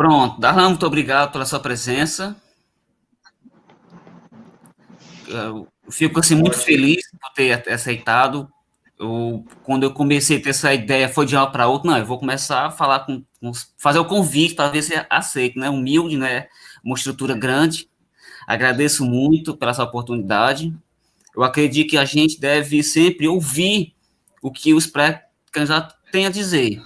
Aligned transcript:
Pronto, 0.00 0.40
Darlan, 0.40 0.70
muito 0.70 0.86
obrigado 0.86 1.30
pela 1.30 1.44
sua 1.44 1.60
presença. 1.60 2.34
Eu 5.28 5.68
fico 5.90 6.18
assim, 6.18 6.34
muito 6.34 6.56
feliz 6.56 7.02
por 7.20 7.30
ter 7.34 7.70
aceitado. 7.70 8.50
Eu, 8.98 9.44
quando 9.62 9.82
eu 9.82 9.92
comecei 9.92 10.38
a 10.38 10.42
ter 10.42 10.48
essa 10.48 10.72
ideia, 10.72 11.06
foi 11.06 11.26
de 11.26 11.36
uma 11.36 11.52
para 11.52 11.68
outra, 11.68 11.90
não, 11.90 11.98
eu 11.98 12.06
vou 12.06 12.18
começar 12.18 12.64
a 12.64 12.70
falar 12.70 13.00
com, 13.00 13.22
com 13.42 13.52
fazer 13.76 13.98
o 13.98 14.06
convite 14.06 14.54
para 14.54 14.70
ver 14.70 14.80
se 14.80 14.94
aceita, 15.10 15.60
né? 15.60 15.68
Humilde, 15.68 16.16
né? 16.16 16.48
Uma 16.82 16.96
estrutura 16.96 17.34
grande. 17.34 17.86
Agradeço 18.46 19.04
muito 19.04 19.54
pela 19.54 19.74
sua 19.74 19.84
oportunidade. 19.84 20.74
Eu 21.36 21.42
acredito 21.42 21.90
que 21.90 21.98
a 21.98 22.06
gente 22.06 22.40
deve 22.40 22.82
sempre 22.82 23.28
ouvir 23.28 23.94
o 24.40 24.50
que 24.50 24.72
os 24.72 24.86
pré-candidatos 24.86 25.94
têm 26.10 26.24
a 26.24 26.30
dizer. 26.30 26.82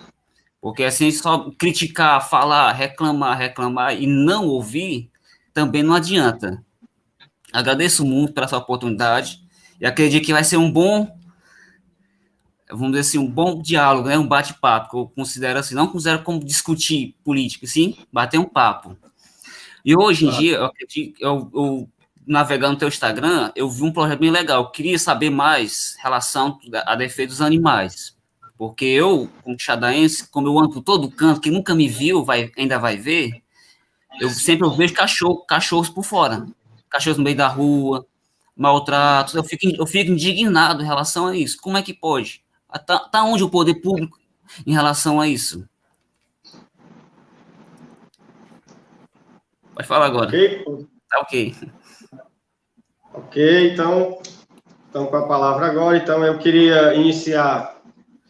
Porque 0.64 0.82
assim, 0.82 1.10
só 1.10 1.50
criticar, 1.58 2.26
falar, 2.26 2.72
reclamar, 2.72 3.36
reclamar 3.36 4.00
e 4.00 4.06
não 4.06 4.46
ouvir, 4.46 5.10
também 5.52 5.82
não 5.82 5.92
adianta. 5.92 6.64
Agradeço 7.52 8.02
muito 8.02 8.32
pela 8.32 8.48
sua 8.48 8.60
oportunidade 8.60 9.44
e 9.78 9.84
acredito 9.84 10.24
que 10.24 10.32
vai 10.32 10.42
ser 10.42 10.56
um 10.56 10.72
bom, 10.72 11.18
vamos 12.70 12.92
dizer 12.92 13.00
assim, 13.00 13.18
um 13.18 13.30
bom 13.30 13.60
diálogo, 13.60 14.08
né? 14.08 14.16
um 14.16 14.26
bate-papo, 14.26 14.88
que 14.88 14.96
eu 14.96 15.06
considero 15.14 15.58
assim, 15.58 15.74
não 15.74 15.86
considero 15.86 16.22
como 16.22 16.42
discutir 16.42 17.14
política, 17.22 17.66
sim, 17.66 17.98
bater 18.10 18.38
um 18.38 18.48
papo. 18.48 18.96
E 19.84 19.94
hoje 19.94 20.24
em 20.24 20.28
claro. 20.28 20.42
dia, 20.42 20.56
eu, 20.56 20.64
acredito, 20.64 21.20
eu, 21.20 21.50
eu 21.54 21.88
navegando 22.26 22.72
no 22.72 22.78
teu 22.78 22.88
Instagram, 22.88 23.52
eu 23.54 23.68
vi 23.68 23.82
um 23.82 23.92
projeto 23.92 24.20
bem 24.20 24.30
legal. 24.30 24.62
Eu 24.62 24.70
queria 24.70 24.98
saber 24.98 25.28
mais 25.28 25.94
relação 26.02 26.58
à 26.86 26.96
defesa 26.96 27.28
dos 27.28 27.42
animais. 27.42 28.13
Porque 28.68 28.86
eu, 28.86 29.28
como 29.42 29.60
xadaense, 29.60 30.26
como 30.28 30.48
eu 30.48 30.58
ando 30.58 30.70
por 30.70 30.82
todo 30.82 31.10
canto, 31.10 31.40
quem 31.40 31.52
nunca 31.52 31.74
me 31.74 31.86
viu 31.86 32.24
vai, 32.24 32.50
ainda 32.56 32.78
vai 32.78 32.96
ver, 32.96 33.42
eu 34.18 34.30
sempre 34.30 34.66
eu 34.66 34.70
vejo 34.70 34.94
cachorro, 34.94 35.44
cachorros 35.46 35.88
por 35.88 36.04
fora. 36.04 36.46
Cachorros 36.88 37.18
no 37.18 37.24
meio 37.24 37.36
da 37.36 37.48
rua, 37.48 38.06
maltratos. 38.56 39.34
Eu 39.34 39.44
fico, 39.44 39.66
eu 39.76 39.86
fico 39.86 40.10
indignado 40.10 40.82
em 40.82 40.86
relação 40.86 41.26
a 41.26 41.36
isso. 41.36 41.60
Como 41.60 41.76
é 41.76 41.82
que 41.82 41.92
pode? 41.92 42.42
Tá, 42.86 42.98
tá 43.00 43.22
onde 43.22 43.44
o 43.44 43.50
poder 43.50 43.74
público 43.74 44.18
em 44.66 44.72
relação 44.72 45.20
a 45.20 45.28
isso? 45.28 45.68
Pode 49.74 49.86
falar 49.86 50.06
agora. 50.06 50.28
Ok. 50.28 50.64
Tá 51.10 51.20
ok. 51.20 51.54
Ok, 53.12 53.72
então, 53.72 54.18
então 54.88 55.06
com 55.06 55.16
a 55.16 55.28
palavra 55.28 55.66
agora, 55.66 55.96
então 55.96 56.24
eu 56.24 56.38
queria 56.38 56.94
iniciar 56.94 57.73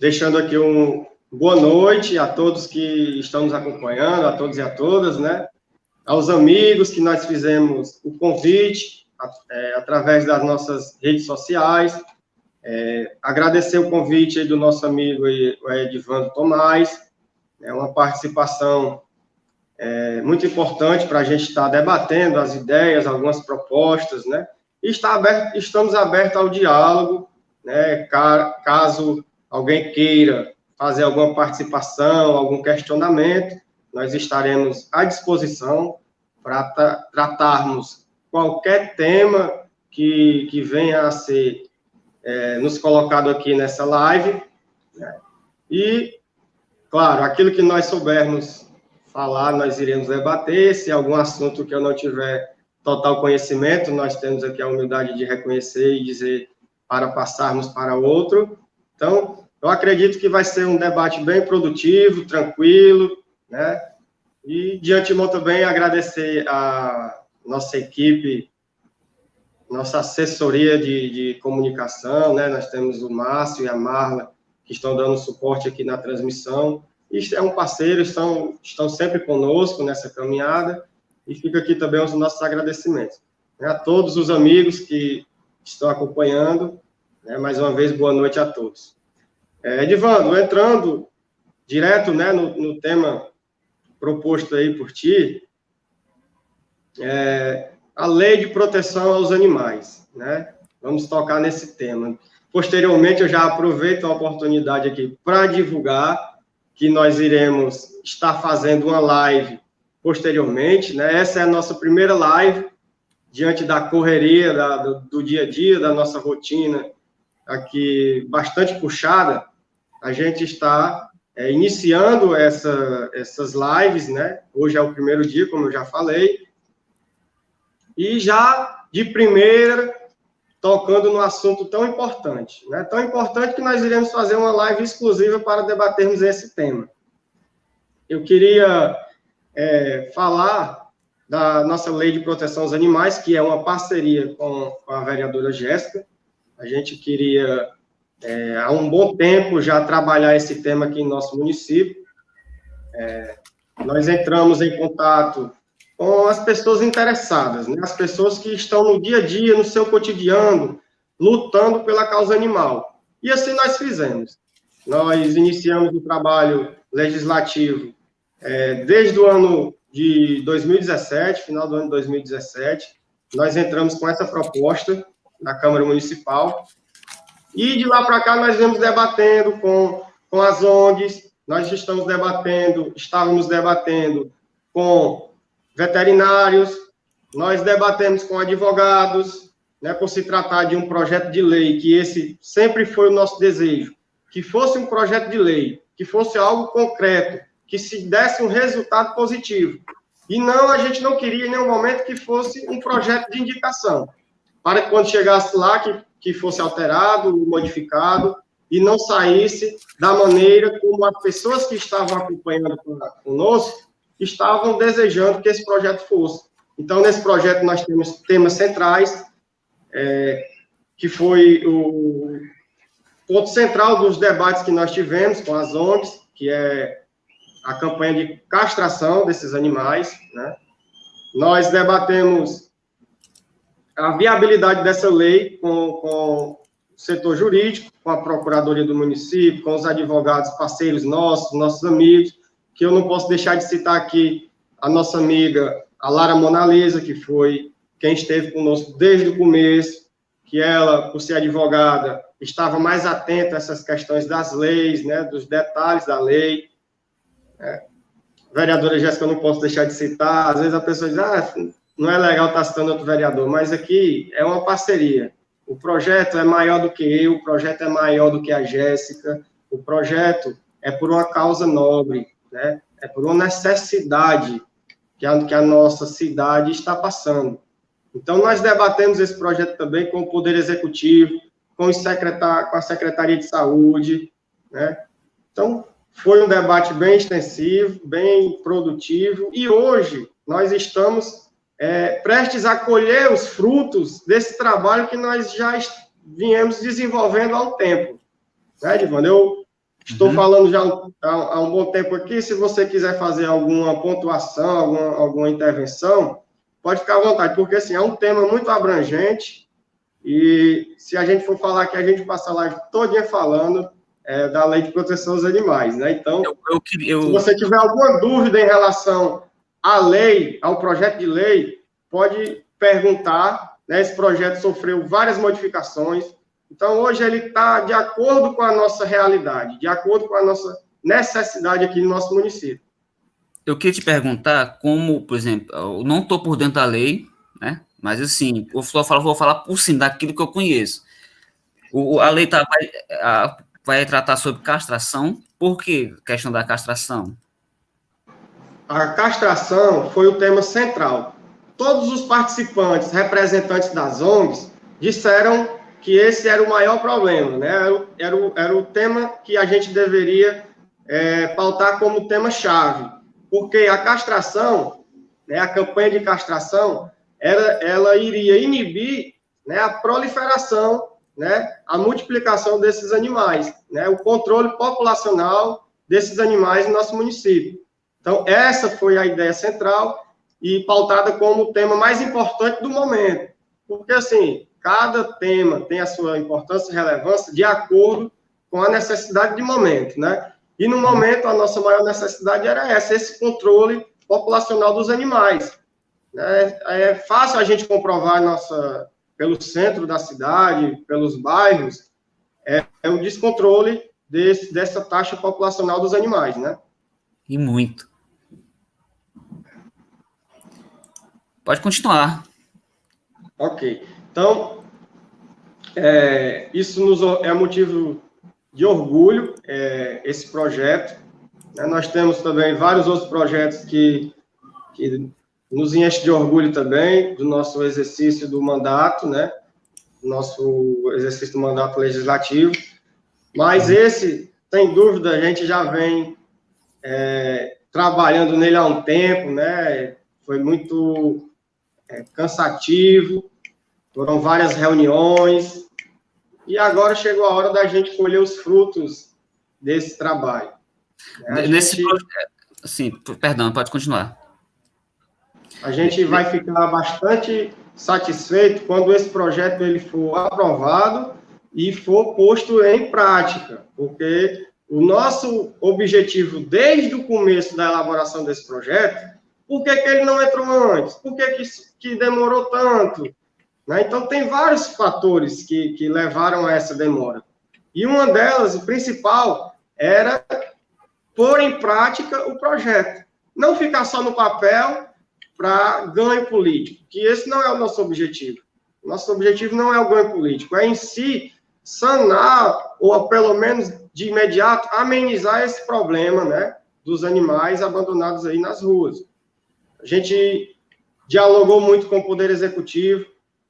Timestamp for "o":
8.05-8.13, 13.79-13.89, 73.03-73.09, 124.83-124.93, 165.95-166.01, 169.19-169.27, 193.09-193.13, 221.67-222.41, 236.11-236.61, 249.31-249.39, 265.67-265.77, 267.35-267.45, 269.71-269.79, 280.21-280.31, 341.93-342.21, 350.27-350.37, 356.63-356.69, 357.95-358.07, 358.37-358.53, 358.77-358.85, 374.09-374.19, 381.65-381.73, 403.11-403.21, 464.89-465.01, 467.15-467.25, 478.75-478.85, 482.49-482.59, 487.73-487.79, 490.01-490.09, 502.19-502.27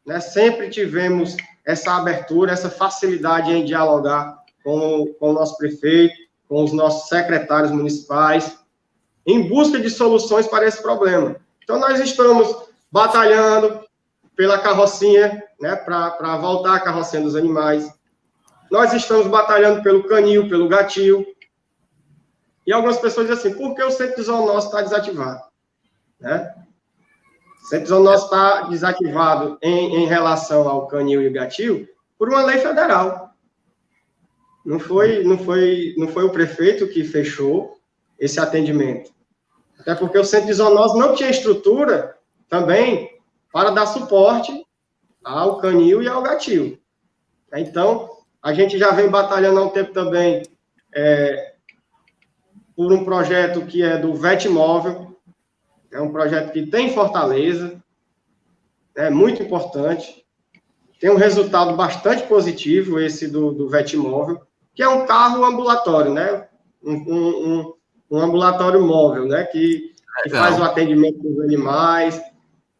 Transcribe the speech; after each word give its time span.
né, 0.04 0.18
sempre 0.18 0.68
tivemos 0.68 1.36
essa 1.64 1.96
abertura, 1.96 2.50
essa 2.50 2.68
facilidade 2.68 3.52
em 3.52 3.64
dialogar 3.64 4.36
com, 4.64 5.14
com 5.20 5.30
o 5.30 5.32
nosso 5.32 5.56
prefeito, 5.56 6.12
com 6.48 6.64
os 6.64 6.72
nossos 6.72 7.08
secretários 7.08 7.70
municipais, 7.70 8.58
em 9.24 9.48
busca 9.48 9.78
de 9.78 9.88
soluções 9.88 10.48
para 10.48 10.66
esse 10.66 10.82
problema. 10.82 11.36
Então, 11.62 11.78
nós 11.78 12.00
estamos 12.00 12.52
batalhando 12.90 13.84
pela 14.34 14.58
carrocinha, 14.58 15.40
né, 15.60 15.76
para 15.76 16.36
voltar 16.38 16.74
a 16.74 16.80
carrocinha 16.80 17.22
dos 17.22 17.36
animais. 17.36 17.88
Nós 18.72 18.92
estamos 18.92 19.28
batalhando 19.28 19.84
pelo 19.84 20.02
canil, 20.08 20.48
pelo 20.48 20.68
gatil. 20.68 21.24
E 22.66 22.72
algumas 22.72 22.98
pessoas 22.98 23.28
dizem 23.28 23.52
assim, 23.52 23.56
por 23.56 23.76
que 23.76 23.84
o 23.84 23.90
centro 23.92 24.16
de 24.16 24.22
zoonose 24.22 24.66
está 24.66 24.82
desativado? 24.82 25.53
Né? 26.24 26.54
O 27.62 27.66
centro 27.66 27.88
zoonose 27.88 28.24
está 28.24 28.62
desativado 28.62 29.58
em, 29.60 29.96
em 29.96 30.06
relação 30.06 30.66
ao 30.66 30.86
canil 30.86 31.20
e 31.20 31.28
gatil 31.28 31.86
por 32.18 32.30
uma 32.30 32.42
lei 32.42 32.58
federal. 32.58 33.30
Não 34.64 34.80
foi, 34.80 35.22
não 35.22 35.36
foi, 35.36 35.94
não 35.98 36.08
foi 36.08 36.24
o 36.24 36.30
prefeito 36.30 36.88
que 36.88 37.04
fechou 37.04 37.78
esse 38.18 38.40
atendimento. 38.40 39.12
Até 39.78 39.94
porque 39.94 40.18
o 40.18 40.24
centro 40.24 40.46
de 40.46 40.54
zoonose 40.54 40.98
não 40.98 41.14
tinha 41.14 41.28
estrutura 41.28 42.16
também 42.48 43.20
para 43.52 43.70
dar 43.70 43.84
suporte 43.84 44.64
ao 45.22 45.58
canil 45.58 46.02
e 46.02 46.08
ao 46.08 46.22
gatil. 46.22 46.78
Então, 47.54 48.08
a 48.42 48.54
gente 48.54 48.78
já 48.78 48.92
vem 48.92 49.10
batalhando 49.10 49.60
há 49.60 49.64
um 49.64 49.68
tempo 49.68 49.92
também 49.92 50.42
é, 50.94 51.54
por 52.74 52.92
um 52.92 53.04
projeto 53.04 53.66
que 53.66 53.82
é 53.82 53.98
do 53.98 54.14
Vetmóvel, 54.14 55.13
é 55.94 56.00
um 56.00 56.10
projeto 56.10 56.52
que 56.52 56.66
tem 56.66 56.92
Fortaleza, 56.92 57.80
é 58.96 59.08
muito 59.08 59.40
importante, 59.40 60.26
tem 60.98 61.08
um 61.08 61.16
resultado 61.16 61.76
bastante 61.76 62.24
positivo 62.24 62.98
esse 62.98 63.28
do, 63.28 63.52
do 63.52 63.68
Vetmóvel, 63.68 64.40
que 64.74 64.82
é 64.82 64.88
um 64.88 65.06
carro 65.06 65.44
ambulatório, 65.44 66.12
né? 66.12 66.48
Um, 66.82 66.94
um, 66.94 67.74
um 68.10 68.18
ambulatório 68.18 68.82
móvel, 68.82 69.26
né? 69.26 69.44
Que, 69.44 69.94
que 70.24 70.30
faz 70.30 70.58
o 70.58 70.64
atendimento 70.64 71.22
dos 71.22 71.38
animais, 71.40 72.20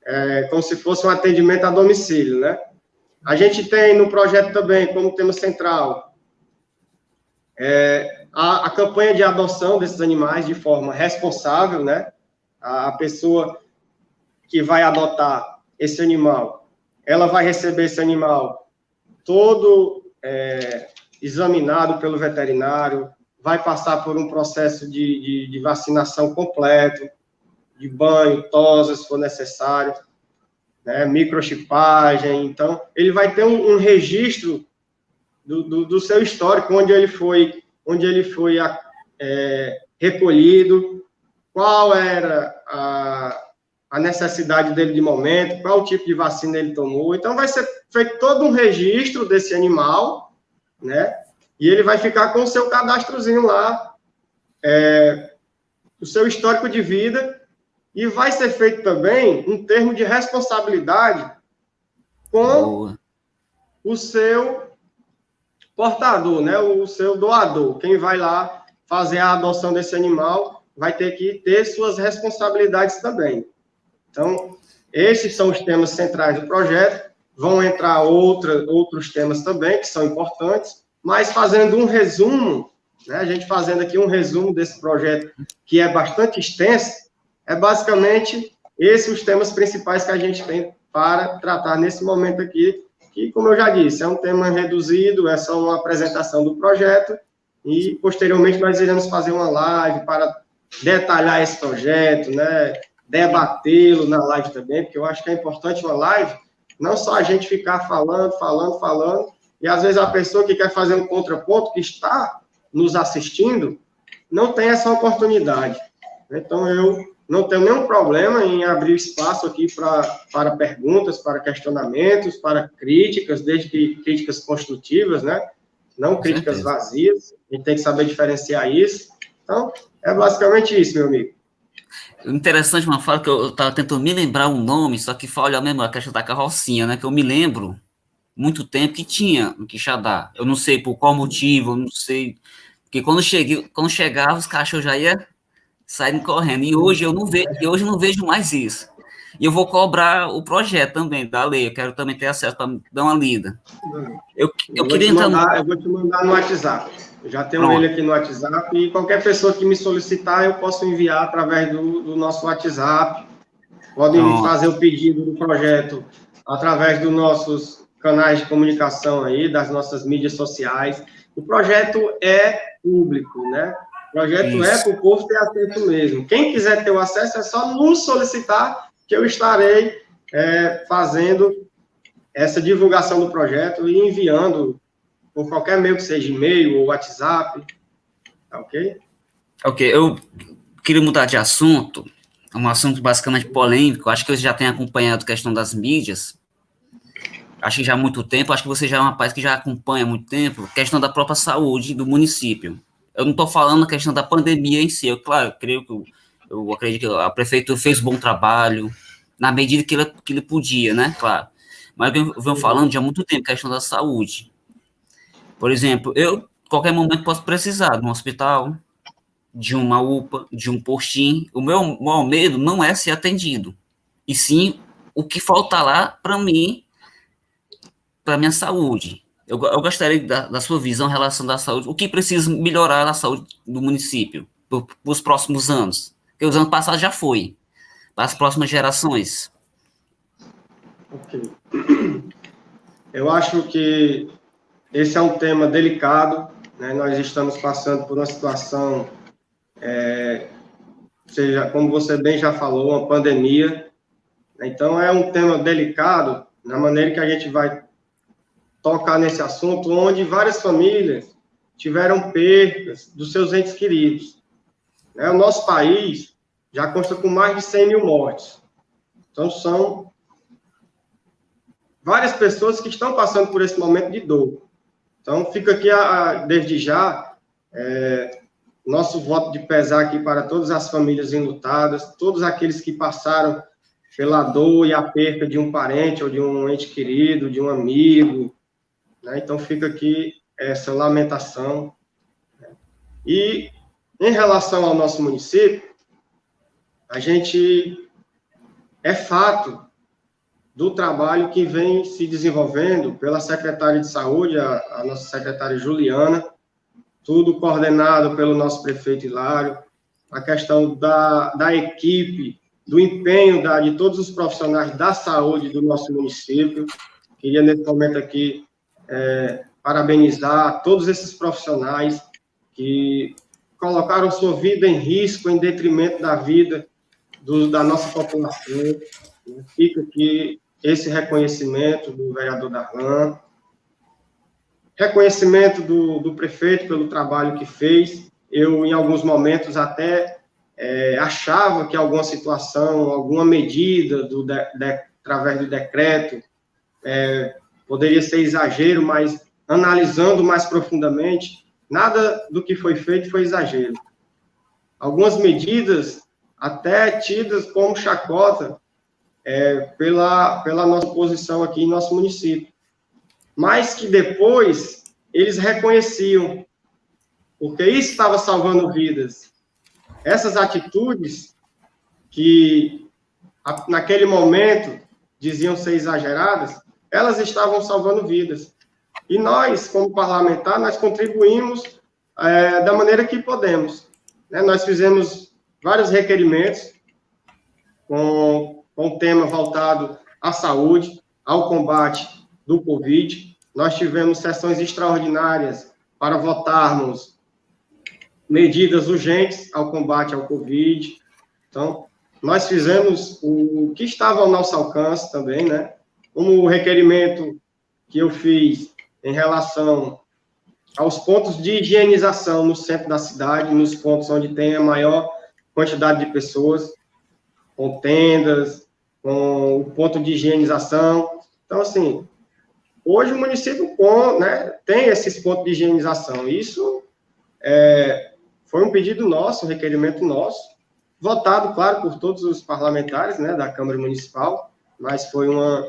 é, 0.04 0.42
como 0.50 0.62
se 0.62 0.74
fosse 0.74 1.06
um 1.06 1.10
atendimento 1.10 1.64
a 1.64 1.70
domicílio, 1.70 2.40
né? 2.40 2.58
A 3.24 3.36
gente 3.36 3.68
tem 3.68 3.96
no 3.96 4.10
projeto 4.10 4.52
também, 4.52 4.92
como 4.92 5.14
tema 5.14 5.32
central, 5.32 6.14
é, 7.56 8.26
a, 8.32 8.66
a, 8.66 8.70
campanha 8.70 9.14
de 9.14 9.22
adoção 9.22 9.78
desses 9.78 10.00
animais 10.00 10.46
de 10.46 10.54
forma 10.54 10.92
responsável, 10.92 11.84
né? 11.84 12.12
A, 12.64 12.92
pessoa 12.92 13.60
que 14.48 14.62
vai 14.62 14.82
adotar 14.82 15.60
esse 15.78 16.00
animal, 16.00 16.66
ela 17.04 17.26
vai 17.26 17.44
receber 17.44 17.84
esse 17.84 18.00
animal 18.00 18.70
todo 19.24 20.10
é, 20.22 20.88
examinado 21.20 21.98
pelo 22.00 22.16
veterinário, 22.16 23.10
vai 23.42 23.62
passar 23.62 24.02
por 24.02 24.16
um 24.16 24.28
processo 24.28 24.90
de, 24.90 25.20
de, 25.20 25.50
de 25.50 25.58
vacinação 25.60 26.34
completo, 26.34 27.06
de 27.78 27.88
banho, 27.88 28.48
tosa, 28.50 28.96
se 28.96 29.06
for 29.06 29.18
necessário, 29.18 29.94
né, 30.84 31.04
microchipagem. 31.04 32.46
Então, 32.46 32.80
ele 32.96 33.12
vai 33.12 33.34
ter 33.34 33.44
um, 33.44 33.74
um 33.74 33.76
registro 33.76 34.64
do, 35.44 35.62
do, 35.62 35.84
do, 35.84 36.00
seu 36.00 36.22
histórico, 36.22 36.74
onde 36.74 36.92
ele 36.92 37.08
foi, 37.08 37.62
onde 37.84 38.06
ele 38.06 38.24
foi 38.24 38.56
é, 39.18 39.78
recolhido, 40.00 41.03
qual 41.54 41.94
era 41.94 42.52
a, 42.66 43.40
a 43.88 44.00
necessidade 44.00 44.74
dele 44.74 44.92
de 44.92 45.00
momento, 45.00 45.62
qual 45.62 45.84
tipo 45.84 46.04
de 46.04 46.12
vacina 46.12 46.58
ele 46.58 46.74
tomou. 46.74 47.14
Então, 47.14 47.36
vai 47.36 47.46
ser 47.46 47.64
feito 47.90 48.18
todo 48.18 48.44
um 48.44 48.50
registro 48.50 49.26
desse 49.26 49.54
animal, 49.54 50.34
né? 50.82 51.16
E 51.58 51.68
ele 51.68 51.84
vai 51.84 51.96
ficar 51.96 52.32
com 52.32 52.42
o 52.42 52.46
seu 52.46 52.68
cadastrozinho 52.68 53.46
lá, 53.46 53.94
é, 54.64 55.32
o 56.00 56.04
seu 56.04 56.26
histórico 56.26 56.68
de 56.68 56.82
vida, 56.82 57.40
e 57.94 58.08
vai 58.08 58.32
ser 58.32 58.50
feito 58.50 58.82
também 58.82 59.48
um 59.48 59.64
termo 59.64 59.94
de 59.94 60.02
responsabilidade 60.02 61.32
com 62.32 62.62
Boa. 62.64 62.98
o 63.84 63.96
seu 63.96 64.72
portador, 65.76 66.40
né? 66.42 66.58
O 66.58 66.84
seu 66.88 67.16
doador. 67.16 67.78
Quem 67.78 67.96
vai 67.96 68.16
lá 68.16 68.64
fazer 68.88 69.18
a 69.18 69.34
adoção 69.34 69.72
desse 69.72 69.94
animal 69.94 70.63
vai 70.76 70.96
ter 70.96 71.12
que 71.12 71.34
ter 71.44 71.64
suas 71.64 71.98
responsabilidades 71.98 73.00
também. 73.00 73.46
Então, 74.10 74.56
esses 74.92 75.34
são 75.34 75.50
os 75.50 75.60
temas 75.60 75.90
centrais 75.90 76.40
do 76.40 76.46
projeto 76.46 77.14
vão 77.36 77.62
entrar 77.62 78.02
outra, 78.02 78.64
outros 78.68 79.12
temas 79.12 79.42
também, 79.42 79.78
que 79.78 79.86
são 79.86 80.06
importantes, 80.06 80.84
mas 81.02 81.32
fazendo 81.32 81.76
um 81.76 81.84
resumo, 81.84 82.70
né, 83.06 83.16
a 83.16 83.24
gente 83.24 83.46
fazendo 83.46 83.82
aqui 83.82 83.98
um 83.98 84.06
resumo 84.06 84.54
desse 84.54 84.80
projeto, 84.80 85.30
que 85.66 85.80
é 85.80 85.92
bastante 85.92 86.40
extenso, 86.40 86.92
é 87.46 87.54
basicamente 87.54 88.56
esses 88.78 89.12
os 89.12 89.22
temas 89.22 89.52
principais 89.52 90.04
que 90.04 90.10
a 90.10 90.16
gente 90.16 90.44
tem 90.44 90.74
para 90.92 91.38
tratar 91.38 91.76
nesse 91.76 92.04
momento 92.04 92.40
aqui, 92.40 92.84
que, 93.12 93.30
como 93.32 93.48
eu 93.48 93.56
já 93.56 93.70
disse, 93.70 94.02
é 94.02 94.08
um 94.08 94.16
tema 94.16 94.48
reduzido, 94.50 95.28
é 95.28 95.36
só 95.36 95.60
uma 95.60 95.76
apresentação 95.76 96.44
do 96.44 96.56
projeto, 96.56 97.16
e 97.64 97.96
posteriormente 97.96 98.58
nós 98.58 98.80
iremos 98.80 99.08
fazer 99.08 99.32
uma 99.32 99.50
live 99.50 100.04
para 100.04 100.43
detalhar 100.82 101.42
esse 101.42 101.58
projeto, 101.58 102.30
né, 102.30 102.74
debatê-lo 103.08 104.06
na 104.06 104.22
live 104.24 104.50
também, 104.50 104.84
porque 104.84 104.98
eu 104.98 105.04
acho 105.04 105.22
que 105.22 105.30
é 105.30 105.34
importante 105.34 105.84
uma 105.84 105.94
live, 105.94 106.34
não 106.80 106.96
só 106.96 107.14
a 107.14 107.22
gente 107.22 107.46
ficar 107.46 107.86
falando, 107.86 108.32
falando, 108.38 108.78
falando, 108.80 109.32
e 109.60 109.68
às 109.68 109.82
vezes 109.82 109.98
a 109.98 110.10
pessoa 110.10 110.44
que 110.44 110.54
quer 110.54 110.70
fazer 110.70 110.94
um 110.94 111.06
contraponto, 111.06 111.72
que 111.72 111.80
está 111.80 112.40
nos 112.72 112.96
assistindo, 112.96 113.78
não 114.30 114.52
tem 114.52 114.68
essa 114.68 114.90
oportunidade. 114.90 115.78
Então, 116.30 116.68
eu 116.68 117.14
não 117.28 117.44
tenho 117.44 117.62
nenhum 117.62 117.86
problema 117.86 118.44
em 118.44 118.64
abrir 118.64 118.94
espaço 118.94 119.46
aqui 119.46 119.72
pra, 119.74 120.02
para 120.32 120.56
perguntas, 120.56 121.18
para 121.18 121.40
questionamentos, 121.40 122.36
para 122.36 122.68
críticas, 122.68 123.40
desde 123.40 123.70
que 123.70 124.02
críticas 124.02 124.40
construtivas, 124.40 125.22
né? 125.22 125.40
Não 125.96 126.20
críticas 126.20 126.60
vazias. 126.60 127.32
A 127.50 127.54
gente 127.54 127.64
tem 127.64 127.76
que 127.76 127.80
saber 127.80 128.04
diferenciar 128.04 128.68
isso. 128.70 129.08
Então, 129.42 129.72
é 130.04 130.14
basicamente 130.14 130.80
isso, 130.80 130.94
meu 130.94 131.06
amigo. 131.06 131.34
Interessante 132.26 132.86
uma 132.86 133.00
fala 133.00 133.20
que 133.20 133.28
eu 133.28 133.48
estava 133.48 133.72
tentando 133.72 134.02
me 134.02 134.12
lembrar 134.12 134.48
um 134.48 134.62
nome, 134.62 134.98
só 134.98 135.12
que 135.12 135.28
olha 135.36 135.60
mesmo 135.60 135.82
a 135.82 135.88
questão 135.88 136.12
da 136.12 136.22
carrocinha, 136.22 136.86
né? 136.86 136.96
Que 136.96 137.04
eu 137.04 137.10
me 137.10 137.22
lembro 137.22 137.78
muito 138.36 138.64
tempo 138.64 138.94
que 138.94 139.04
tinha 139.04 139.54
no 139.58 139.66
Quixadá. 139.66 140.30
Eu 140.34 140.44
não 140.44 140.56
sei 140.56 140.80
por 140.80 140.96
qual 140.96 141.14
motivo, 141.14 141.72
eu 141.72 141.76
não 141.76 141.90
sei. 141.90 142.36
Porque 142.84 143.02
quando, 143.02 143.22
cheguei, 143.22 143.68
quando 143.72 143.90
chegava, 143.90 144.38
os 144.38 144.46
cachorros 144.46 144.84
já 144.84 144.96
iam 144.96 145.18
saindo 145.86 146.22
correndo. 146.22 146.64
E 146.64 146.74
hoje 146.74 147.04
eu 147.04 147.12
não 147.12 147.26
vejo, 147.26 147.48
hoje 147.66 147.84
eu 147.84 147.90
não 147.90 147.98
vejo 147.98 148.24
mais 148.24 148.52
isso. 148.52 148.88
E 149.38 149.44
eu 149.44 149.52
vou 149.52 149.66
cobrar 149.66 150.28
o 150.28 150.42
projeto 150.42 150.94
também 150.94 151.28
da 151.28 151.44
lei. 151.44 151.66
Eu 151.66 151.74
quero 151.74 151.92
também 151.92 152.16
ter 152.16 152.26
acesso 152.26 152.56
para 152.56 152.78
dar 152.92 153.04
uma 153.04 153.14
lida. 153.14 153.60
Eu, 154.36 154.46
eu, 154.46 154.52
eu 154.76 154.86
queria 154.86 155.08
entrar. 155.08 155.28
No... 155.28 155.38
Eu 155.38 155.64
vou 155.64 155.76
te 155.76 155.88
mandar 155.88 156.24
no 156.24 156.32
WhatsApp. 156.32 156.90
Já 157.26 157.44
tenho 157.44 157.62
Pronto. 157.64 157.78
ele 157.82 157.92
aqui 157.92 158.02
no 158.02 158.10
WhatsApp 158.10 158.76
e 158.76 158.90
qualquer 158.90 159.22
pessoa 159.22 159.52
que 159.52 159.64
me 159.64 159.74
solicitar, 159.74 160.44
eu 160.44 160.54
posso 160.54 160.84
enviar 160.84 161.24
através 161.24 161.70
do, 161.70 162.02
do 162.02 162.16
nosso 162.16 162.46
WhatsApp. 162.46 163.26
Podem 163.94 164.20
Pronto. 164.20 164.42
fazer 164.42 164.68
o 164.68 164.78
pedido 164.78 165.24
do 165.24 165.34
projeto 165.34 166.04
através 166.46 167.00
dos 167.00 167.10
nossos 167.10 167.84
canais 168.00 168.40
de 168.40 168.46
comunicação 168.46 169.24
aí, 169.24 169.50
das 169.50 169.70
nossas 169.70 170.04
mídias 170.04 170.34
sociais. 170.34 171.02
O 171.34 171.42
projeto 171.42 171.98
é 172.22 172.60
público, 172.82 173.40
né? 173.50 173.74
O 174.10 174.12
projeto 174.12 174.44
é 174.44 174.48
Isso. 174.48 174.64
é 174.64 174.82
para 174.82 174.92
o 174.92 175.00
povo 175.00 175.26
ter 175.26 175.36
acesso 175.38 175.86
mesmo. 175.86 176.26
Quem 176.26 176.52
quiser 176.52 176.84
ter 176.84 176.90
o 176.90 176.98
acesso 176.98 177.38
é 177.38 177.42
só 177.42 177.74
nos 177.74 178.04
solicitar 178.04 178.90
que 179.08 179.16
eu 179.16 179.24
estarei 179.24 180.02
é, 180.32 180.84
fazendo 180.86 181.50
essa 182.34 182.60
divulgação 182.60 183.20
do 183.20 183.30
projeto 183.30 183.88
e 183.88 183.98
enviando 183.98 184.78
por 185.34 185.48
qualquer 185.48 185.80
meio 185.80 185.96
que 185.96 186.02
seja 186.02 186.32
e-mail 186.32 186.78
ou 186.78 186.86
WhatsApp, 186.86 187.60
tá 188.48 188.60
ok? 188.60 188.96
Ok, 189.64 189.94
eu 189.94 190.18
queria 190.82 191.02
mudar 191.02 191.26
de 191.26 191.36
assunto, 191.36 192.04
um 192.54 192.68
assunto 192.68 193.02
basicamente 193.02 193.46
polêmico, 193.46 194.08
acho 194.08 194.24
que 194.24 194.34
você 194.34 194.42
já 194.42 194.54
tem 194.54 194.68
acompanhado 194.68 195.24
a 195.24 195.26
questão 195.26 195.52
das 195.52 195.74
mídias, 195.74 196.38
acho 197.60 197.78
que 197.78 197.84
já 197.84 197.94
há 197.94 197.96
muito 197.96 198.22
tempo, 198.22 198.52
acho 198.52 198.62
que 198.62 198.68
você 198.68 198.86
já 198.86 198.98
é 198.98 199.00
um 199.00 199.04
rapaz 199.04 199.32
que 199.32 199.40
já 199.40 199.54
acompanha 199.54 200.04
há 200.04 200.06
muito 200.06 200.26
tempo, 200.26 200.68
questão 200.72 201.00
da 201.00 201.08
própria 201.08 201.34
saúde 201.34 201.94
do 201.94 202.06
município. 202.06 202.78
Eu 203.14 203.24
não 203.24 203.32
estou 203.32 203.46
falando 203.46 203.84
a 203.84 203.88
questão 203.88 204.12
da 204.12 204.22
pandemia 204.22 204.80
em 204.80 204.88
si, 204.88 205.08
eu, 205.08 205.18
claro, 205.20 205.54
creio 205.58 205.84
que, 205.84 205.92
eu, 205.92 206.04
eu 206.50 206.72
acredito 206.72 207.00
que 207.00 207.06
a 207.06 207.30
prefeitura 207.30 207.78
fez 207.78 207.98
bom 208.00 208.16
trabalho, 208.16 208.90
na 209.38 209.50
medida 209.50 209.82
que 209.82 209.94
ele, 209.94 210.12
que 210.24 210.32
ele 210.32 210.42
podia, 210.42 210.94
né, 210.94 211.16
claro. 211.18 211.48
Mas 211.96 212.14
eu 212.14 212.34
venho 212.40 212.56
falando 212.56 212.92
já 212.92 212.98
há 212.98 213.02
muito 213.02 213.24
tempo, 213.24 213.44
questão 213.44 213.70
da 213.70 213.80
saúde. 213.80 214.52
Por 215.58 215.70
exemplo, 215.70 216.12
eu, 216.16 216.48
qualquer 216.68 216.92
momento, 216.92 217.24
posso 217.24 217.42
precisar 217.42 217.96
de 217.96 218.06
um 218.06 218.10
hospital, 218.10 218.76
de 219.54 219.76
uma 219.76 220.00
UPA, 220.00 220.46
de 220.52 220.70
um 220.70 220.80
postinho. 220.80 221.46
O 221.54 221.60
meu 221.60 221.98
maior 222.00 222.24
medo 222.24 222.58
não 222.58 222.82
é 222.82 222.94
ser 222.94 223.12
atendido, 223.12 223.74
e 224.26 224.34
sim 224.34 224.80
o 225.14 225.22
que 225.22 225.38
falta 225.38 225.80
lá 225.80 226.08
para 226.08 226.36
mim, 226.36 226.84
para 228.24 228.36
minha 228.36 228.50
saúde. 228.50 229.22
Eu, 229.46 229.62
eu 229.62 229.80
gostaria 229.80 230.20
da, 230.26 230.48
da, 230.48 230.60
sua 230.60 230.80
visão 230.80 231.06
em 231.06 231.12
relação 231.12 231.48
à 231.50 231.58
saúde. 231.58 231.88
O 231.88 231.94
que 231.94 232.08
precisa 232.08 232.50
melhorar 232.50 233.04
na 233.04 233.12
saúde 233.12 233.44
do 233.66 233.80
município 233.80 234.48
para 234.68 234.84
os 235.04 235.20
próximos 235.20 235.70
anos? 235.70 236.14
Porque 236.32 236.46
os 236.46 236.56
anos 236.56 236.70
passados 236.70 237.00
já 237.00 237.10
foi. 237.10 237.54
Para 238.14 238.24
as 238.24 238.34
próximas 238.34 238.70
gerações. 238.70 239.52
Ok. 241.12 241.50
Eu 243.12 243.30
acho 243.30 243.62
que 243.64 244.28
esse 244.94 245.18
é 245.18 245.20
um 245.20 245.36
tema 245.36 245.66
delicado. 245.66 246.48
Né? 246.78 246.94
Nós 246.94 247.18
estamos 247.18 247.58
passando 247.58 248.06
por 248.06 248.16
uma 248.16 248.24
situação, 248.24 249.08
é, 249.80 250.46
seja, 251.26 251.68
como 251.70 251.90
você 251.90 252.16
bem 252.16 252.38
já 252.38 252.52
falou, 252.52 252.90
uma 252.90 253.08
pandemia. 253.08 253.90
Então, 254.62 255.02
é 255.02 255.10
um 255.10 255.32
tema 255.32 255.58
delicado 255.58 256.46
na 256.64 256.78
maneira 256.78 257.10
que 257.10 257.18
a 257.18 257.28
gente 257.28 257.48
vai 257.48 257.82
tocar 258.80 259.18
nesse 259.18 259.42
assunto, 259.42 259.90
onde 259.90 260.22
várias 260.22 260.62
famílias 260.62 261.36
tiveram 261.76 262.30
percas 262.30 263.08
dos 263.08 263.32
seus 263.32 263.52
entes 263.52 263.72
queridos. 263.72 264.40
Né? 265.12 265.28
O 265.28 265.36
nosso 265.36 265.66
país 265.66 266.36
já 266.72 266.86
consta 266.86 267.16
com 267.16 267.28
mais 267.28 267.56
de 267.56 267.62
100 267.62 267.88
mil 267.88 268.06
mortes. 268.06 268.62
Então, 269.32 269.50
são 269.50 270.12
várias 272.00 272.34
pessoas 272.34 272.80
que 272.80 272.88
estão 272.88 273.14
passando 273.14 273.50
por 273.50 273.60
esse 273.60 273.76
momento 273.76 274.12
de 274.12 274.20
dor. 274.20 274.63
Então, 275.24 275.50
fica 275.50 275.72
aqui, 275.72 275.90
a, 275.90 276.44
desde 276.44 276.76
já, 276.76 277.34
é, 277.72 278.42
nosso 278.86 279.18
voto 279.20 279.52
de 279.52 279.60
pesar 279.60 280.04
aqui 280.04 280.18
para 280.18 280.42
todas 280.42 280.70
as 280.70 280.90
famílias 280.90 281.32
enlutadas, 281.32 282.14
todos 282.16 282.42
aqueles 282.42 282.82
que 282.82 282.92
passaram 282.92 283.62
pela 284.14 284.42
dor 284.42 284.86
e 284.86 284.92
a 284.92 285.00
perca 285.00 285.46
de 285.46 285.58
um 285.58 285.72
parente 285.72 286.22
ou 286.22 286.28
de 286.28 286.38
um 286.38 286.68
ente 286.68 286.88
querido, 286.88 287.50
de 287.50 287.58
um 287.58 287.70
amigo. 287.70 288.54
Né? 289.22 289.38
Então, 289.38 289.58
fica 289.58 289.86
aqui 289.86 290.34
essa 290.60 290.92
lamentação. 290.92 291.94
E, 293.26 293.70
em 294.20 294.30
relação 294.30 294.84
ao 294.84 294.94
nosso 294.94 295.22
município, 295.22 295.82
a 297.08 297.18
gente 297.18 298.10
é 299.02 299.14
fato 299.14 299.82
do 300.74 300.90
trabalho 300.90 301.50
que 301.50 301.64
vem 301.64 302.04
se 302.04 302.26
desenvolvendo 302.26 303.14
pela 303.14 303.38
secretária 303.38 304.00
de 304.00 304.08
saúde, 304.08 304.58
a, 304.58 304.82
a 304.96 305.04
nossa 305.04 305.28
secretária 305.28 305.78
Juliana, 305.78 306.44
tudo 307.22 307.60
coordenado 307.60 308.36
pelo 308.36 308.54
nosso 308.54 308.82
prefeito 308.82 309.26
Hilário, 309.26 309.78
a 310.30 310.40
questão 310.40 310.94
da, 310.96 311.50
da 311.54 311.74
equipe, 311.74 312.58
do 312.86 312.98
empenho 312.98 313.62
da, 313.62 313.80
de 313.80 313.96
todos 313.96 314.18
os 314.18 314.30
profissionais 314.30 314.96
da 314.96 315.14
saúde 315.14 315.68
do 315.68 315.80
nosso 315.80 316.12
município. 316.12 316.86
Queria, 317.38 317.62
nesse 317.62 317.84
momento 317.84 318.18
aqui, 318.18 318.66
é, 319.08 319.64
parabenizar 319.82 320.82
todos 320.82 321.06
esses 321.06 321.32
profissionais 321.34 322.20
que 322.74 323.36
colocaram 323.78 324.30
sua 324.30 324.56
vida 324.56 324.88
em 324.88 324.98
risco 324.98 325.48
em 325.48 325.58
detrimento 325.58 326.20
da 326.20 326.34
vida 326.36 326.86
do, 327.42 327.70
da 327.70 327.84
nossa 327.84 328.08
população. 328.12 328.74
Fica 329.76 330.00
aqui 330.00 330.60
esse 330.84 331.08
reconhecimento 331.08 332.12
do 332.12 332.34
vereador 332.34 332.68
Darlan, 332.68 333.38
reconhecimento 334.94 335.80
do, 335.80 336.18
do 336.18 336.34
prefeito 336.34 336.86
pelo 336.86 337.08
trabalho 337.08 337.58
que 337.58 337.64
fez. 337.64 338.30
Eu, 338.52 338.84
em 338.84 338.92
alguns 338.92 339.24
momentos, 339.24 339.78
até 339.78 340.40
é, 340.76 341.16
achava 341.18 341.88
que 341.88 341.96
alguma 341.96 342.22
situação, 342.22 343.10
alguma 343.10 343.46
medida 343.46 344.24
do 344.24 344.44
de, 344.44 344.54
de, 344.54 345.00
através 345.24 345.58
do 345.58 345.66
decreto 345.66 346.42
é, 347.02 347.56
poderia 347.88 348.20
ser 348.20 348.40
exagero, 348.40 349.02
mas 349.02 349.42
analisando 349.66 350.44
mais 350.44 350.66
profundamente, 350.66 351.64
nada 351.90 352.46
do 352.50 352.62
que 352.62 352.76
foi 352.76 352.94
feito 352.94 353.30
foi 353.30 353.40
exagero. 353.40 353.94
Algumas 355.00 355.38
medidas 355.38 356.22
até 356.58 357.12
tidas 357.20 357.72
como 357.72 357.96
chacota 357.96 358.78
é, 359.44 359.80
pela, 359.98 360.62
pela 360.62 360.86
nossa 360.86 361.08
posição 361.08 361.62
aqui 361.62 361.82
em 361.82 361.88
nosso 361.88 362.14
município. 362.14 362.72
Mas 363.54 363.94
que 363.94 364.06
depois 364.08 365.04
eles 365.32 365.58
reconheciam, 365.58 366.64
porque 367.58 367.84
isso 367.84 368.12
estava 368.12 368.38
salvando 368.38 368.92
vidas. 368.92 369.52
Essas 370.24 370.56
atitudes 370.56 371.54
que 372.30 373.08
naquele 373.88 374.26
momento 374.26 375.02
diziam 375.38 375.76
ser 375.76 375.94
exageradas, 375.94 376.80
elas 377.10 377.38
estavam 377.38 377.80
salvando 377.82 378.26
vidas. 378.26 378.74
E 379.28 379.38
nós, 379.38 379.88
como 379.88 380.12
parlamentar, 380.12 380.78
nós 380.78 380.96
contribuímos 380.96 382.00
é, 382.38 382.82
da 382.82 382.92
maneira 382.92 383.24
que 383.24 383.42
podemos. 383.42 384.08
Né? 384.50 384.62
Nós 384.62 384.84
fizemos 384.84 385.54
vários 385.82 386.10
requerimentos 386.10 386.92
com 388.08 388.73
com 388.94 389.08
um 389.08 389.18
tema 389.18 389.46
voltado 389.46 390.18
à 390.40 390.52
saúde, 390.52 391.20
ao 391.44 391.68
combate 391.68 392.26
do 392.66 392.80
Covid. 392.80 393.56
Nós 393.74 393.96
tivemos 393.96 394.38
sessões 394.38 394.78
extraordinárias 394.78 395.92
para 396.18 396.38
votarmos 396.38 397.38
medidas 398.48 399.08
urgentes 399.08 399.74
ao 399.74 399.90
combate 399.90 400.34
ao 400.34 400.46
Covid. 400.46 401.18
Então, 401.68 402.06
nós 402.40 402.68
fizemos 402.68 403.38
o 403.42 403.92
que 403.96 404.04
estava 404.04 404.40
ao 404.40 404.48
nosso 404.48 404.76
alcance 404.76 405.32
também, 405.32 405.64
né? 405.64 405.94
Como 406.32 406.52
o 406.62 406.66
requerimento 406.66 407.58
que 408.08 408.18
eu 408.18 408.30
fiz 408.30 408.94
em 409.22 409.32
relação 409.32 410.20
aos 410.96 411.18
pontos 411.18 411.60
de 411.60 411.80
higienização 411.80 412.64
no 412.64 412.76
centro 412.76 413.08
da 413.08 413.18
cidade, 413.18 413.74
nos 413.74 413.94
pontos 413.94 414.30
onde 414.30 414.54
tem 414.54 414.76
a 414.76 414.80
maior 414.80 415.28
quantidade 415.74 416.24
de 416.24 416.32
pessoas, 416.32 416.92
com 417.76 417.98
tendas, 418.00 418.83
com 419.24 419.80
o 419.80 419.90
ponto 419.92 420.22
de 420.22 420.32
higienização. 420.32 421.40
Então, 421.64 421.80
assim, 421.80 422.28
hoje 423.02 423.32
o 423.32 423.38
município 423.38 423.96
com, 423.96 424.38
né, 424.38 424.74
tem 424.84 425.06
esses 425.06 425.40
pontos 425.40 425.64
de 425.64 425.70
higienização. 425.70 426.46
Isso 426.46 427.02
é, 427.62 428.32
foi 428.66 428.84
um 428.84 428.92
pedido 428.92 429.26
nosso, 429.26 429.64
um 429.64 429.68
requerimento 429.70 430.22
nosso, 430.22 430.74
votado, 431.18 431.74
claro, 431.74 432.02
por 432.02 432.18
todos 432.18 432.42
os 432.44 432.60
parlamentares 432.60 433.38
né, 433.38 433.54
da 433.54 433.72
Câmara 433.72 433.96
Municipal, 433.96 434.70
mas 435.00 435.30
foi 435.30 435.48
uma, 435.48 435.88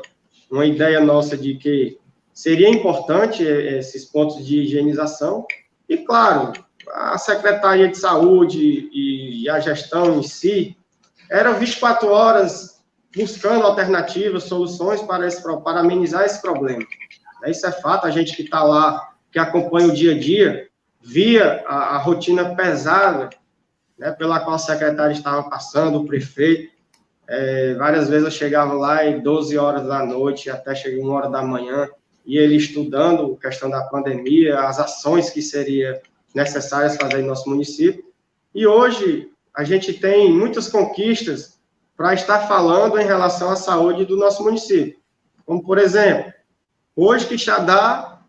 uma 0.50 0.64
ideia 0.64 0.98
nossa 1.00 1.36
de 1.36 1.56
que 1.56 1.98
seria 2.32 2.70
importante 2.70 3.42
esses 3.42 4.06
pontos 4.06 4.46
de 4.46 4.62
higienização. 4.62 5.46
E, 5.86 5.98
claro, 5.98 6.54
a 6.90 7.18
Secretaria 7.18 7.88
de 7.88 7.98
Saúde 7.98 8.88
e 8.90 9.46
a 9.50 9.60
gestão 9.60 10.18
em 10.18 10.22
si 10.22 10.74
era 11.30 11.52
24 11.52 12.08
horas 12.08 12.75
buscando 13.16 13.64
alternativas, 13.64 14.44
soluções 14.44 15.00
para, 15.02 15.26
esse, 15.26 15.42
para 15.42 15.80
amenizar 15.80 16.24
esse 16.24 16.40
problema. 16.40 16.84
Isso 17.46 17.66
é 17.66 17.72
fato, 17.72 18.06
a 18.06 18.10
gente 18.10 18.36
que 18.36 18.42
está 18.42 18.62
lá, 18.62 19.14
que 19.32 19.38
acompanha 19.38 19.88
o 19.88 19.94
dia 19.94 20.12
a 20.12 20.18
dia, 20.18 20.68
via 21.00 21.64
a, 21.66 21.96
a 21.96 21.98
rotina 21.98 22.54
pesada 22.54 23.30
né, 23.98 24.10
pela 24.10 24.40
qual 24.40 24.56
o 24.56 24.58
secretário 24.58 25.12
estava 25.12 25.48
passando, 25.48 26.00
o 26.00 26.06
prefeito. 26.06 26.74
É, 27.28 27.74
várias 27.74 28.08
vezes 28.08 28.24
eu 28.24 28.30
chegava 28.30 28.74
lá 28.74 29.04
em 29.04 29.20
12 29.20 29.56
horas 29.56 29.86
da 29.86 30.04
noite, 30.04 30.50
até 30.50 30.74
cheguei 30.74 31.00
uma 31.00 31.14
hora 31.14 31.30
da 31.30 31.42
manhã, 31.42 31.88
e 32.24 32.36
ele 32.36 32.56
estudando 32.56 33.36
a 33.38 33.40
questão 33.40 33.70
da 33.70 33.82
pandemia, 33.84 34.60
as 34.60 34.78
ações 34.78 35.30
que 35.30 35.40
seriam 35.40 35.98
necessárias 36.34 36.96
fazer 36.96 37.20
em 37.20 37.26
nosso 37.26 37.48
município. 37.48 38.04
E 38.54 38.66
hoje 38.66 39.30
a 39.54 39.64
gente 39.64 39.94
tem 39.94 40.30
muitas 40.32 40.68
conquistas 40.68 41.55
para 41.96 42.14
estar 42.14 42.46
falando 42.46 42.98
em 42.98 43.06
relação 43.06 43.50
à 43.50 43.56
saúde 43.56 44.04
do 44.04 44.16
nosso 44.16 44.44
município. 44.44 44.98
Como, 45.44 45.62
por 45.62 45.78
exemplo, 45.78 46.32
hoje 46.94 47.26
Quixadá, 47.26 48.20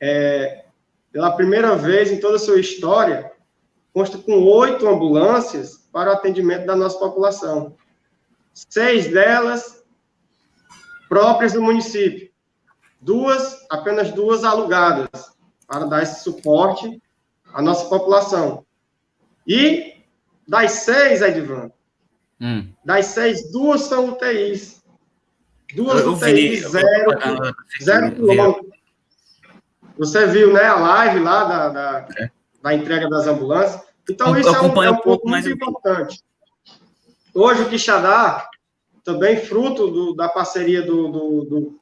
é, 0.00 0.64
pela 1.12 1.30
primeira 1.32 1.76
vez 1.76 2.10
em 2.10 2.18
toda 2.18 2.36
a 2.36 2.40
sua 2.40 2.58
história, 2.58 3.30
consta 3.92 4.18
com 4.18 4.42
oito 4.42 4.88
ambulâncias 4.88 5.88
para 5.92 6.10
o 6.10 6.14
atendimento 6.14 6.66
da 6.66 6.74
nossa 6.74 6.98
população. 6.98 7.76
Seis 8.52 9.08
delas 9.08 9.84
próprias 11.08 11.52
do 11.52 11.62
município. 11.62 12.30
Duas, 13.00 13.66
apenas 13.70 14.12
duas 14.12 14.44
alugadas, 14.44 15.10
para 15.66 15.84
dar 15.84 16.02
esse 16.02 16.22
suporte 16.22 17.02
à 17.52 17.60
nossa 17.60 17.86
população. 17.88 18.64
E 19.46 20.02
das 20.46 20.72
seis, 20.72 21.20
Edvan, 21.20 21.70
Hum. 22.42 22.72
Das 22.84 23.06
seis, 23.06 23.52
duas 23.52 23.82
são 23.82 24.08
UTIs. 24.08 24.82
Duas 25.74 26.00
eu, 26.00 26.12
UTIs, 26.12 26.34
vi, 26.34 26.56
zero, 26.60 27.10
zero 27.80 28.12
quilômetro. 28.16 28.72
Você 29.96 30.26
viu, 30.26 30.52
né, 30.52 30.64
a 30.64 30.74
live 30.74 31.20
lá 31.20 31.44
da, 31.44 31.68
da, 31.68 32.08
é. 32.18 32.30
da 32.60 32.74
entrega 32.74 33.08
das 33.08 33.28
ambulâncias. 33.28 33.80
Então, 34.10 34.34
eu, 34.34 34.40
isso 34.40 34.48
é 34.48 34.60
um, 34.60 34.82
é 34.82 34.90
um 34.90 34.96
ponto 34.96 35.28
muito 35.28 35.48
importante. 35.48 36.20
Hoje, 37.32 37.62
o 37.62 37.68
Quixadá, 37.68 38.48
também 39.04 39.36
fruto 39.36 39.88
do, 39.88 40.14
da 40.14 40.28
parceria 40.28 40.82
do, 40.82 41.08
do, 41.08 41.44
do, 41.44 41.80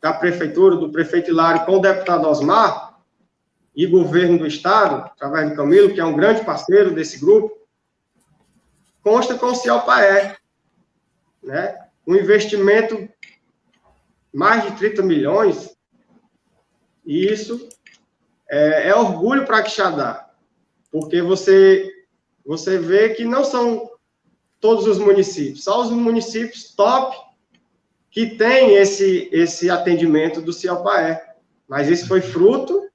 da 0.00 0.12
prefeitura, 0.12 0.76
do 0.76 0.92
prefeito 0.92 1.30
Hilário 1.30 1.64
com 1.64 1.78
o 1.78 1.80
deputado 1.80 2.28
Osmar 2.28 2.98
e 3.74 3.86
governo 3.86 4.38
do 4.38 4.46
estado, 4.46 5.06
através 5.06 5.48
do 5.48 5.56
Camilo, 5.56 5.94
que 5.94 6.00
é 6.00 6.04
um 6.04 6.14
grande 6.14 6.44
parceiro 6.44 6.94
desse 6.94 7.18
grupo, 7.18 7.61
consta 9.02 9.36
com 9.36 9.46
o 9.46 9.54
CIOPAE, 9.54 10.36
né? 11.42 11.78
Um 12.06 12.16
investimento 12.16 13.08
mais 14.32 14.64
de 14.64 14.72
30 14.78 15.02
milhões, 15.02 15.76
e 17.04 17.26
isso 17.26 17.68
é, 18.48 18.88
é 18.88 18.94
orgulho 18.94 19.44
para 19.44 19.62
Quixadá, 19.62 20.30
porque 20.90 21.20
você, 21.20 21.90
você 22.44 22.78
vê 22.78 23.10
que 23.10 23.24
não 23.24 23.44
são 23.44 23.90
todos 24.60 24.86
os 24.86 24.98
municípios, 24.98 25.64
só 25.64 25.82
os 25.82 25.90
municípios 25.90 26.72
top 26.74 27.16
que 28.12 28.36
têm 28.36 28.76
esse, 28.76 29.28
esse 29.32 29.70
atendimento 29.70 30.40
do 30.40 30.52
CIOPAE. 30.52 31.18
Mas 31.66 31.88
isso 31.88 32.06
foi 32.06 32.20
fruto 32.20 32.86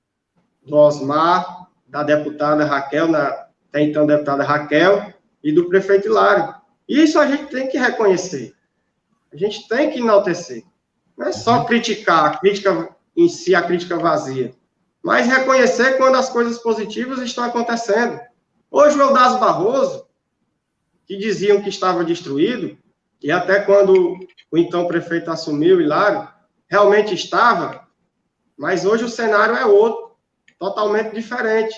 do 0.63 0.77
Osmar, 0.77 1.67
da 1.87 2.03
deputada 2.03 2.63
Raquel, 2.63 3.07
na, 3.07 3.47
até 3.69 3.81
então 3.81 4.05
deputada 4.05 4.43
Raquel, 4.43 5.13
e 5.43 5.51
do 5.51 5.67
prefeito 5.67 6.07
Hilário. 6.07 6.55
Isso 6.87 7.19
a 7.19 7.27
gente 7.27 7.45
tem 7.47 7.67
que 7.67 7.77
reconhecer. 7.77 8.53
A 9.31 9.35
gente 9.35 9.67
tem 9.67 9.91
que 9.91 9.99
enaltecer. 9.99 10.63
Não 11.17 11.27
é 11.27 11.31
só 11.31 11.63
criticar, 11.63 12.25
a 12.25 12.37
crítica 12.37 12.95
em 13.15 13.27
si, 13.27 13.55
a 13.55 13.63
crítica 13.63 13.97
vazia, 13.97 14.53
mas 15.03 15.27
reconhecer 15.27 15.97
quando 15.97 16.15
as 16.15 16.29
coisas 16.29 16.59
positivas 16.59 17.19
estão 17.19 17.43
acontecendo. 17.43 18.19
Hoje 18.69 18.97
o 18.97 19.01
Eudaz 19.01 19.39
Barroso, 19.39 20.05
que 21.05 21.17
diziam 21.17 21.61
que 21.61 21.69
estava 21.69 22.03
destruído, 22.03 22.77
e 23.21 23.31
até 23.31 23.61
quando 23.61 24.17
o 24.51 24.57
então 24.57 24.87
prefeito 24.87 25.31
assumiu, 25.31 25.81
Hilário, 25.81 26.27
realmente 26.69 27.15
estava, 27.15 27.87
mas 28.57 28.85
hoje 28.85 29.03
o 29.03 29.09
cenário 29.09 29.55
é 29.55 29.65
outro, 29.65 30.11
totalmente 30.59 31.13
diferente. 31.13 31.75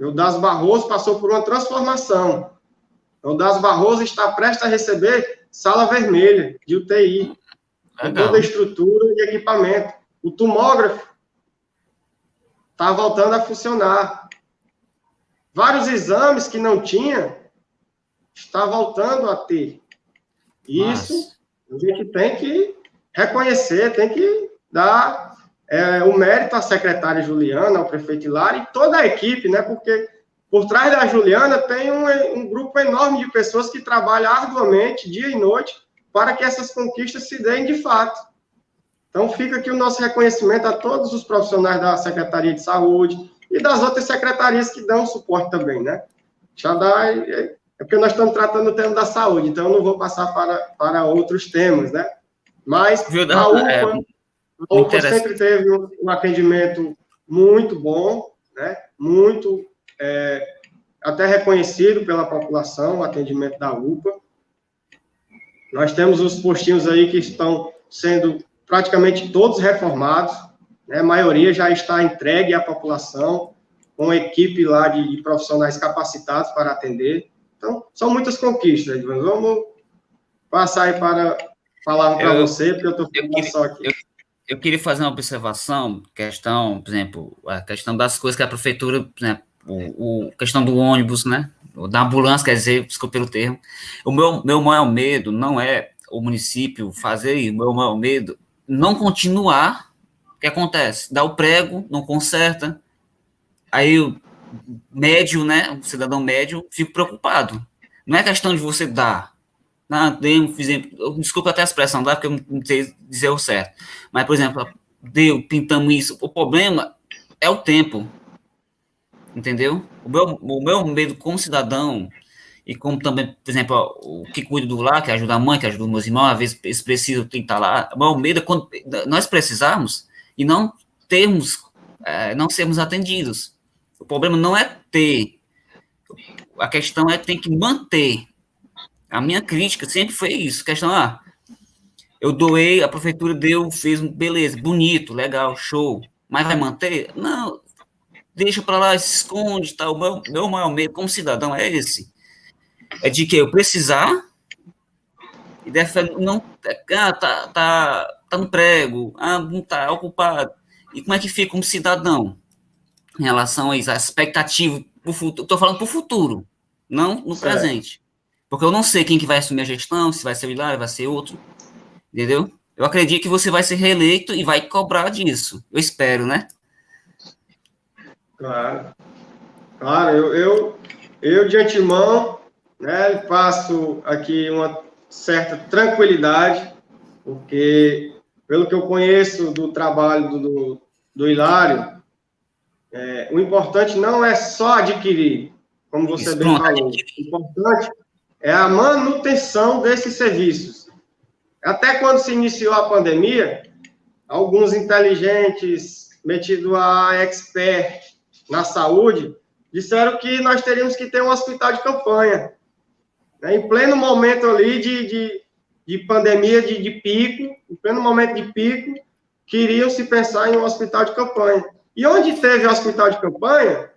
O 0.00 0.10
Das 0.10 0.36
Barroso 0.36 0.88
passou 0.88 1.20
por 1.20 1.30
uma 1.30 1.42
transformação. 1.42 2.51
O 3.22 3.34
Das 3.34 3.60
Barroso 3.60 4.02
está 4.02 4.32
prestes 4.32 4.64
a 4.64 4.68
receber 4.68 5.46
sala 5.50 5.86
vermelha 5.86 6.58
de 6.66 6.76
UTI, 6.76 7.38
com 8.00 8.12
toda 8.12 8.36
a 8.36 8.40
estrutura 8.40 9.14
e 9.16 9.28
equipamento. 9.28 9.94
O 10.22 10.30
tomógrafo 10.30 11.06
está 12.72 12.92
voltando 12.92 13.34
a 13.34 13.42
funcionar. 13.42 14.28
Vários 15.54 15.86
exames 15.86 16.48
que 16.48 16.58
não 16.58 16.80
tinha, 16.80 17.36
está 18.34 18.64
voltando 18.64 19.30
a 19.30 19.36
ter. 19.36 19.80
Isso 20.66 21.36
a 21.70 21.78
gente 21.78 22.06
tem 22.06 22.36
que 22.36 22.76
reconhecer, 23.14 23.92
tem 23.94 24.08
que 24.08 24.50
dar 24.70 25.36
é, 25.68 26.02
o 26.02 26.16
mérito 26.16 26.56
à 26.56 26.62
secretária 26.62 27.22
Juliana, 27.22 27.78
ao 27.78 27.86
prefeito 27.86 28.26
Hilário 28.26 28.62
e 28.62 28.72
toda 28.72 28.98
a 28.98 29.06
equipe, 29.06 29.48
né? 29.48 29.62
Porque 29.62 30.08
por 30.52 30.66
trás 30.66 30.92
da 30.92 31.06
Juliana 31.06 31.56
tem 31.56 31.90
um, 31.90 32.04
um 32.36 32.46
grupo 32.46 32.78
enorme 32.78 33.24
de 33.24 33.32
pessoas 33.32 33.70
que 33.70 33.80
trabalham 33.80 34.30
arduamente, 34.30 35.10
dia 35.10 35.28
e 35.28 35.34
noite, 35.34 35.74
para 36.12 36.34
que 36.36 36.44
essas 36.44 36.70
conquistas 36.70 37.26
se 37.26 37.42
deem 37.42 37.64
de 37.64 37.80
fato. 37.80 38.20
Então, 39.08 39.30
fica 39.30 39.56
aqui 39.56 39.70
o 39.70 39.76
nosso 39.76 40.02
reconhecimento 40.02 40.66
a 40.66 40.74
todos 40.74 41.14
os 41.14 41.24
profissionais 41.24 41.80
da 41.80 41.96
Secretaria 41.96 42.52
de 42.52 42.62
Saúde 42.62 43.16
e 43.50 43.62
das 43.62 43.82
outras 43.82 44.04
secretarias 44.04 44.68
que 44.68 44.86
dão 44.86 45.06
suporte 45.06 45.50
também, 45.50 45.82
né? 45.82 46.02
Já 46.54 46.74
dá, 46.74 47.10
é, 47.10 47.56
é 47.78 47.84
porque 47.84 47.96
nós 47.96 48.10
estamos 48.12 48.34
tratando 48.34 48.68
o 48.68 48.74
tema 48.74 48.94
da 48.94 49.06
saúde, 49.06 49.48
então 49.48 49.64
eu 49.64 49.72
não 49.72 49.82
vou 49.82 49.98
passar 49.98 50.34
para, 50.34 50.56
para 50.78 51.04
outros 51.06 51.50
temas, 51.50 51.92
né? 51.92 52.06
Mas 52.62 53.06
Viu, 53.08 53.22
a 53.32 53.48
UPA, 53.48 53.72
é, 53.72 53.82
a 53.82 54.74
UPA 54.74 55.00
sempre 55.00 55.34
teve 55.34 55.70
um, 55.70 55.88
um, 56.02 56.10
atendimento 56.10 56.94
muito 57.26 57.80
bom, 57.80 58.30
né? 58.54 58.76
Muito, 58.98 59.64
é, 60.02 60.44
até 61.00 61.26
reconhecido 61.26 62.04
pela 62.04 62.26
população, 62.26 62.98
o 62.98 63.04
atendimento 63.04 63.56
da 63.58 63.72
UPA. 63.72 64.12
Nós 65.72 65.92
temos 65.92 66.20
os 66.20 66.40
postinhos 66.40 66.88
aí 66.88 67.08
que 67.08 67.18
estão 67.18 67.72
sendo 67.88 68.44
praticamente 68.66 69.30
todos 69.30 69.60
reformados, 69.60 70.34
né? 70.88 70.98
a 70.98 71.04
maioria 71.04 71.54
já 71.54 71.70
está 71.70 72.02
entregue 72.02 72.52
à 72.52 72.60
população, 72.60 73.54
com 73.96 74.12
equipe 74.12 74.64
lá 74.64 74.88
de, 74.88 75.08
de 75.08 75.22
profissionais 75.22 75.76
capacitados 75.76 76.50
para 76.52 76.72
atender. 76.72 77.30
Então, 77.56 77.84
são 77.94 78.10
muitas 78.10 78.36
conquistas, 78.38 78.96
Edvan. 78.96 79.22
Vamos 79.22 79.64
passar 80.50 80.84
aí 80.84 80.98
para 80.98 81.38
falar 81.84 82.16
para 82.16 82.34
você, 82.34 82.72
porque 82.72 82.86
eu 82.86 82.90
estou 82.90 83.08
falando 83.14 83.44
só 83.44 83.64
aqui. 83.64 83.86
Eu, 83.86 83.92
eu, 84.48 84.58
queria 84.58 84.78
fazer 84.78 85.02
uma 85.02 85.12
observação, 85.12 86.02
questão, 86.14 86.80
por 86.80 86.90
exemplo, 86.90 87.38
a 87.46 87.60
questão 87.60 87.96
das 87.96 88.18
coisas 88.18 88.36
que 88.36 88.42
a 88.42 88.48
prefeitura, 88.48 89.08
né, 89.20 89.40
o, 89.66 90.26
o 90.26 90.32
questão 90.32 90.64
do 90.64 90.76
ônibus, 90.76 91.24
né, 91.24 91.50
da 91.90 92.02
ambulância, 92.02 92.44
quer 92.44 92.54
dizer, 92.54 92.86
desculpe 92.86 93.12
pelo 93.12 93.28
termo. 93.28 93.58
O 94.04 94.12
meu, 94.12 94.42
meu 94.44 94.60
maior 94.60 94.90
medo 94.90 95.32
não 95.32 95.60
é 95.60 95.90
o 96.10 96.20
município 96.20 96.92
fazer 96.92 97.34
isso, 97.36 97.54
o 97.54 97.58
meu 97.58 97.72
maior 97.72 97.96
medo 97.96 98.38
não 98.66 98.94
continuar. 98.94 99.92
O 100.36 100.40
que 100.42 100.46
acontece? 100.46 101.12
Dá 101.12 101.22
o 101.22 101.36
prego, 101.36 101.86
não 101.88 102.02
conserta, 102.02 102.80
aí 103.70 103.98
o 103.98 104.20
médio, 104.92 105.44
né, 105.44 105.78
o 105.80 105.84
cidadão 105.84 106.20
médio, 106.20 106.66
fica 106.70 106.92
preocupado. 106.92 107.64
Não 108.06 108.18
é 108.18 108.22
questão 108.22 108.54
de 108.54 108.60
você 108.60 108.86
dar. 108.86 109.32
Não, 109.88 110.18
deu, 110.18 110.52
fizemos, 110.54 110.88
desculpa 111.18 111.50
até 111.50 111.60
a 111.60 111.64
expressão, 111.64 112.02
dá, 112.02 112.16
porque 112.16 112.26
eu 112.26 112.40
não 112.48 112.64
sei 112.64 112.94
dizer 113.08 113.28
o 113.28 113.38
certo. 113.38 113.76
Mas, 114.10 114.24
por 114.24 114.34
exemplo, 114.34 114.66
deu, 115.02 115.42
pintamos 115.42 115.92
isso. 115.94 116.18
O 116.20 116.28
problema 116.28 116.94
é 117.40 117.48
o 117.48 117.58
tempo. 117.58 118.08
Entendeu? 119.34 119.84
O 120.04 120.08
meu, 120.08 120.38
o 120.40 120.62
meu 120.62 120.84
medo 120.84 121.14
como 121.14 121.38
cidadão, 121.38 122.08
e 122.66 122.74
como 122.74 122.98
também, 122.98 123.34
por 123.42 123.50
exemplo, 123.50 123.98
o 124.02 124.24
que 124.32 124.42
cuida 124.42 124.66
do 124.66 124.80
lar, 124.80 125.02
que 125.02 125.10
ajuda 125.10 125.34
a 125.34 125.38
mãe, 125.38 125.58
que 125.58 125.66
ajuda 125.66 125.84
os 125.84 125.90
meus 125.90 126.06
irmãos, 126.06 126.32
às 126.32 126.38
vezes 126.38 126.60
eles 126.62 126.82
precisam 126.82 127.24
tem 127.24 127.40
que 127.40 127.44
estar 127.44 127.58
lá. 127.58 127.88
O 127.94 127.98
meu 127.98 128.16
medo 128.16 128.38
é 128.38 128.42
quando 128.42 128.68
nós 129.06 129.26
precisarmos 129.26 130.06
e 130.38 130.44
não 130.44 130.72
termos, 131.08 131.58
é, 132.04 132.34
não 132.34 132.48
sermos 132.48 132.78
atendidos. 132.78 133.56
O 133.98 134.04
problema 134.04 134.36
não 134.36 134.56
é 134.56 134.78
ter, 134.90 135.38
a 136.58 136.68
questão 136.68 137.08
é 137.10 137.18
tem 137.18 137.40
que 137.40 137.50
manter. 137.50 138.26
A 139.10 139.20
minha 139.20 139.42
crítica 139.42 139.88
sempre 139.88 140.14
foi 140.14 140.32
isso, 140.32 140.64
questão, 140.64 140.90
ah, 140.90 141.20
eu 142.20 142.32
doei, 142.32 142.82
a 142.82 142.88
prefeitura 142.88 143.34
deu, 143.34 143.70
fez, 143.70 144.00
beleza, 144.00 144.56
bonito, 144.56 145.12
legal, 145.12 145.56
show, 145.56 146.00
mas 146.28 146.46
vai 146.46 146.56
manter? 146.56 147.10
Não, 147.16 147.60
deixa 148.34 148.62
para 148.62 148.78
lá, 148.78 148.98
se 148.98 149.16
esconde, 149.16 149.74
tá? 149.74 149.90
O 149.90 149.98
meu, 149.98 150.22
meu 150.28 150.48
maior 150.48 150.70
medo 150.70 150.92
como 150.92 151.08
cidadão 151.08 151.54
é 151.54 151.68
esse. 151.68 152.12
É 153.02 153.08
de 153.08 153.26
que 153.26 153.36
eu 153.36 153.50
precisar 153.50 154.24
e 155.64 155.70
deve 155.70 156.02
não 156.18 156.42
ah, 156.96 157.12
tá, 157.12 157.48
tá, 157.48 158.18
tá 158.28 158.38
no 158.38 158.48
prego, 158.48 159.14
ah, 159.18 159.38
não 159.38 159.62
tá 159.62 159.90
ocupado. 159.90 160.50
E 160.94 161.02
como 161.02 161.14
é 161.14 161.18
que 161.18 161.28
fica 161.28 161.56
um 161.56 161.62
cidadão 161.62 162.36
em 163.18 163.24
relação 163.24 163.70
a 163.70 163.76
isso, 163.76 163.90
a 163.90 163.96
expectativa 163.96 164.82
pro 165.02 165.12
futuro? 165.12 165.44
Estou 165.44 165.58
falando 165.58 165.76
para 165.76 165.84
o 165.84 165.88
futuro, 165.88 166.46
não 166.88 167.20
no 167.20 167.34
certo. 167.34 167.40
presente. 167.40 168.02
Porque 168.50 168.64
eu 168.64 168.70
não 168.70 168.82
sei 168.82 169.04
quem 169.04 169.18
que 169.18 169.26
vai 169.26 169.38
assumir 169.38 169.62
a 169.62 169.66
gestão, 169.66 170.12
se 170.12 170.24
vai 170.24 170.34
ser 170.34 170.46
o 170.46 170.50
Hilário, 170.50 170.78
vai 170.78 170.88
ser 170.88 171.06
outro, 171.06 171.38
entendeu? 172.12 172.52
Eu 172.76 172.84
acredito 172.84 173.22
que 173.22 173.28
você 173.28 173.50
vai 173.50 173.62
ser 173.62 173.76
reeleito 173.76 174.34
e 174.34 174.44
vai 174.44 174.60
cobrar 174.62 175.08
disso. 175.08 175.64
Eu 175.72 175.78
espero, 175.78 176.26
né? 176.26 176.48
Claro. 178.42 178.94
Claro, 179.78 180.16
eu, 180.16 180.34
eu, 180.34 180.78
eu 181.22 181.48
de 181.48 181.56
antemão 181.56 182.40
né, 182.80 183.18
passo 183.18 184.02
aqui 184.04 184.50
uma 184.50 184.82
certa 185.08 185.56
tranquilidade, 185.56 186.74
porque, 187.22 188.12
pelo 188.48 188.66
que 188.66 188.74
eu 188.74 188.82
conheço 188.82 189.52
do 189.52 189.72
trabalho 189.72 190.28
do, 190.28 190.38
do, 190.40 190.82
do 191.14 191.30
Hilário, 191.30 192.02
é, 192.90 193.28
o 193.30 193.38
importante 193.38 193.96
não 193.96 194.24
é 194.24 194.34
só 194.34 194.80
adquirir, 194.80 195.52
como 195.88 196.08
você 196.08 196.30
Isso, 196.30 196.36
bem 196.36 196.58
falou. 196.58 196.90
O 196.90 197.20
importante 197.20 197.92
é 198.40 198.52
a 198.52 198.68
manutenção 198.68 199.82
desses 199.82 200.14
serviços. 200.14 200.88
Até 201.64 202.00
quando 202.00 202.18
se 202.18 202.32
iniciou 202.32 202.74
a 202.74 202.88
pandemia, 202.88 203.62
alguns 204.26 204.72
inteligentes 204.72 206.10
metidos 206.24 206.74
a 206.74 207.14
expert 207.14 208.11
na 208.52 208.64
saúde, 208.64 209.34
disseram 209.72 210.18
que 210.18 210.42
nós 210.42 210.60
teríamos 210.60 210.94
que 210.94 211.06
ter 211.06 211.22
um 211.22 211.30
hospital 211.30 211.72
de 211.72 211.82
campanha. 211.82 212.52
Né? 213.40 213.56
Em 213.56 213.66
pleno 213.66 213.96
momento 213.96 214.46
ali 214.46 214.78
de, 214.78 215.06
de, 215.06 215.42
de 215.86 215.98
pandemia 216.00 216.60
de, 216.60 216.82
de, 216.82 216.90
pico, 217.00 217.56
em 217.70 217.74
pleno 217.74 218.02
momento 218.02 218.34
de 218.34 218.52
pico, 218.52 218.94
queriam 219.46 219.88
se 219.88 220.04
pensar 220.04 220.52
em 220.52 220.56
um 220.58 220.64
hospital 220.64 221.06
de 221.06 221.14
campanha. 221.14 221.64
E 221.96 222.06
onde 222.06 222.34
teve 222.34 222.66
hospital 222.66 223.08
de 223.08 223.20
campanha, 223.22 223.90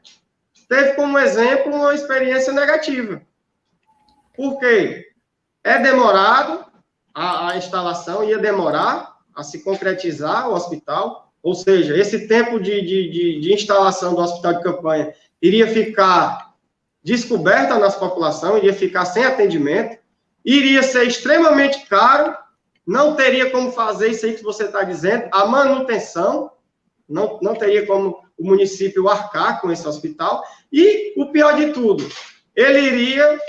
teve 0.69 0.93
como 0.93 1.19
exemplo 1.19 1.75
uma 1.75 1.93
experiência 1.93 2.53
negativa. 2.53 3.21
Por 4.33 4.57
quê? 4.57 5.05
É 5.65 5.79
demorado, 5.79 6.65
a, 7.13 7.51
a 7.51 7.57
instalação 7.57 8.23
ia 8.23 8.37
demorar 8.37 9.17
a 9.35 9.43
se 9.43 9.61
concretizar 9.63 10.49
o 10.49 10.53
hospital, 10.53 11.24
ou 11.45 11.53
seja, 11.53 11.95
esse 11.95 12.27
tempo 12.27 12.59
de, 12.59 12.81
de, 12.81 13.07
de, 13.07 13.39
de 13.39 13.53
instalação 13.53 14.15
do 14.15 14.21
hospital 14.21 14.53
de 14.55 14.63
campanha 14.63 15.13
iria 15.39 15.67
ficar 15.67 16.55
descoberta 17.03 17.75
na 17.75 17.81
nossa 17.81 17.99
população, 17.99 18.57
iria 18.57 18.73
ficar 18.73 19.05
sem 19.05 19.23
atendimento, 19.23 19.99
iria 20.43 20.81
ser 20.81 21.03
extremamente 21.03 21.85
caro, 21.85 22.35
não 22.83 23.15
teria 23.15 23.51
como 23.51 23.71
fazer 23.71 24.09
isso 24.09 24.25
aí 24.25 24.33
que 24.33 24.41
você 24.41 24.63
está 24.63 24.83
dizendo, 24.83 25.29
a 25.31 25.45
manutenção, 25.45 26.49
não, 27.07 27.37
não 27.43 27.53
teria 27.53 27.85
como 27.85 28.17
o 28.35 28.43
município 28.43 29.07
arcar 29.07 29.61
com 29.61 29.71
esse 29.71 29.87
hospital, 29.87 30.43
e 30.73 31.13
o 31.15 31.31
pior 31.31 31.55
de 31.55 31.73
tudo, 31.73 32.09
ele 32.55 32.79
iria 32.79 33.39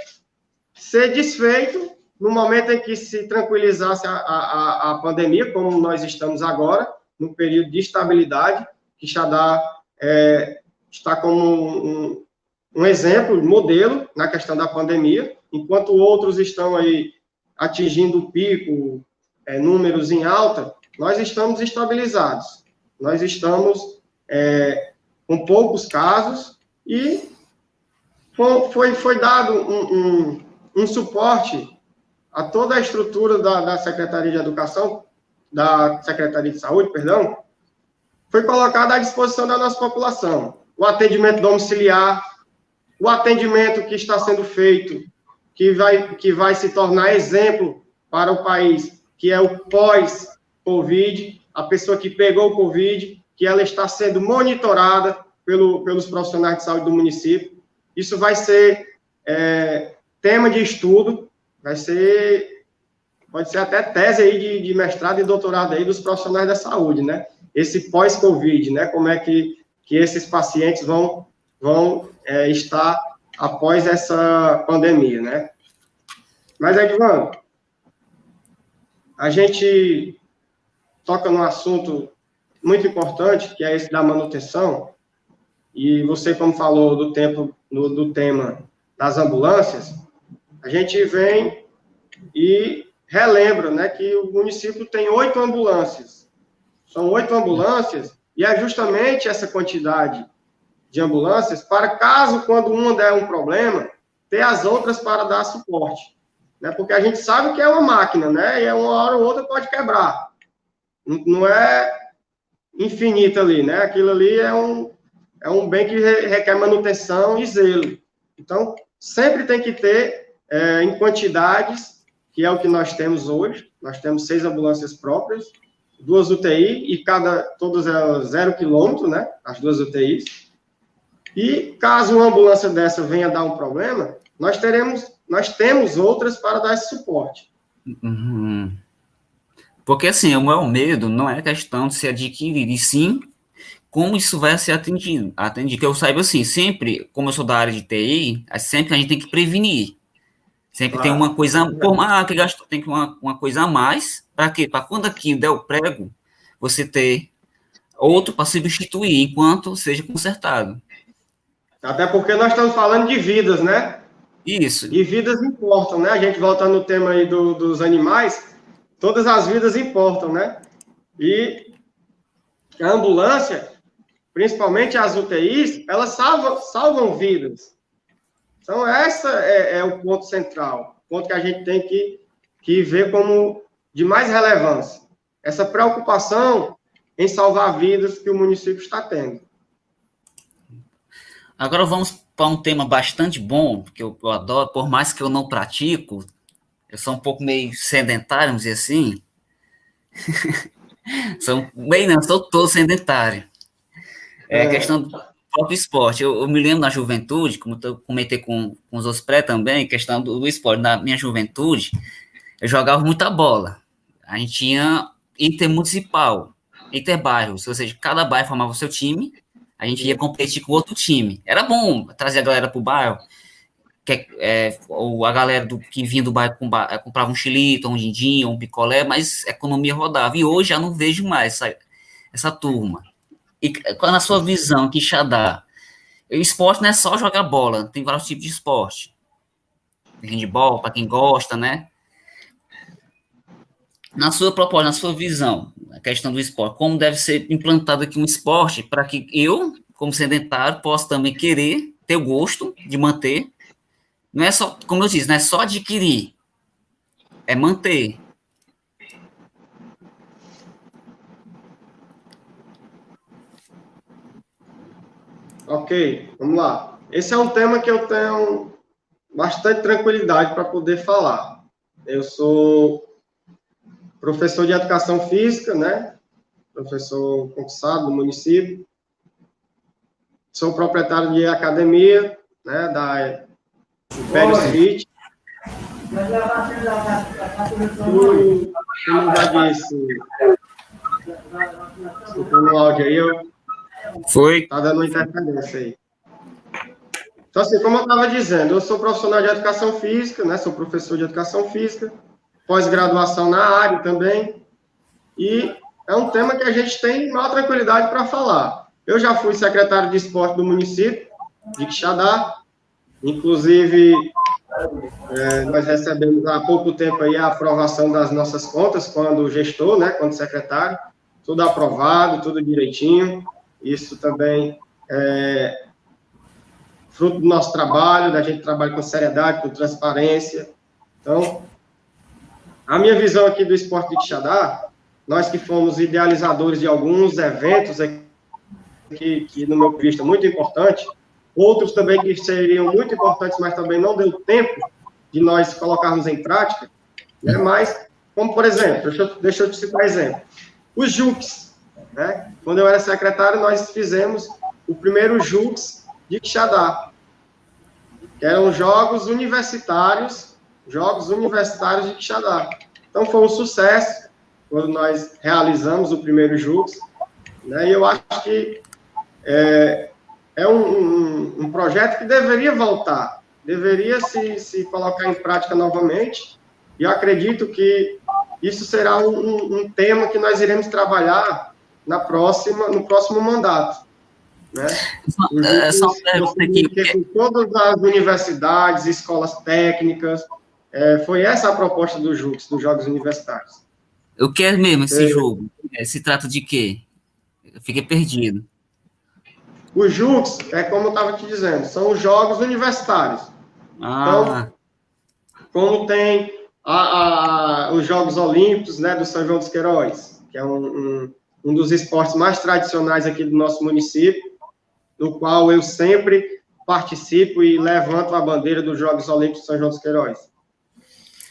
ser 0.74 1.14
desfeito 1.14 1.92
no 2.20 2.30
momento 2.30 2.70
em 2.72 2.80
que 2.80 2.94
se 2.94 3.26
tranquilizasse 3.26 4.06
a, 4.06 4.10
a, 4.10 4.90
a 4.90 4.98
pandemia, 4.98 5.50
como 5.50 5.80
nós 5.80 6.04
estamos 6.04 6.42
agora, 6.42 6.94
no 7.18 7.34
período 7.34 7.70
de 7.70 7.78
estabilidade, 7.78 8.66
que 8.98 9.06
Xadá 9.06 9.62
é, 10.00 10.60
está 10.90 11.16
como 11.16 11.86
um, 11.86 12.26
um 12.74 12.86
exemplo, 12.86 13.42
modelo 13.42 14.08
na 14.16 14.28
questão 14.28 14.56
da 14.56 14.68
pandemia, 14.68 15.36
enquanto 15.52 15.94
outros 15.94 16.38
estão 16.38 16.76
aí 16.76 17.12
atingindo 17.56 18.18
o 18.18 18.32
pico, 18.32 19.04
é, 19.46 19.58
números 19.58 20.10
em 20.10 20.24
alta, 20.24 20.74
nós 20.98 21.18
estamos 21.18 21.60
estabilizados. 21.60 22.64
Nós 23.00 23.22
estamos 23.22 24.00
é, 24.28 24.92
com 25.26 25.44
poucos 25.44 25.86
casos 25.86 26.58
e 26.86 27.30
foi, 28.34 28.94
foi 28.94 29.18
dado 29.18 29.54
um, 29.54 29.94
um, 29.94 30.46
um 30.76 30.86
suporte 30.86 31.68
a 32.30 32.44
toda 32.44 32.74
a 32.74 32.80
estrutura 32.80 33.38
da, 33.38 33.62
da 33.62 33.78
Secretaria 33.78 34.30
de 34.30 34.36
Educação, 34.36 35.05
da 35.52 36.02
Secretaria 36.02 36.52
de 36.52 36.58
Saúde, 36.58 36.92
perdão, 36.92 37.38
foi 38.30 38.42
colocada 38.42 38.94
à 38.94 38.98
disposição 38.98 39.46
da 39.46 39.56
nossa 39.56 39.78
população. 39.78 40.58
O 40.76 40.84
atendimento 40.84 41.40
domiciliar, 41.40 42.22
o 43.00 43.08
atendimento 43.08 43.86
que 43.86 43.94
está 43.94 44.18
sendo 44.18 44.44
feito, 44.44 45.04
que 45.54 45.72
vai, 45.72 46.14
que 46.16 46.32
vai 46.32 46.54
se 46.54 46.70
tornar 46.70 47.14
exemplo 47.14 47.84
para 48.10 48.30
o 48.30 48.44
país, 48.44 49.02
que 49.16 49.30
é 49.30 49.40
o 49.40 49.58
pós-Covid, 49.60 51.40
a 51.54 51.62
pessoa 51.62 51.96
que 51.96 52.10
pegou 52.10 52.50
o 52.50 52.56
Covid, 52.56 53.22
que 53.34 53.46
ela 53.46 53.62
está 53.62 53.88
sendo 53.88 54.20
monitorada 54.20 55.18
pelo, 55.44 55.84
pelos 55.84 56.06
profissionais 56.06 56.58
de 56.58 56.64
saúde 56.64 56.84
do 56.84 56.90
município. 56.90 57.62
Isso 57.96 58.18
vai 58.18 58.34
ser 58.34 58.86
é, 59.26 59.94
tema 60.20 60.50
de 60.50 60.60
estudo, 60.60 61.30
vai 61.62 61.76
ser, 61.76 62.55
pode 63.36 63.50
ser 63.50 63.58
até 63.58 63.82
tese 63.82 64.22
aí 64.22 64.38
de, 64.38 64.62
de 64.62 64.72
mestrado 64.72 65.20
e 65.20 65.24
doutorado 65.24 65.74
aí 65.74 65.84
dos 65.84 66.00
profissionais 66.00 66.48
da 66.48 66.54
saúde, 66.54 67.02
né? 67.02 67.26
Esse 67.54 67.90
pós-Covid, 67.90 68.70
né? 68.70 68.86
Como 68.86 69.08
é 69.08 69.18
que, 69.18 69.62
que 69.84 69.94
esses 69.94 70.24
pacientes 70.24 70.86
vão, 70.86 71.26
vão 71.60 72.08
é, 72.24 72.48
estar 72.50 72.98
após 73.36 73.86
essa 73.86 74.64
pandemia, 74.66 75.20
né? 75.20 75.50
Mas, 76.58 76.78
Edvan, 76.78 77.30
a 79.18 79.28
gente 79.28 80.18
toca 81.04 81.30
num 81.30 81.42
assunto 81.42 82.08
muito 82.64 82.86
importante, 82.86 83.54
que 83.54 83.62
é 83.62 83.76
esse 83.76 83.90
da 83.90 84.02
manutenção, 84.02 84.94
e 85.74 86.02
você, 86.04 86.34
como 86.34 86.54
falou 86.54 86.96
do 86.96 87.12
tempo, 87.12 87.54
no, 87.70 87.90
do 87.90 88.14
tema 88.14 88.62
das 88.96 89.18
ambulâncias, 89.18 89.94
a 90.62 90.70
gente 90.70 91.04
vem 91.04 91.66
e 92.34 92.85
relembra, 93.06 93.70
né, 93.70 93.88
que 93.88 94.16
o 94.16 94.32
município 94.32 94.84
tem 94.84 95.08
oito 95.08 95.38
ambulâncias. 95.38 96.28
São 96.86 97.10
oito 97.10 97.34
ambulâncias, 97.34 98.16
e 98.36 98.44
é 98.44 98.58
justamente 98.60 99.28
essa 99.28 99.46
quantidade 99.46 100.24
de 100.90 101.00
ambulâncias 101.00 101.62
para 101.62 101.96
caso, 101.96 102.44
quando 102.46 102.72
uma 102.72 102.94
der 102.94 103.12
um 103.12 103.26
problema, 103.26 103.88
ter 104.28 104.42
as 104.42 104.64
outras 104.64 104.98
para 104.98 105.24
dar 105.24 105.44
suporte. 105.44 106.16
Né? 106.60 106.70
Porque 106.72 106.92
a 106.92 107.00
gente 107.00 107.18
sabe 107.18 107.54
que 107.54 107.62
é 107.62 107.68
uma 107.68 107.82
máquina, 107.82 108.30
né? 108.30 108.62
E 108.62 108.72
uma 108.72 108.90
hora 108.90 109.16
ou 109.16 109.24
outra 109.24 109.44
pode 109.44 109.68
quebrar. 109.68 110.30
Não 111.06 111.46
é 111.46 111.92
infinita 112.78 113.40
ali, 113.40 113.62
né? 113.62 113.78
Aquilo 113.78 114.10
ali 114.10 114.38
é 114.38 114.52
um, 114.52 114.90
é 115.42 115.50
um 115.50 115.68
bem 115.68 115.86
que 115.86 115.96
requer 115.96 116.54
manutenção 116.54 117.38
e 117.38 117.46
zelo. 117.46 117.98
Então, 118.38 118.74
sempre 118.98 119.44
tem 119.44 119.60
que 119.60 119.72
ter 119.72 120.34
é, 120.50 120.82
em 120.82 120.98
quantidades, 120.98 121.95
que 122.36 122.44
é 122.44 122.50
o 122.50 122.58
que 122.58 122.68
nós 122.68 122.92
temos 122.92 123.30
hoje. 123.30 123.70
Nós 123.80 123.98
temos 123.98 124.26
seis 124.26 124.44
ambulâncias 124.44 124.92
próprias, 124.92 125.46
duas 125.98 126.30
UTI, 126.30 126.92
e 126.92 127.02
cada, 127.02 127.42
todas 127.58 127.86
elas 127.86 128.28
zero 128.28 128.54
quilômetro, 128.54 129.08
né? 129.08 129.26
As 129.42 129.58
duas 129.58 129.80
UTIs. 129.80 130.52
E 131.34 131.74
caso 131.80 132.14
uma 132.14 132.26
ambulância 132.26 132.68
dessa 132.68 133.02
venha 133.02 133.30
dar 133.30 133.42
um 133.42 133.56
problema, 133.56 134.16
nós 134.38 134.58
teremos, 134.58 135.10
nós 135.26 135.56
temos 135.56 135.96
outras 135.96 136.36
para 136.36 136.58
dar 136.58 136.74
esse 136.74 136.90
suporte. 136.90 137.50
Uhum. 138.02 138.76
Porque 139.82 140.08
assim, 140.08 140.36
o 140.36 140.42
meu 140.42 140.66
medo 140.66 141.08
não 141.08 141.30
é 141.30 141.40
questão 141.40 141.88
de 141.88 141.94
se 141.94 142.06
adquirir, 142.06 142.68
e 142.68 142.76
sim 142.76 143.20
como 143.88 144.14
isso 144.14 144.38
vai 144.38 144.58
ser 144.58 144.72
atendido. 144.72 145.32
atendido. 145.34 145.80
Que 145.80 145.86
eu 145.86 145.94
saiba 145.94 146.20
assim, 146.20 146.44
sempre, 146.44 147.08
como 147.14 147.30
eu 147.30 147.32
sou 147.32 147.46
da 147.46 147.56
área 147.56 147.72
de 147.72 147.80
TI, 147.80 148.44
é 148.50 148.58
sempre 148.58 148.92
a 148.92 148.98
gente 148.98 149.08
tem 149.08 149.18
que 149.18 149.30
prevenir. 149.30 149.95
Sempre 150.76 150.98
claro. 150.98 151.02
tem 151.04 151.12
uma 151.16 151.34
coisa, 151.34 151.72
por 151.80 151.96
mais 151.96 152.26
que 152.26 152.34
gastou, 152.34 152.66
tem 152.66 152.84
uma, 152.84 153.16
uma 153.22 153.38
coisa 153.38 153.62
a 153.62 153.66
mais, 153.66 154.22
para 154.36 154.50
quê? 154.50 154.68
Para 154.68 154.82
quando 154.82 155.06
aqui 155.06 155.34
der 155.34 155.48
o 155.48 155.60
prego, 155.60 156.12
você 156.60 156.86
ter 156.86 157.30
outro 157.96 158.34
para 158.34 158.44
substituir, 158.44 159.22
enquanto 159.22 159.74
seja 159.74 160.02
consertado. 160.02 160.78
Até 161.82 162.06
porque 162.06 162.34
nós 162.34 162.48
estamos 162.48 162.74
falando 162.74 163.08
de 163.08 163.18
vidas, 163.18 163.62
né? 163.62 164.00
Isso. 164.44 164.92
E 164.92 165.02
vidas 165.02 165.42
importam, 165.42 166.00
né? 166.00 166.10
A 166.10 166.18
gente 166.18 166.38
volta 166.38 166.68
no 166.68 166.84
tema 166.84 167.12
aí 167.12 167.24
do, 167.24 167.54
dos 167.54 167.80
animais, 167.80 168.54
todas 169.00 169.26
as 169.26 169.46
vidas 169.46 169.76
importam, 169.76 170.34
né? 170.34 170.60
E 171.18 171.72
a 172.78 172.90
ambulância, 172.90 173.72
principalmente 174.34 174.98
as 174.98 175.16
UTIs, 175.16 175.86
elas 175.88 176.10
salvam, 176.10 176.60
salvam 176.60 177.16
vidas. 177.16 177.75
Então, 178.66 178.84
essa 178.84 179.28
é, 179.44 179.78
é, 179.78 179.84
o 179.84 180.00
ponto 180.00 180.24
central, 180.24 181.00
o 181.06 181.08
ponto 181.08 181.28
que 181.28 181.32
a 181.32 181.38
gente 181.38 181.64
tem 181.64 181.86
que, 181.86 182.20
que 182.60 182.82
ver 182.82 183.12
como 183.12 183.62
de 183.94 184.04
mais 184.04 184.28
relevância. 184.28 185.02
Essa 185.40 185.64
preocupação 185.64 186.76
em 187.16 187.28
salvar 187.28 187.78
vidas 187.78 188.18
que 188.18 188.28
o 188.28 188.34
município 188.34 188.82
está 188.82 189.00
tendo. 189.02 189.40
Agora 191.56 191.86
vamos 191.86 192.10
para 192.34 192.48
um 192.48 192.60
tema 192.60 192.84
bastante 192.84 193.38
bom, 193.38 193.84
que 193.84 194.02
eu, 194.02 194.18
eu, 194.20 194.30
adoro, 194.30 194.72
por 194.72 194.88
mais 194.90 195.12
que 195.12 195.22
eu 195.22 195.28
não 195.28 195.46
pratico, 195.46 196.24
eu 196.90 196.98
sou 196.98 197.14
um 197.14 197.20
pouco 197.20 197.44
meio 197.44 197.72
sedentário, 197.72 198.48
vamos 198.48 198.62
dizer 198.62 198.72
assim. 198.72 199.22
sou 201.40 201.70
bem 201.72 202.08
não, 202.08 202.20
sou 202.20 202.42
todo 202.50 202.66
sedentário. 202.66 203.48
É, 204.48 204.64
é. 204.64 204.68
questão 204.70 205.08
próprio 205.56 205.74
esporte. 205.74 206.22
Eu, 206.22 206.42
eu, 206.42 206.48
me 206.48 206.60
lembro 206.60 206.80
na 206.80 206.90
juventude, 206.90 207.58
como 207.58 207.78
eu 207.82 207.96
comentei 207.96 208.38
com, 208.38 208.76
com 208.90 208.96
os 208.96 209.06
outros 209.06 209.24
pré 209.24 209.40
também, 209.40 209.88
questão 209.88 210.20
do, 210.20 210.38
do 210.38 210.46
esporte. 210.46 210.82
Na 210.82 210.98
minha 210.98 211.16
juventude, 211.16 211.90
eu 212.60 212.68
jogava 212.68 213.02
muita 213.02 213.30
bola. 213.30 213.80
A 214.26 214.38
gente 214.38 214.52
tinha 214.52 215.10
intermunicipal, 215.38 216.54
interbairros, 216.92 217.66
ou 217.66 217.74
seja, 217.74 217.96
cada 218.00 218.24
bairro 218.24 218.48
formava 218.48 218.70
o 218.70 218.74
seu 218.74 218.88
time, 218.88 219.32
a 219.78 219.86
gente 219.86 220.06
ia 220.06 220.16
competir 220.16 220.62
com 220.62 220.72
outro 220.72 220.94
time. 220.94 221.42
Era 221.44 221.62
bom 221.62 222.06
trazer 222.06 222.40
a 222.40 222.42
galera 222.42 222.68
pro 222.68 222.80
bairro, 222.80 223.18
que, 224.04 224.26
é, 224.38 224.78
ou 224.88 225.24
a 225.24 225.32
galera 225.32 225.66
do, 225.66 225.78
que 225.78 226.04
vinha 226.04 226.22
do 226.22 226.32
bairro 226.32 226.56
com, 226.58 226.70
é, 226.76 226.98
comprava 226.98 227.30
um 227.30 227.34
xilito, 227.34 227.88
um 227.88 227.96
dindinho, 227.96 228.50
um 228.50 228.58
picolé, 228.58 229.04
mas 229.04 229.44
a 229.46 229.50
economia 229.50 229.94
rodava. 229.94 230.36
E 230.36 230.44
hoje 230.44 230.70
já 230.70 230.78
não 230.78 230.94
vejo 230.94 231.26
mais 231.26 231.54
essa, 231.54 231.76
essa 232.32 232.50
turma. 232.50 233.02
E 233.60 233.72
qual 233.94 234.12
na 234.12 234.20
sua 234.20 234.42
visão, 234.42 234.90
que 234.90 235.00
Xadá, 235.00 235.64
o 236.30 236.36
esporte 236.36 236.82
não 236.82 236.88
é 236.88 236.92
só 236.92 237.16
jogar 237.16 237.44
bola, 237.44 237.84
tem 237.88 238.02
vários 238.02 238.26
tipos 238.26 238.44
de 238.44 238.50
esporte. 238.50 239.14
Handball, 240.22 240.80
para 240.80 240.90
quem 240.90 241.06
gosta, 241.06 241.56
né? 241.56 241.88
Na 244.14 244.32
sua 244.32 244.52
proposta, 244.52 244.84
na 244.84 244.92
sua 244.92 245.14
visão, 245.14 245.72
a 245.92 246.00
questão 246.00 246.32
do 246.32 246.40
esporte, 246.40 246.78
como 246.78 246.98
deve 246.98 247.16
ser 247.16 247.50
implantado 247.50 248.02
aqui 248.02 248.18
um 248.18 248.24
esporte 248.24 248.82
para 248.82 249.04
que 249.04 249.26
eu, 249.32 249.74
como 249.94 250.12
sedentário, 250.12 250.80
possa 250.80 251.08
também 251.08 251.34
querer 251.34 251.94
ter 252.06 252.16
o 252.16 252.24
gosto 252.24 252.74
de 252.86 252.96
manter. 252.96 253.50
Não 254.32 254.44
é 254.44 254.50
só, 254.50 254.78
como 254.86 255.04
eu 255.04 255.08
disse, 255.08 255.28
não 255.28 255.34
é 255.34 255.38
só 255.38 255.60
adquirir, 255.60 256.34
é 257.46 257.54
manter. 257.54 258.18
Ok, 265.68 266.34
vamos 266.38 266.56
lá. 266.56 266.98
Esse 267.10 267.34
é 267.34 267.36
um 267.36 267.48
tema 267.48 267.80
que 267.80 267.90
eu 267.90 268.06
tenho 268.06 268.72
bastante 269.34 269.82
tranquilidade 269.82 270.54
para 270.54 270.64
poder 270.64 270.98
falar. 270.98 271.64
Eu 272.06 272.22
sou 272.22 273.04
professor 274.20 274.64
de 274.64 274.72
educação 274.72 275.28
física, 275.28 275.74
né? 275.74 276.16
Professor 276.72 277.48
concursado 277.48 278.06
do 278.06 278.12
município. 278.12 278.86
Sou 280.52 280.72
proprietário 280.72 281.32
de 281.32 281.46
academia, 281.46 282.38
né? 282.64 282.88
Da 282.88 283.44
Império 284.16 284.56
City. 284.56 285.08
Como 289.06 289.36
já 289.36 289.68
disse, 289.68 290.06
no 292.50 292.78
áudio 292.78 293.04
aí, 293.04 293.16
eu... 293.16 293.55
Foi. 294.28 294.66
Tá 294.66 294.80
dando 294.80 295.04
interferência 295.04 295.80
aí. 295.80 295.96
Então, 297.48 297.62
assim, 297.62 297.82
como 297.82 297.96
eu 297.96 298.02
estava 298.02 298.28
dizendo, 298.28 298.74
eu 298.74 298.80
sou 298.80 298.98
profissional 298.98 299.40
de 299.40 299.48
educação 299.48 299.98
física, 299.98 300.44
né? 300.44 300.58
Sou 300.58 300.72
professor 300.72 301.16
de 301.16 301.24
educação 301.24 301.70
física, 301.70 302.12
pós-graduação 302.66 303.48
na 303.48 303.64
área 303.64 304.00
também. 304.00 304.62
E 305.38 305.74
é 306.08 306.14
um 306.14 306.28
tema 306.30 306.54
que 306.54 306.62
a 306.62 306.72
gente 306.72 307.00
tem 307.00 307.32
maior 307.32 307.50
tranquilidade 307.50 308.08
para 308.08 308.26
falar. 308.26 308.88
Eu 309.06 309.18
já 309.18 309.34
fui 309.36 309.54
secretário 309.54 310.10
de 310.10 310.16
esporte 310.16 310.56
do 310.56 310.64
município 310.64 311.26
de 311.78 311.86
Quixadá, 311.86 312.56
inclusive 313.22 314.14
é, 315.30 315.64
nós 315.64 315.86
recebemos 315.86 316.44
há 316.46 316.60
pouco 316.60 316.92
tempo 316.92 317.22
aí 317.22 317.36
a 317.36 317.46
aprovação 317.46 318.12
das 318.12 318.30
nossas 318.30 318.66
contas, 318.66 319.08
quando 319.08 319.50
gestor, 319.50 319.98
né, 319.98 320.10
quando 320.10 320.32
secretário, 320.32 320.98
tudo 321.44 321.62
aprovado, 321.62 322.42
tudo 322.42 322.62
direitinho, 322.62 323.44
isso 323.82 324.16
também 324.16 324.78
é 325.10 325.86
fruto 327.10 327.40
do 327.40 327.46
nosso 327.46 327.72
trabalho, 327.72 328.32
da 328.32 328.42
gente 328.42 328.62
trabalha 328.62 328.92
com 328.92 329.02
seriedade, 329.02 329.62
com 329.62 329.70
transparência, 329.70 330.68
então, 331.26 331.60
a 332.86 333.00
minha 333.00 333.18
visão 333.18 333.46
aqui 333.46 333.64
do 333.64 333.74
esporte 333.74 334.10
de 334.10 334.16
Quixadá, 334.18 334.86
nós 335.26 335.50
que 335.50 335.58
fomos 335.58 335.98
idealizadores 335.98 336.78
de 336.78 336.86
alguns 336.86 337.36
eventos 337.36 338.00
aqui, 338.00 338.20
que, 339.50 339.66
no 339.66 339.74
meu 339.74 339.90
ponto 339.90 340.02
de 340.02 340.06
vista, 340.06 340.22
muito 340.22 340.46
importante, 340.46 341.04
outros 341.56 341.90
também 341.90 342.20
que 342.20 342.36
seriam 342.36 342.92
muito 342.92 343.12
importantes, 343.12 343.58
mas 343.58 343.74
também 343.74 344.00
não 344.00 344.16
deu 344.16 344.30
tempo 344.42 344.88
de 345.32 345.40
nós 345.40 345.74
colocarmos 345.74 346.28
em 346.28 346.40
prática, 346.40 346.88
né? 347.42 347.58
mas, 347.58 348.06
como 348.32 348.54
por 348.54 348.64
exemplo, 348.64 349.10
deixa 349.10 349.22
eu, 349.24 349.34
deixa 349.40 349.62
eu 349.64 349.70
te 349.72 349.78
citar 349.78 350.04
exemplo, 350.04 350.40
os 350.94 351.10
JUCs, 351.10 351.65
né? 352.16 352.50
quando 352.64 352.78
eu 352.78 352.88
era 352.88 352.98
secretário, 352.98 353.60
nós 353.60 353.90
fizemos 353.90 354.48
o 354.88 354.94
primeiro 354.94 355.38
JUCs 355.38 356.06
de 356.28 356.40
Quixadá, 356.40 357.10
que 358.38 358.46
eram 358.46 358.72
jogos 358.72 359.26
universitários, 359.26 360.56
jogos 360.88 361.28
universitários 361.28 362.08
de 362.08 362.14
Quixadá. 362.14 362.70
Então, 363.10 363.26
foi 363.26 363.42
um 363.42 363.48
sucesso 363.48 364.28
quando 364.70 364.88
nós 364.88 365.36
realizamos 365.42 366.10
o 366.10 366.22
primeiro 366.22 366.56
JUCs, 366.56 366.98
né? 367.62 367.88
e 367.88 367.92
eu 367.92 368.04
acho 368.04 368.22
que 368.42 368.80
é, 369.44 370.10
é 370.56 370.66
um, 370.66 370.74
um, 370.74 371.56
um, 371.60 371.72
projeto 371.72 372.18
que 372.18 372.24
deveria 372.24 372.74
voltar, 372.74 373.42
deveria 373.64 374.20
se, 374.20 374.58
se 374.58 374.84
colocar 374.86 375.28
em 375.28 375.34
prática 375.34 375.74
novamente, 375.74 376.58
e 376.98 377.02
eu 377.04 377.10
acredito 377.10 377.68
que 377.68 378.18
isso 378.62 378.84
será 378.84 379.18
um, 379.18 379.82
um 379.82 379.90
tema 379.90 380.28
que 380.28 380.38
nós 380.38 380.60
iremos 380.60 380.86
trabalhar 380.86 381.75
na 382.06 382.20
próxima, 382.20 382.88
no 382.88 383.06
próximo 383.06 383.40
mandato. 383.40 384.06
Né? 384.72 384.86
É, 385.64 385.92
só, 385.92 386.12
pergunta 386.22 386.62
aqui. 386.62 386.88
Com 387.12 387.22
todas 387.22 387.74
as 387.74 387.96
universidades, 388.00 389.06
escolas 389.06 389.54
técnicas, 389.60 390.42
é, 390.92 391.18
foi 391.20 391.42
essa 391.42 391.70
a 391.70 391.76
proposta 391.76 392.18
do 392.18 392.34
JUX, 392.34 392.68
dos 392.68 392.82
Jogos 392.82 393.06
Universitários. 393.06 393.84
O 394.38 394.52
que 394.52 394.64
é 394.64 394.76
mesmo 394.76 395.04
esse 395.04 395.24
é, 395.24 395.28
jogo? 395.28 395.70
É, 395.94 396.04
se 396.04 396.20
trata 396.20 396.46
de 396.46 396.60
quê? 396.60 397.00
Eu 397.64 397.80
fiquei 397.80 398.02
perdido. 398.02 398.64
Os 399.94 400.12
JUCs, 400.12 400.58
é 400.72 400.82
como 400.82 401.06
eu 401.06 401.08
estava 401.08 401.32
te 401.32 401.46
dizendo, 401.46 401.86
são 401.86 402.10
os 402.12 402.20
jogos 402.20 402.58
universitários. 402.58 403.42
Ah. 404.00 404.68
Então, 404.68 404.72
como 405.72 406.06
tem 406.06 406.52
a, 406.84 407.88
a, 407.88 407.92
os 407.92 408.06
Jogos 408.06 408.36
Olímpicos 408.36 408.98
né, 408.98 409.16
do 409.16 409.24
São 409.24 409.46
João 409.46 409.58
dos 409.58 409.68
Queiroz, 409.68 410.42
que 410.50 410.56
é 410.56 410.64
um, 410.64 410.86
um, 410.86 411.34
um 411.66 411.74
dos 411.74 411.90
esportes 411.90 412.34
mais 412.34 412.60
tradicionais 412.60 413.26
aqui 413.26 413.44
do 413.44 413.56
nosso 413.56 413.84
município, 413.84 414.42
no 415.18 415.38
qual 415.38 415.70
eu 415.70 415.82
sempre 415.82 416.62
participo 416.86 417.62
e 417.62 417.76
levanto 417.78 418.34
a 418.34 418.40
bandeira 418.40 418.80
dos 418.80 418.98
Jogos 418.98 419.28
Olímpicos 419.28 419.62
de 419.62 419.66
São 419.66 419.78
João 419.78 419.90
dos 419.90 419.98
Queiroz. 419.98 420.38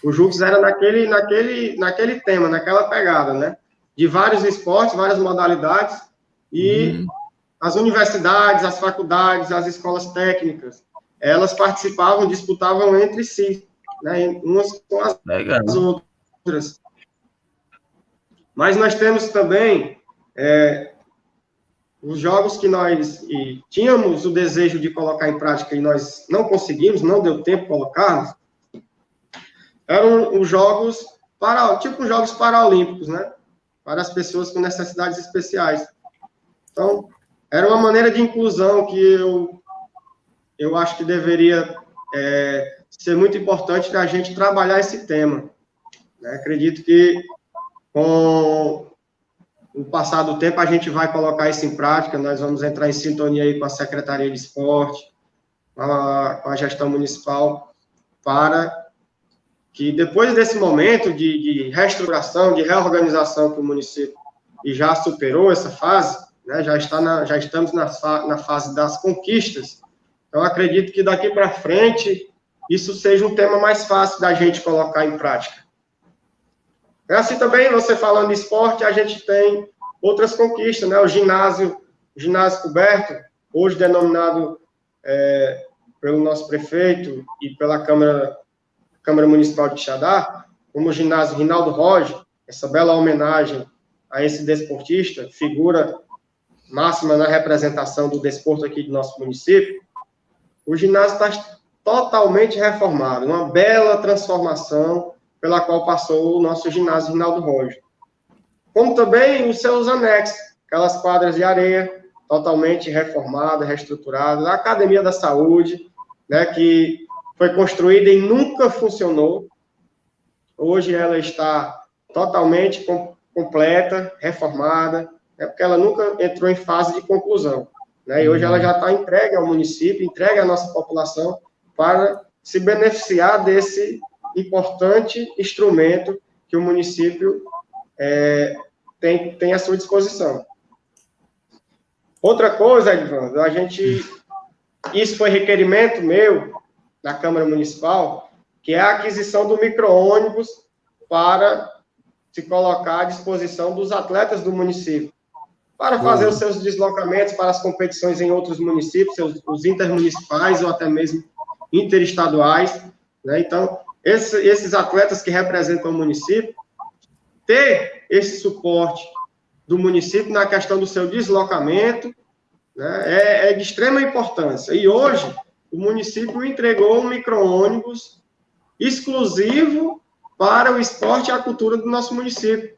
O 0.03 0.11
JUCs 0.11 0.41
era 0.41 0.59
naquele, 0.59 1.07
naquele, 1.07 1.75
naquele 1.77 2.21
tema, 2.21 2.47
naquela 2.47 2.85
pegada, 2.85 3.33
né? 3.33 3.57
De 3.95 4.07
vários 4.07 4.43
esportes, 4.43 4.95
várias 4.95 5.19
modalidades, 5.19 5.99
e 6.51 6.99
uhum 6.99 7.07
as 7.65 7.75
universidades, 7.75 8.63
as 8.63 8.79
faculdades, 8.79 9.51
as 9.51 9.65
escolas 9.65 10.11
técnicas, 10.13 10.83
elas 11.19 11.53
participavam, 11.53 12.27
disputavam 12.27 12.95
entre 12.99 13.23
si, 13.23 13.67
né, 14.03 14.27
umas 14.43 14.83
com 14.87 15.01
as, 15.01 15.19
as 15.27 15.75
outras. 15.75 16.79
Mas 18.53 18.77
nós 18.77 18.93
temos 18.93 19.29
também 19.29 19.99
é, 20.35 20.93
os 22.01 22.19
jogos 22.19 22.57
que 22.57 22.67
nós 22.67 23.25
tínhamos 23.69 24.25
o 24.25 24.31
desejo 24.31 24.79
de 24.79 24.91
colocar 24.91 25.29
em 25.29 25.39
prática 25.39 25.75
e 25.75 25.79
nós 25.79 26.25
não 26.29 26.43
conseguimos, 26.43 27.01
não 27.01 27.21
deu 27.21 27.41
tempo 27.41 27.63
de 27.63 27.69
colocarmos, 27.69 28.33
eram 29.87 30.39
os 30.39 30.47
jogos, 30.47 31.05
para, 31.39 31.77
tipo 31.77 32.05
jogos 32.05 32.31
paralímpicos, 32.31 33.07
né? 33.07 33.31
Para 33.83 34.01
as 34.01 34.13
pessoas 34.13 34.51
com 34.51 34.59
necessidades 34.59 35.17
especiais. 35.17 35.87
Então, 36.71 37.09
era 37.51 37.67
uma 37.67 37.77
maneira 37.77 38.11
de 38.11 38.21
inclusão 38.21 38.85
que 38.87 38.99
eu, 38.99 39.61
eu 40.57 40.75
acho 40.75 40.97
que 40.97 41.03
deveria 41.03 41.75
é, 42.13 42.79
ser 42.89 43.15
muito 43.15 43.37
importante 43.37 43.91
da 43.91 44.05
gente 44.05 44.35
trabalhar 44.35 44.79
esse 44.79 45.05
tema. 45.05 45.49
Né? 46.19 46.35
Acredito 46.35 46.83
que 46.83 47.23
com 47.93 48.91
o 49.75 49.83
passar 49.83 50.23
do 50.23 50.39
tempo 50.39 50.59
a 50.59 50.65
gente 50.65 50.89
vai 50.89 51.11
colocar 51.11 51.49
isso 51.49 51.65
em 51.65 51.75
prática, 51.75 52.17
nós 52.17 52.39
vamos 52.39 52.63
entrar 52.63 52.87
em 52.87 52.93
sintonia 52.93 53.43
aí 53.43 53.59
com 53.59 53.65
a 53.65 53.69
Secretaria 53.69 54.31
de 54.31 54.37
Esporte, 54.37 55.11
com 55.75 55.81
a, 55.81 56.35
com 56.35 56.49
a 56.49 56.55
gestão 56.55 56.89
municipal, 56.89 57.73
para 58.23 58.73
que 59.73 59.91
depois 59.91 60.33
desse 60.33 60.57
momento 60.57 61.11
de, 61.11 61.41
de 61.41 61.69
reestruturação, 61.69 62.53
de 62.53 62.61
reorganização 62.61 63.51
que 63.51 63.59
o 63.59 63.63
município 63.63 64.15
e 64.63 64.73
já 64.73 64.95
superou 64.95 65.51
essa 65.51 65.69
fase, 65.69 66.17
né, 66.47 66.63
já, 66.63 66.77
está 66.77 67.01
na, 67.01 67.25
já 67.25 67.37
estamos 67.37 67.73
na, 67.73 67.85
na 68.27 68.37
fase 68.37 68.73
das 68.73 69.01
conquistas. 69.01 69.81
Então, 70.29 70.41
acredito 70.41 70.93
que 70.93 71.03
daqui 71.03 71.29
para 71.29 71.49
frente 71.49 72.29
isso 72.71 72.93
seja 72.93 73.27
um 73.27 73.35
tema 73.35 73.59
mais 73.59 73.85
fácil 73.85 74.21
da 74.21 74.33
gente 74.33 74.61
colocar 74.61 75.05
em 75.05 75.17
prática. 75.17 75.64
É 77.09 77.15
assim 77.15 77.37
também, 77.37 77.71
você 77.71 77.95
falando 77.95 78.27
de 78.27 78.33
esporte, 78.33 78.83
a 78.83 78.91
gente 78.91 79.25
tem 79.25 79.69
outras 80.01 80.35
conquistas, 80.35 80.89
né? 80.89 80.99
O 80.99 81.07
ginásio, 81.07 81.81
ginásio 82.15 82.63
coberto, 82.63 83.13
hoje 83.53 83.75
denominado 83.75 84.59
é, 85.03 85.65
pelo 86.01 86.23
nosso 86.23 86.47
prefeito 86.47 87.25
e 87.41 87.49
pela 87.55 87.85
Câmara, 87.85 88.37
Câmara 89.01 89.27
Municipal 89.27 89.69
de 89.69 89.81
Xadá, 89.81 90.45
como 90.73 90.89
o 90.89 90.93
ginásio 90.93 91.37
Rinaldo 91.37 91.71
Roger, 91.71 92.17
essa 92.47 92.67
bela 92.67 92.93
homenagem 92.93 93.65
a 94.11 94.23
esse 94.23 94.43
desportista, 94.43 95.27
figura 95.31 95.97
máxima 96.69 97.15
na 97.15 97.27
representação 97.27 98.09
do 98.09 98.19
desporto 98.19 98.65
aqui 98.65 98.83
do 98.83 98.91
nosso 98.91 99.19
município, 99.19 99.81
o 100.65 100.75
ginásio 100.75 101.13
está 101.13 101.57
totalmente 101.83 102.57
reformado, 102.57 103.25
uma 103.25 103.49
bela 103.49 103.97
transformação 103.97 105.14
pela 105.45 105.61
qual 105.61 105.85
passou 105.85 106.39
o 106.39 106.41
nosso 106.41 106.71
ginásio 106.71 107.13
Rinaldo 107.13 107.39
Rojo. 107.39 107.77
Como 108.73 108.95
também 108.95 109.47
os 109.47 109.59
seus 109.59 109.87
anexos, 109.87 110.35
aquelas 110.65 110.99
quadras 111.03 111.35
de 111.35 111.43
areia 111.43 112.03
totalmente 112.27 112.89
reformadas, 112.89 113.67
reestruturadas, 113.67 114.43
a 114.47 114.55
Academia 114.55 115.03
da 115.03 115.11
Saúde, 115.11 115.85
né, 116.27 116.47
que 116.47 117.05
foi 117.37 117.53
construída 117.53 118.09
e 118.09 118.19
nunca 118.19 118.71
funcionou. 118.71 119.47
Hoje 120.57 120.95
ela 120.95 121.19
está 121.19 121.79
totalmente 122.11 122.83
com, 122.83 123.15
completa, 123.31 124.11
reformada, 124.19 125.07
é 125.37 125.45
porque 125.45 125.61
ela 125.61 125.77
nunca 125.77 126.15
entrou 126.19 126.49
em 126.49 126.55
fase 126.55 126.95
de 126.95 127.01
conclusão. 127.01 127.67
Né? 128.03 128.23
E 128.23 128.29
hoje 128.29 128.43
ela 128.43 128.59
já 128.59 128.71
está 128.71 128.91
entregue 128.91 129.35
ao 129.35 129.45
município, 129.45 130.03
entregue 130.03 130.39
à 130.39 130.45
nossa 130.45 130.73
população 130.73 131.37
para 131.77 132.25
se 132.41 132.59
beneficiar 132.59 133.43
desse 133.43 133.99
importante 134.35 135.27
instrumento 135.37 136.19
que 136.47 136.57
o 136.57 136.61
município 136.61 137.43
é, 137.97 138.55
tem, 138.99 139.35
tem 139.35 139.53
à 139.53 139.59
sua 139.59 139.77
disposição. 139.77 140.45
Outra 142.21 142.51
coisa, 142.51 142.93
Edvando, 142.93 143.39
a 143.39 143.49
gente. 143.49 144.03
Isso 144.93 145.17
foi 145.17 145.29
requerimento 145.29 146.01
meu 146.01 146.53
da 147.03 147.13
Câmara 147.13 147.45
Municipal, 147.45 148.31
que 148.61 148.73
é 148.73 148.79
a 148.79 148.95
aquisição 148.95 149.47
do 149.47 149.59
micro-ônibus 149.59 150.47
para 151.09 151.71
se 152.31 152.43
colocar 152.43 153.01
à 153.01 153.03
disposição 153.05 153.73
dos 153.73 153.91
atletas 153.91 154.41
do 154.41 154.51
município 154.51 155.13
para 155.77 156.01
fazer 156.01 156.27
os 156.27 156.35
seus 156.35 156.61
deslocamentos 156.61 157.33
para 157.33 157.49
as 157.49 157.61
competições 157.61 158.21
em 158.21 158.31
outros 158.31 158.59
municípios, 158.59 159.41
os 159.45 159.65
intermunicipais 159.65 160.63
ou 160.63 160.69
até 160.69 160.89
mesmo 160.89 161.23
interestaduais, 161.71 162.81
né? 163.23 163.39
Então, 163.39 163.79
esse, 164.05 164.37
esses 164.47 164.75
atletas 164.75 165.23
que 165.23 165.31
representam 165.31 165.89
o 165.89 165.93
município, 165.93 166.53
ter 167.45 168.05
esse 168.07 168.39
suporte 168.39 169.03
do 169.67 169.79
município 169.79 170.31
na 170.31 170.45
questão 170.45 170.79
do 170.79 170.85
seu 170.85 171.07
deslocamento, 171.07 172.13
né, 172.75 173.03
é, 173.05 173.49
é 173.49 173.53
de 173.53 173.63
extrema 173.63 174.01
importância. 174.01 174.73
E 174.73 174.87
hoje, 174.87 175.25
o 175.71 175.77
município 175.77 176.45
entregou 176.45 176.99
um 176.99 177.09
micro-ônibus 177.09 178.23
exclusivo 178.79 180.01
para 180.37 180.71
o 180.71 180.79
esporte 180.79 181.29
e 181.29 181.33
a 181.33 181.39
cultura 181.39 181.77
do 181.77 181.87
nosso 181.87 182.13
município. 182.13 182.75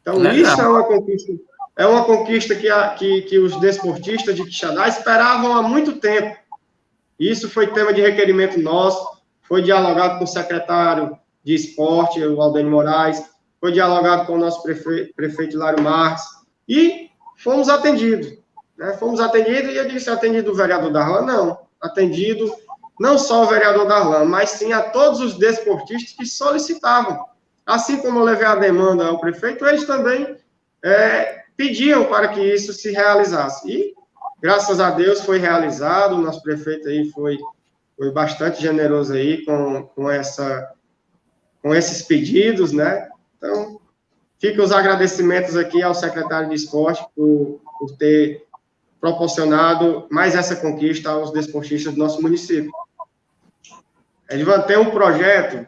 Então, 0.00 0.18
Legal. 0.18 0.34
isso 0.34 0.60
é 0.60 0.68
uma 0.68 0.84
conquista, 0.84 1.32
é 1.76 1.86
uma 1.86 2.04
conquista 2.04 2.54
que, 2.54 2.68
a, 2.68 2.90
que, 2.90 3.22
que 3.22 3.38
os 3.38 3.58
desportistas 3.60 4.34
de 4.34 4.44
Quixadá 4.44 4.88
esperavam 4.88 5.54
há 5.54 5.62
muito 5.62 5.96
tempo. 6.00 6.36
Isso 7.18 7.48
foi 7.48 7.68
tema 7.68 7.92
de 7.92 8.00
requerimento 8.00 8.58
nosso, 8.60 9.15
foi 9.48 9.62
dialogado 9.62 10.18
com 10.18 10.24
o 10.24 10.28
secretário 10.28 11.16
de 11.44 11.54
esporte, 11.54 12.22
o 12.22 12.40
Aldênio 12.40 12.70
Moraes, 12.70 13.22
foi 13.60 13.72
dialogado 13.72 14.26
com 14.26 14.34
o 14.34 14.38
nosso 14.38 14.62
prefeito, 14.62 15.14
prefeito 15.14 15.56
Lário 15.56 15.82
Marques, 15.82 16.24
e 16.68 17.10
fomos 17.36 17.68
atendidos. 17.68 18.32
Né? 18.76 18.92
Fomos 18.94 19.20
atendidos, 19.20 19.72
e 19.72 19.76
eu 19.76 19.88
disse, 19.88 20.10
atendido 20.10 20.50
o 20.50 20.54
vereador 20.54 20.92
Darlan? 20.92 21.22
Não, 21.22 21.58
atendido 21.80 22.52
não 22.98 23.18
só 23.18 23.42
o 23.42 23.46
vereador 23.46 23.86
Darlan, 23.86 24.24
mas 24.24 24.50
sim 24.50 24.72
a 24.72 24.82
todos 24.82 25.20
os 25.20 25.38
desportistas 25.38 26.12
que 26.12 26.26
solicitavam. 26.26 27.24
Assim 27.64 27.98
como 27.98 28.20
eu 28.20 28.24
levei 28.24 28.46
a 28.46 28.54
demanda 28.54 29.06
ao 29.06 29.18
prefeito, 29.18 29.66
eles 29.66 29.84
também 29.84 30.36
é, 30.84 31.44
pediam 31.56 32.04
para 32.04 32.28
que 32.28 32.40
isso 32.40 32.72
se 32.72 32.92
realizasse. 32.92 33.70
E, 33.70 33.94
graças 34.40 34.80
a 34.80 34.90
Deus, 34.90 35.20
foi 35.20 35.38
realizado, 35.38 36.14
o 36.14 36.20
nosso 36.20 36.42
prefeito 36.42 36.88
aí 36.88 37.10
foi, 37.10 37.38
foi 37.96 38.12
bastante 38.12 38.60
generoso 38.60 39.14
aí 39.14 39.44
com, 39.44 39.84
com, 39.94 40.10
essa, 40.10 40.72
com 41.62 41.74
esses 41.74 42.02
pedidos, 42.02 42.72
né? 42.72 43.08
Então, 43.36 43.80
ficam 44.38 44.64
os 44.64 44.72
agradecimentos 44.72 45.56
aqui 45.56 45.82
ao 45.82 45.94
secretário 45.94 46.48
de 46.48 46.54
esporte 46.54 47.04
por, 47.14 47.60
por 47.78 47.96
ter 47.96 48.46
proporcionado 49.00 50.06
mais 50.10 50.34
essa 50.34 50.56
conquista 50.56 51.10
aos 51.10 51.32
desportistas 51.32 51.94
do 51.94 51.98
nosso 51.98 52.20
município. 52.20 52.70
Edvan, 54.28 54.60
tem 54.62 54.76
um 54.76 54.90
projeto 54.90 55.66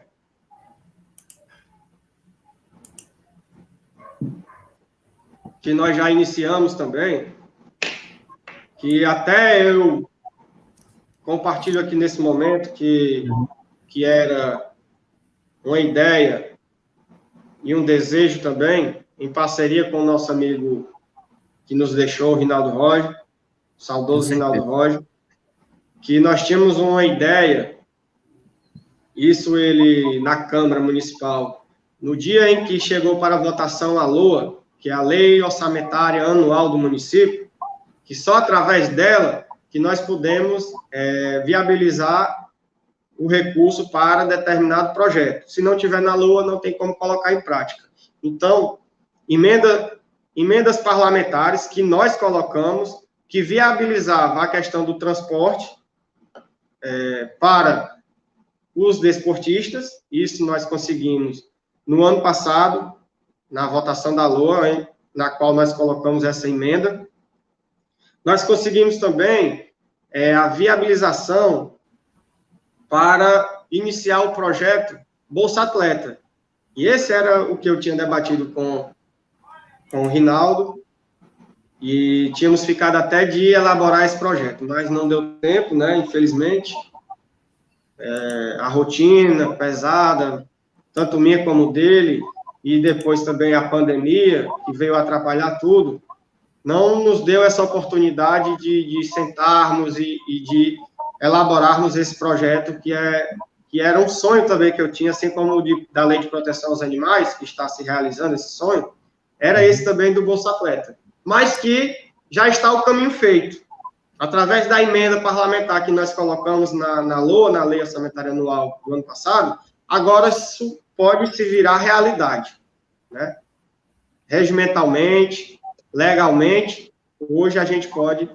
que 5.61 5.73
nós 5.73 5.95
já 5.95 6.09
iniciamos 6.09 6.73
também, 6.73 7.33
que 8.77 9.03
até 9.05 9.61
eu 9.69 10.08
compartilho 11.29 11.79
aqui 11.79 11.95
nesse 11.95 12.19
momento, 12.19 12.73
que, 12.73 13.27
que 13.87 14.03
era 14.03 14.71
uma 15.63 15.79
ideia 15.79 16.53
e 17.63 17.75
um 17.75 17.85
desejo 17.85 18.41
também, 18.41 19.05
em 19.19 19.31
parceria 19.31 19.91
com 19.91 20.01
o 20.01 20.05
nosso 20.05 20.31
amigo 20.31 20.89
que 21.67 21.75
nos 21.75 21.93
deixou, 21.93 22.33
o 22.33 22.35
Rinaldo 22.35 22.71
Roger, 22.71 23.15
saudoso 23.77 24.31
Rinaldo 24.31 24.63
Roger, 24.63 25.03
que 26.01 26.19
nós 26.19 26.47
tínhamos 26.47 26.79
uma 26.79 27.05
ideia, 27.05 27.77
isso 29.15 29.55
ele 29.55 30.19
na 30.21 30.45
Câmara 30.45 30.81
Municipal, 30.81 31.63
no 32.01 32.17
dia 32.17 32.51
em 32.51 32.65
que 32.65 32.79
chegou 32.79 33.19
para 33.19 33.37
votação 33.37 33.99
a 33.99 34.05
LOA, 34.07 34.63
que 34.79 34.89
é 34.89 34.93
a 34.93 35.03
Lei 35.03 35.43
Orçamentária 35.43 36.23
Anual 36.23 36.69
do 36.69 36.77
Município, 36.79 37.47
que 38.03 38.15
só 38.15 38.37
através 38.37 38.89
dela 38.89 39.47
que 39.69 39.79
nós 39.79 40.01
podemos 40.01 40.65
é, 40.91 41.41
viabilizar 41.45 42.49
o 43.17 43.27
recurso 43.27 43.89
para 43.91 44.25
determinado 44.25 44.93
projeto. 44.93 45.49
Se 45.49 45.61
não 45.61 45.75
tiver 45.75 46.01
na 46.01 46.15
LOA, 46.15 46.45
não 46.45 46.59
tem 46.59 46.77
como 46.77 46.95
colocar 46.95 47.33
em 47.33 47.41
prática. 47.41 47.83
Então, 48.23 48.79
emenda, 49.27 49.99
emendas 50.35 50.77
parlamentares 50.77 51.67
que 51.67 51.83
nós 51.83 52.15
colocamos, 52.15 52.95
que 53.27 53.41
viabilizava 53.41 54.41
a 54.41 54.47
questão 54.47 54.85
do 54.85 54.97
transporte 54.97 55.69
é, 56.81 57.25
para 57.39 57.97
os 58.73 58.99
desportistas, 58.99 60.01
isso 60.09 60.45
nós 60.45 60.63
conseguimos 60.63 61.43
no 61.85 62.03
ano 62.03 62.21
passado, 62.21 62.93
na 63.51 63.67
votação 63.67 64.15
da 64.15 64.27
LOA, 64.27 64.69
hein, 64.69 64.87
na 65.13 65.29
qual 65.29 65.53
nós 65.53 65.73
colocamos 65.73 66.23
essa 66.23 66.47
emenda. 66.47 67.08
Nós 68.23 68.43
conseguimos 68.43 68.97
também 68.97 69.69
é, 70.11 70.33
a 70.33 70.47
viabilização 70.47 71.75
para 72.89 73.63
iniciar 73.71 74.21
o 74.21 74.33
projeto 74.33 74.97
Bolsa 75.29 75.61
Atleta. 75.61 76.19
E 76.75 76.87
esse 76.87 77.13
era 77.13 77.43
o 77.43 77.57
que 77.57 77.69
eu 77.69 77.79
tinha 77.79 77.95
debatido 77.95 78.47
com, 78.47 78.89
com 79.91 80.03
o 80.03 80.07
Rinaldo, 80.07 80.79
e 81.81 82.31
tínhamos 82.35 82.65
ficado 82.65 82.97
até 82.97 83.25
de 83.25 83.53
elaborar 83.53 84.03
esse 84.03 84.17
projeto, 84.19 84.65
mas 84.65 84.89
não 84.89 85.07
deu 85.07 85.35
tempo, 85.35 85.75
né, 85.75 85.97
infelizmente. 85.97 86.73
É, 87.97 88.57
a 88.59 88.67
rotina 88.67 89.53
pesada, 89.55 90.45
tanto 90.93 91.19
minha 91.19 91.43
como 91.45 91.71
dele, 91.71 92.21
e 92.63 92.81
depois 92.81 93.23
também 93.23 93.53
a 93.53 93.69
pandemia, 93.69 94.47
que 94.65 94.73
veio 94.73 94.95
atrapalhar 94.95 95.57
tudo, 95.59 96.01
não 96.63 97.03
nos 97.03 97.23
deu 97.23 97.43
essa 97.43 97.63
oportunidade 97.63 98.57
de, 98.57 98.85
de 98.85 99.03
sentarmos 99.05 99.97
e, 99.97 100.17
e 100.27 100.43
de 100.43 100.77
elaborarmos 101.21 101.95
esse 101.95 102.17
projeto 102.17 102.79
que 102.79 102.93
é 102.93 103.29
que 103.69 103.79
era 103.79 103.99
um 103.99 104.09
sonho 104.09 104.47
também 104.47 104.73
que 104.73 104.81
eu 104.81 104.91
tinha, 104.91 105.11
assim 105.11 105.29
como 105.29 105.61
de, 105.61 105.87
da 105.93 106.03
Lei 106.03 106.17
de 106.19 106.27
Proteção 106.27 106.71
aos 106.71 106.81
Animais, 106.81 107.35
que 107.35 107.45
está 107.45 107.69
se 107.69 107.83
realizando 107.83 108.33
esse 108.33 108.49
sonho, 108.53 108.91
era 109.39 109.63
esse 109.63 109.85
também 109.85 110.11
do 110.11 110.25
Bolsa 110.25 110.49
Atleta. 110.49 110.97
Mas 111.23 111.57
que 111.57 111.95
já 112.31 112.47
está 112.47 112.73
o 112.73 112.81
caminho 112.81 113.11
feito. 113.11 113.61
Através 114.17 114.67
da 114.67 114.81
emenda 114.81 115.21
parlamentar 115.21 115.85
que 115.85 115.91
nós 115.91 116.13
colocamos 116.13 116.73
na, 116.73 117.01
na 117.03 117.19
LOA, 117.19 117.51
na 117.51 117.63
Lei 117.63 117.79
Orçamentária 117.79 118.31
Anual 118.31 118.81
do 118.85 118.95
ano 118.95 119.03
passado, 119.03 119.57
agora 119.87 120.29
isso 120.29 120.79
pode 120.97 121.35
se 121.35 121.43
virar 121.45 121.77
realidade. 121.77 122.59
Né? 123.09 123.37
Regimentalmente, 124.25 125.58
legalmente, 125.93 126.93
hoje 127.19 127.59
a 127.59 127.65
gente 127.65 127.87
pode 127.87 128.29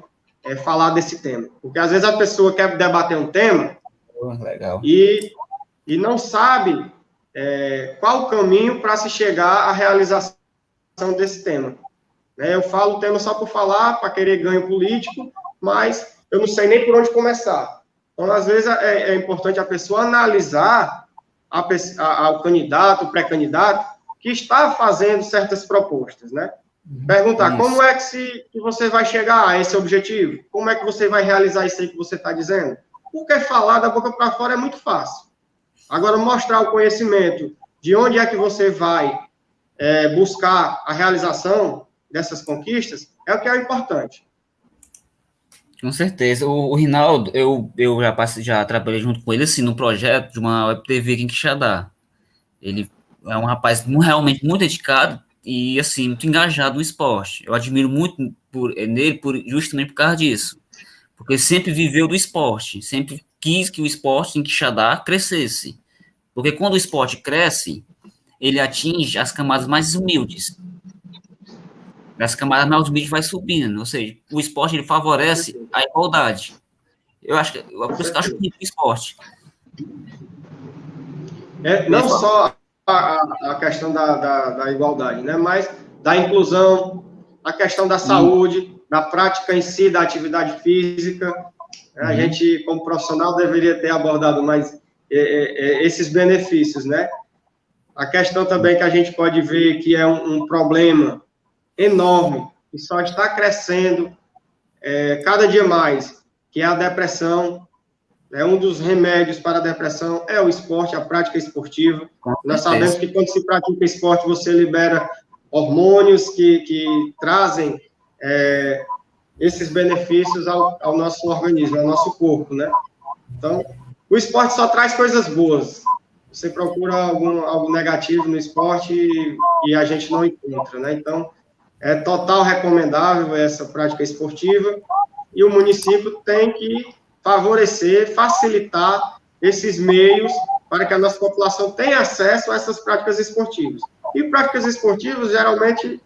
é, 0.45 0.57
falar 0.57 0.91
desse 0.91 1.21
tema. 1.21 1.49
Porque 1.63 1.79
às 1.79 1.91
vezes 1.91 2.07
a 2.07 2.17
pessoa 2.17 2.53
quer 2.53 2.77
debater 2.77 3.17
um 3.17 3.29
tema 3.29 3.77
oh, 4.15 4.33
E, 4.83 5.33
e 5.87 5.97
não 5.97 6.19
sabe 6.19 6.93
é, 7.35 7.97
qual 8.01 8.23
o 8.23 8.29
caminho 8.29 8.81
para 8.81 8.97
se 8.97 9.11
chegar 9.11 9.69
à 9.69 9.73
realização 9.73 10.37
desse 11.17 11.43
tema. 11.43 11.75
Né? 12.37 12.55
Eu 12.55 12.63
falo 12.63 12.97
o 12.97 13.01
tema 13.01 13.19
só 13.19 13.35
por 13.35 13.49
falar, 13.49 13.95
para 13.95 14.11
querer 14.11 14.43
ganho 14.43 14.67
político, 14.67 15.33
mas 15.61 16.17
eu 16.31 16.41
não 16.41 16.47
sei 16.47 16.67
nem 16.67 16.85
por 16.85 16.97
onde 16.97 17.11
começar. 17.11 17.83
Então, 18.13 18.31
às 18.31 18.47
vezes, 18.47 18.67
é, 18.67 19.11
é 19.11 19.15
importante 19.15 19.59
a 19.59 19.65
pessoa 19.65 20.03
analisar 20.03 21.07
a, 21.51 21.61
a, 21.99 22.31
o 22.31 22.43
candidato, 22.43 23.05
o 23.05 23.11
pré-candidato, 23.11 23.95
que 24.21 24.31
está 24.31 24.71
fazendo 24.73 25.23
certas 25.23 25.65
propostas, 25.65 26.33
né? 26.33 26.53
Perguntar 27.07 27.49
isso. 27.49 27.59
como 27.59 27.83
é 27.83 27.95
que, 27.95 28.03
se, 28.03 28.47
que 28.53 28.61
você 28.61 28.91
vai 28.91 29.05
chegar 29.05 29.49
a 29.49 29.59
esse 29.59 29.77
objetivo? 29.77 30.45
Como 30.51 30.69
é 30.69 30.75
que 30.75 30.85
você 30.85 31.09
vai 31.09 31.23
realizar 31.23 31.65
isso 31.67 31.81
aí 31.81 31.89
que 31.89 31.97
você 31.97 32.17
está 32.17 32.33
dizendo? 32.33 32.77
Porque 33.11 33.41
falar 33.41 33.79
da 33.79 33.89
boca 33.89 34.13
para 34.13 34.33
fora 34.33 34.55
é 34.55 34.57
muito 34.57 34.77
fácil. 34.77 35.29
Agora, 35.89 36.17
mostrar 36.17 36.61
o 36.61 36.71
conhecimento 36.71 37.57
de 37.81 37.95
onde 37.95 38.19
é 38.19 38.27
que 38.27 38.37
você 38.37 38.71
vai 38.71 39.19
é, 39.79 40.15
buscar 40.15 40.83
a 40.87 40.93
realização 40.93 41.87
dessas 42.11 42.43
conquistas 42.43 43.11
é 43.27 43.35
o 43.35 43.41
que 43.41 43.49
é 43.49 43.57
importante. 43.57 44.27
Com 45.81 45.93
certeza. 45.93 46.47
O, 46.47 46.71
o 46.71 46.75
Rinaldo, 46.75 47.31
eu, 47.35 47.71
eu 47.77 48.01
já, 48.01 48.13
passei, 48.13 48.43
já 48.43 48.65
trabalhei 48.65 49.01
junto 49.01 49.23
com 49.23 49.33
ele 49.33 49.45
assim, 49.45 49.63
no 49.63 49.77
projeto 49.77 50.33
de 50.33 50.39
uma 50.39 50.67
web 50.67 50.83
TV 50.85 51.15
aqui 51.15 51.23
em 51.23 51.27
Quixadá. 51.27 51.91
Ele 52.61 52.91
é 53.27 53.37
um 53.37 53.45
rapaz 53.45 53.85
realmente 53.85 54.45
muito 54.47 54.61
dedicado, 54.61 55.23
e 55.45 55.79
assim, 55.79 56.09
muito 56.09 56.27
engajado 56.27 56.77
no 56.77 56.81
esporte. 56.81 57.45
Eu 57.47 57.55
admiro 57.55 57.89
muito 57.89 58.35
por, 58.51 58.77
eh, 58.79 58.87
nele 58.87 59.19
por, 59.19 59.37
justamente 59.47 59.89
por 59.89 59.95
causa 59.95 60.17
disso. 60.17 60.59
Porque 61.17 61.37
sempre 61.37 61.73
viveu 61.73 62.09
do 62.09 62.15
esporte, 62.15 62.81
sempre 62.83 63.25
quis 63.41 63.69
que 63.69 63.83
o 63.83 63.87
esporte 63.87 64.39
em 64.39 64.43
Quixadá 64.43 64.97
crescesse. 64.97 65.79
Porque 66.35 66.51
quando 66.51 66.75
o 66.75 66.77
esporte 66.79 67.19
cresce, 67.19 67.85
ele 68.41 68.59
atinge 68.59 69.19
as 69.19 69.31
camadas 69.31 69.67
mais 69.67 69.95
humildes. 69.95 70.59
As 72.19 72.35
camadas 72.35 72.69
mais 72.69 72.89
humildes 72.89 73.11
vai 73.11 73.23
subindo, 73.23 73.79
ou 73.79 73.87
seja, 73.87 74.17
o 74.33 74.41
esporte 74.41 74.77
ele 74.77 74.85
favorece 74.85 75.55
a 75.73 75.83
igualdade. 75.83 76.55
Eu 77.23 77.37
acho 77.37 77.53
que, 77.53 77.63
por 77.63 78.01
isso 78.01 78.11
que 78.11 78.17
eu 78.17 78.21
acho 78.21 78.39
muito 78.39 78.55
o 78.55 78.63
esporte. 78.63 79.17
É, 81.63 81.89
não 81.89 82.09
só 82.09 82.57
a, 82.87 83.51
a 83.51 83.55
questão 83.57 83.93
da, 83.93 84.17
da, 84.17 84.51
da, 84.51 84.73
igualdade, 84.73 85.23
né? 85.23 85.37
Mas 85.37 85.71
da 86.03 86.17
inclusão, 86.17 87.05
a 87.43 87.53
questão 87.53 87.89
da 87.89 87.99
saúde, 87.99 88.75
da 88.91 89.03
prática 89.03 89.55
em 89.55 89.63
si 89.63 89.89
da 89.91 90.03
atividade 90.03 90.63
física, 90.63 91.33
A 91.97 92.11
uhum. 92.11 92.17
gente, 92.17 92.63
como 92.65 92.85
profissional, 92.85 93.37
deveria 93.37 93.81
ter 93.81 93.91
abordado 93.91 94.43
mais 94.43 94.75
é, 95.11 95.19
é, 95.19 95.83
é, 95.83 95.85
esses 95.85 96.09
benefícios, 96.09 96.85
né? 96.85 97.09
A 97.95 98.07
questão 98.07 98.45
também 98.45 98.77
que 98.77 98.83
a 98.83 98.91
gente 98.91 99.13
pode 99.13 99.41
ver 99.41 99.79
que 99.79 99.95
é 99.95 100.07
um, 100.07 100.35
um 100.35 100.47
problema 100.47 101.23
enorme 101.79 102.47
e 102.73 102.79
só 102.79 103.01
está 103.01 103.29
crescendo 103.29 104.15
é, 104.83 105.17
cada 105.25 105.47
dia 105.47 105.65
mais, 105.65 106.23
que 106.51 106.61
é 106.61 106.65
a 106.65 106.75
depressão. 106.75 107.67
É 108.35 108.45
um 108.45 108.57
dos 108.57 108.81
remédios 108.81 109.39
para 109.39 109.59
a 109.59 109.61
depressão 109.61 110.27
é 110.29 110.41
o 110.41 110.49
esporte, 110.49 110.97
a 110.97 111.01
prática 111.01 111.39
esportiva. 111.39 112.11
Nós 112.45 112.63
sabemos 112.63 112.97
que 112.97 113.07
quando 113.07 113.29
se 113.29 113.47
pratica 113.47 113.85
esporte, 113.85 114.27
você 114.27 114.51
libera 114.51 115.09
hormônios 115.53 116.31
que, 116.31 116.59
que 116.61 117.15
trazem 117.21 117.81
é, 118.21 118.85
esses 119.39 119.69
benefícios 119.69 120.49
ao, 120.49 120.77
ao, 120.83 120.99
nosso 120.99 121.29
organismo, 121.29 121.79
ao 121.79 121.87
nosso 121.87 122.19
corpo, 122.19 122.55
né? 122.55 122.69
Então, 123.39 123.65
o 124.11 124.17
esporte 124.17 124.55
só 124.55 124.67
traz 124.67 124.95
coisas 124.95 125.29
boas. 125.29 125.85
Você 126.33 126.51
procura 126.51 127.05
algum, 127.05 127.43
algo 127.43 127.73
negativo 127.73 128.27
no 128.27 128.37
esporte 128.37 128.93
e, 128.93 129.37
e 129.69 129.77
a 129.77 129.85
gente 129.85 130.11
não 130.11 130.25
encontra, 130.25 130.81
né? 130.81 130.93
Então, 130.93 131.31
é 131.81 131.95
total 131.95 132.43
recomendável 132.43 133.37
essa 133.37 133.67
prática 133.67 134.03
esportiva 134.03 134.81
e 135.33 135.45
o 135.45 135.51
município 135.51 136.21
tem 136.25 136.53
que 136.53 137.04
favorecer, 137.25 138.15
facilitar 138.15 139.19
esses 139.41 139.79
meios 139.79 140.31
para 140.69 140.85
que 140.85 140.95
a 140.95 140.99
nossa 140.99 141.19
população 141.19 141.71
tenha 141.71 142.01
acesso 142.01 142.53
a 142.53 142.57
essas 142.57 142.81
práticas 142.81 143.19
esportivas. 143.19 143.81
E 144.15 144.25
práticas 144.25 144.67
esportivas, 144.67 145.31
geralmente, 145.31 146.01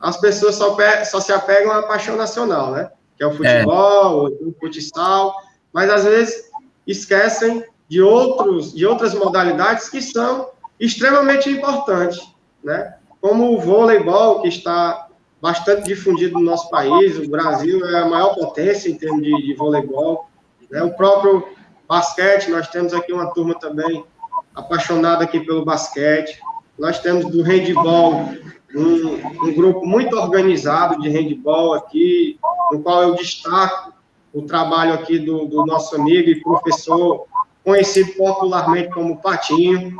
as 0.00 0.20
pessoas 0.20 0.56
só, 0.56 0.76
só 1.04 1.20
se 1.20 1.32
apegam 1.32 1.72
à 1.72 1.84
paixão 1.84 2.16
nacional, 2.16 2.72
né? 2.72 2.90
Que 3.16 3.22
é 3.22 3.26
o 3.26 3.32
futebol, 3.32 4.28
é. 4.28 4.30
o 4.30 4.54
futsal, 4.60 5.34
mas 5.72 5.88
às 5.88 6.04
vezes 6.04 6.50
esquecem 6.86 7.64
de, 7.88 8.02
outros, 8.02 8.74
de 8.74 8.84
outras 8.86 9.14
modalidades 9.14 9.88
que 9.88 10.02
são 10.02 10.50
extremamente 10.78 11.48
importantes, 11.48 12.20
né? 12.62 12.94
Como 13.20 13.54
o 13.54 13.60
voleibol, 13.60 14.42
que 14.42 14.48
está 14.48 15.08
bastante 15.40 15.84
difundido 15.84 16.38
no 16.38 16.44
nosso 16.44 16.68
país, 16.70 17.18
o 17.18 17.28
Brasil 17.28 17.86
é 17.86 18.00
a 18.00 18.08
maior 18.08 18.34
potência 18.34 18.90
em 18.90 18.96
termos 18.96 19.22
de, 19.22 19.42
de 19.42 19.54
voleibol, 19.54 20.28
né? 20.74 20.82
O 20.82 20.92
próprio 20.92 21.46
basquete, 21.88 22.50
nós 22.50 22.66
temos 22.68 22.92
aqui 22.92 23.12
uma 23.12 23.32
turma 23.32 23.54
também 23.54 24.04
apaixonada 24.52 25.22
aqui 25.22 25.38
pelo 25.38 25.64
basquete, 25.64 26.40
nós 26.76 26.98
temos 26.98 27.30
do 27.30 27.42
handball 27.42 28.28
um, 28.74 29.46
um, 29.46 29.54
grupo 29.54 29.86
muito 29.86 30.16
organizado 30.16 31.00
de 31.00 31.08
handball 31.08 31.74
aqui, 31.74 32.40
no 32.72 32.82
qual 32.82 33.04
eu 33.04 33.14
destaco 33.14 33.92
o 34.32 34.42
trabalho 34.42 34.94
aqui 34.94 35.16
do, 35.16 35.46
do 35.46 35.64
nosso 35.64 35.94
amigo 35.94 36.28
e 36.28 36.42
professor, 36.42 37.26
conhecido 37.62 38.12
popularmente 38.14 38.90
como 38.90 39.22
Patinho, 39.22 39.96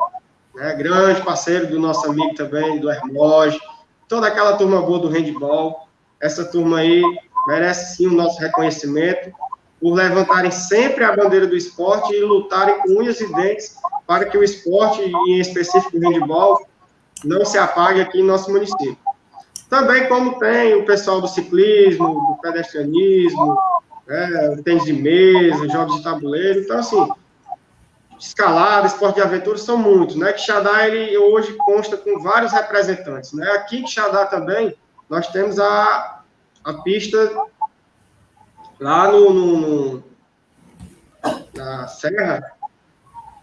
né, 0.57 0.75
grande 0.75 1.23
parceiro 1.23 1.69
do 1.69 1.79
nosso 1.79 2.11
amigo 2.11 2.35
também, 2.35 2.81
do 2.81 2.91
Hermógenes, 2.91 3.63
toda 4.09 4.27
aquela 4.27 4.57
turma 4.57 4.83
boa 4.83 4.99
do 4.99 5.09
handball. 5.09 5.87
Essa 6.21 6.45
turma 6.45 6.79
aí 6.79 7.01
merece 7.47 7.97
sim 7.97 8.09
o 8.09 8.13
nosso 8.13 8.41
reconhecimento 8.41 9.33
por 9.81 9.95
levantarem 9.95 10.51
sempre 10.51 11.05
a 11.05 11.15
bandeira 11.15 11.47
do 11.47 11.57
esporte 11.57 12.15
e 12.15 12.21
lutarem 12.21 12.81
com 12.81 13.01
unhas 13.01 13.21
e 13.21 13.33
dentes 13.33 13.77
para 14.07 14.25
que 14.27 14.37
o 14.37 14.45
esporte, 14.45 15.03
em 15.03 15.41
específico 15.41 15.97
o 15.97 16.01
handball, 16.01 16.67
não 17.25 17.45
se 17.45 17.59
apague 17.59 18.01
aqui 18.01 18.21
em 18.21 18.25
nosso 18.25 18.51
município. 18.51 18.97
Também 19.69 20.07
como 20.09 20.39
tem 20.39 20.75
o 20.75 20.85
pessoal 20.85 21.21
do 21.21 21.29
ciclismo, 21.29 22.07
do 22.07 22.39
pedestrianismo, 22.41 23.59
né, 24.07 24.57
o 24.59 24.63
tênis 24.63 24.85
de 24.85 24.93
mesa, 24.93 25.69
jogos 25.69 25.97
de 25.97 26.03
tabuleiro, 26.03 26.61
então 26.61 26.79
assim, 26.79 27.09
escalada, 28.19 28.87
esporte 28.87 29.17
de 29.17 29.23
aventura 29.23 29.59
são 29.59 29.77
muitos, 29.77 30.17
né? 30.17 30.33
Quixadá, 30.33 30.87
ele 30.87 31.17
hoje 31.17 31.53
consta 31.65 31.97
com 31.97 32.21
vários 32.21 32.53
representantes, 32.53 33.33
né? 33.33 33.51
Aqui 33.53 33.79
em 33.79 33.85
Quixadá 33.85 34.27
também, 34.27 34.75
nós 35.09 35.29
temos 35.29 35.59
a, 35.59 36.23
a 36.65 36.73
pista 36.75 37.19
lá 38.81 39.11
no, 39.11 39.33
no, 39.33 39.57
no 39.59 40.05
na 41.55 41.87
Serra, 41.87 42.43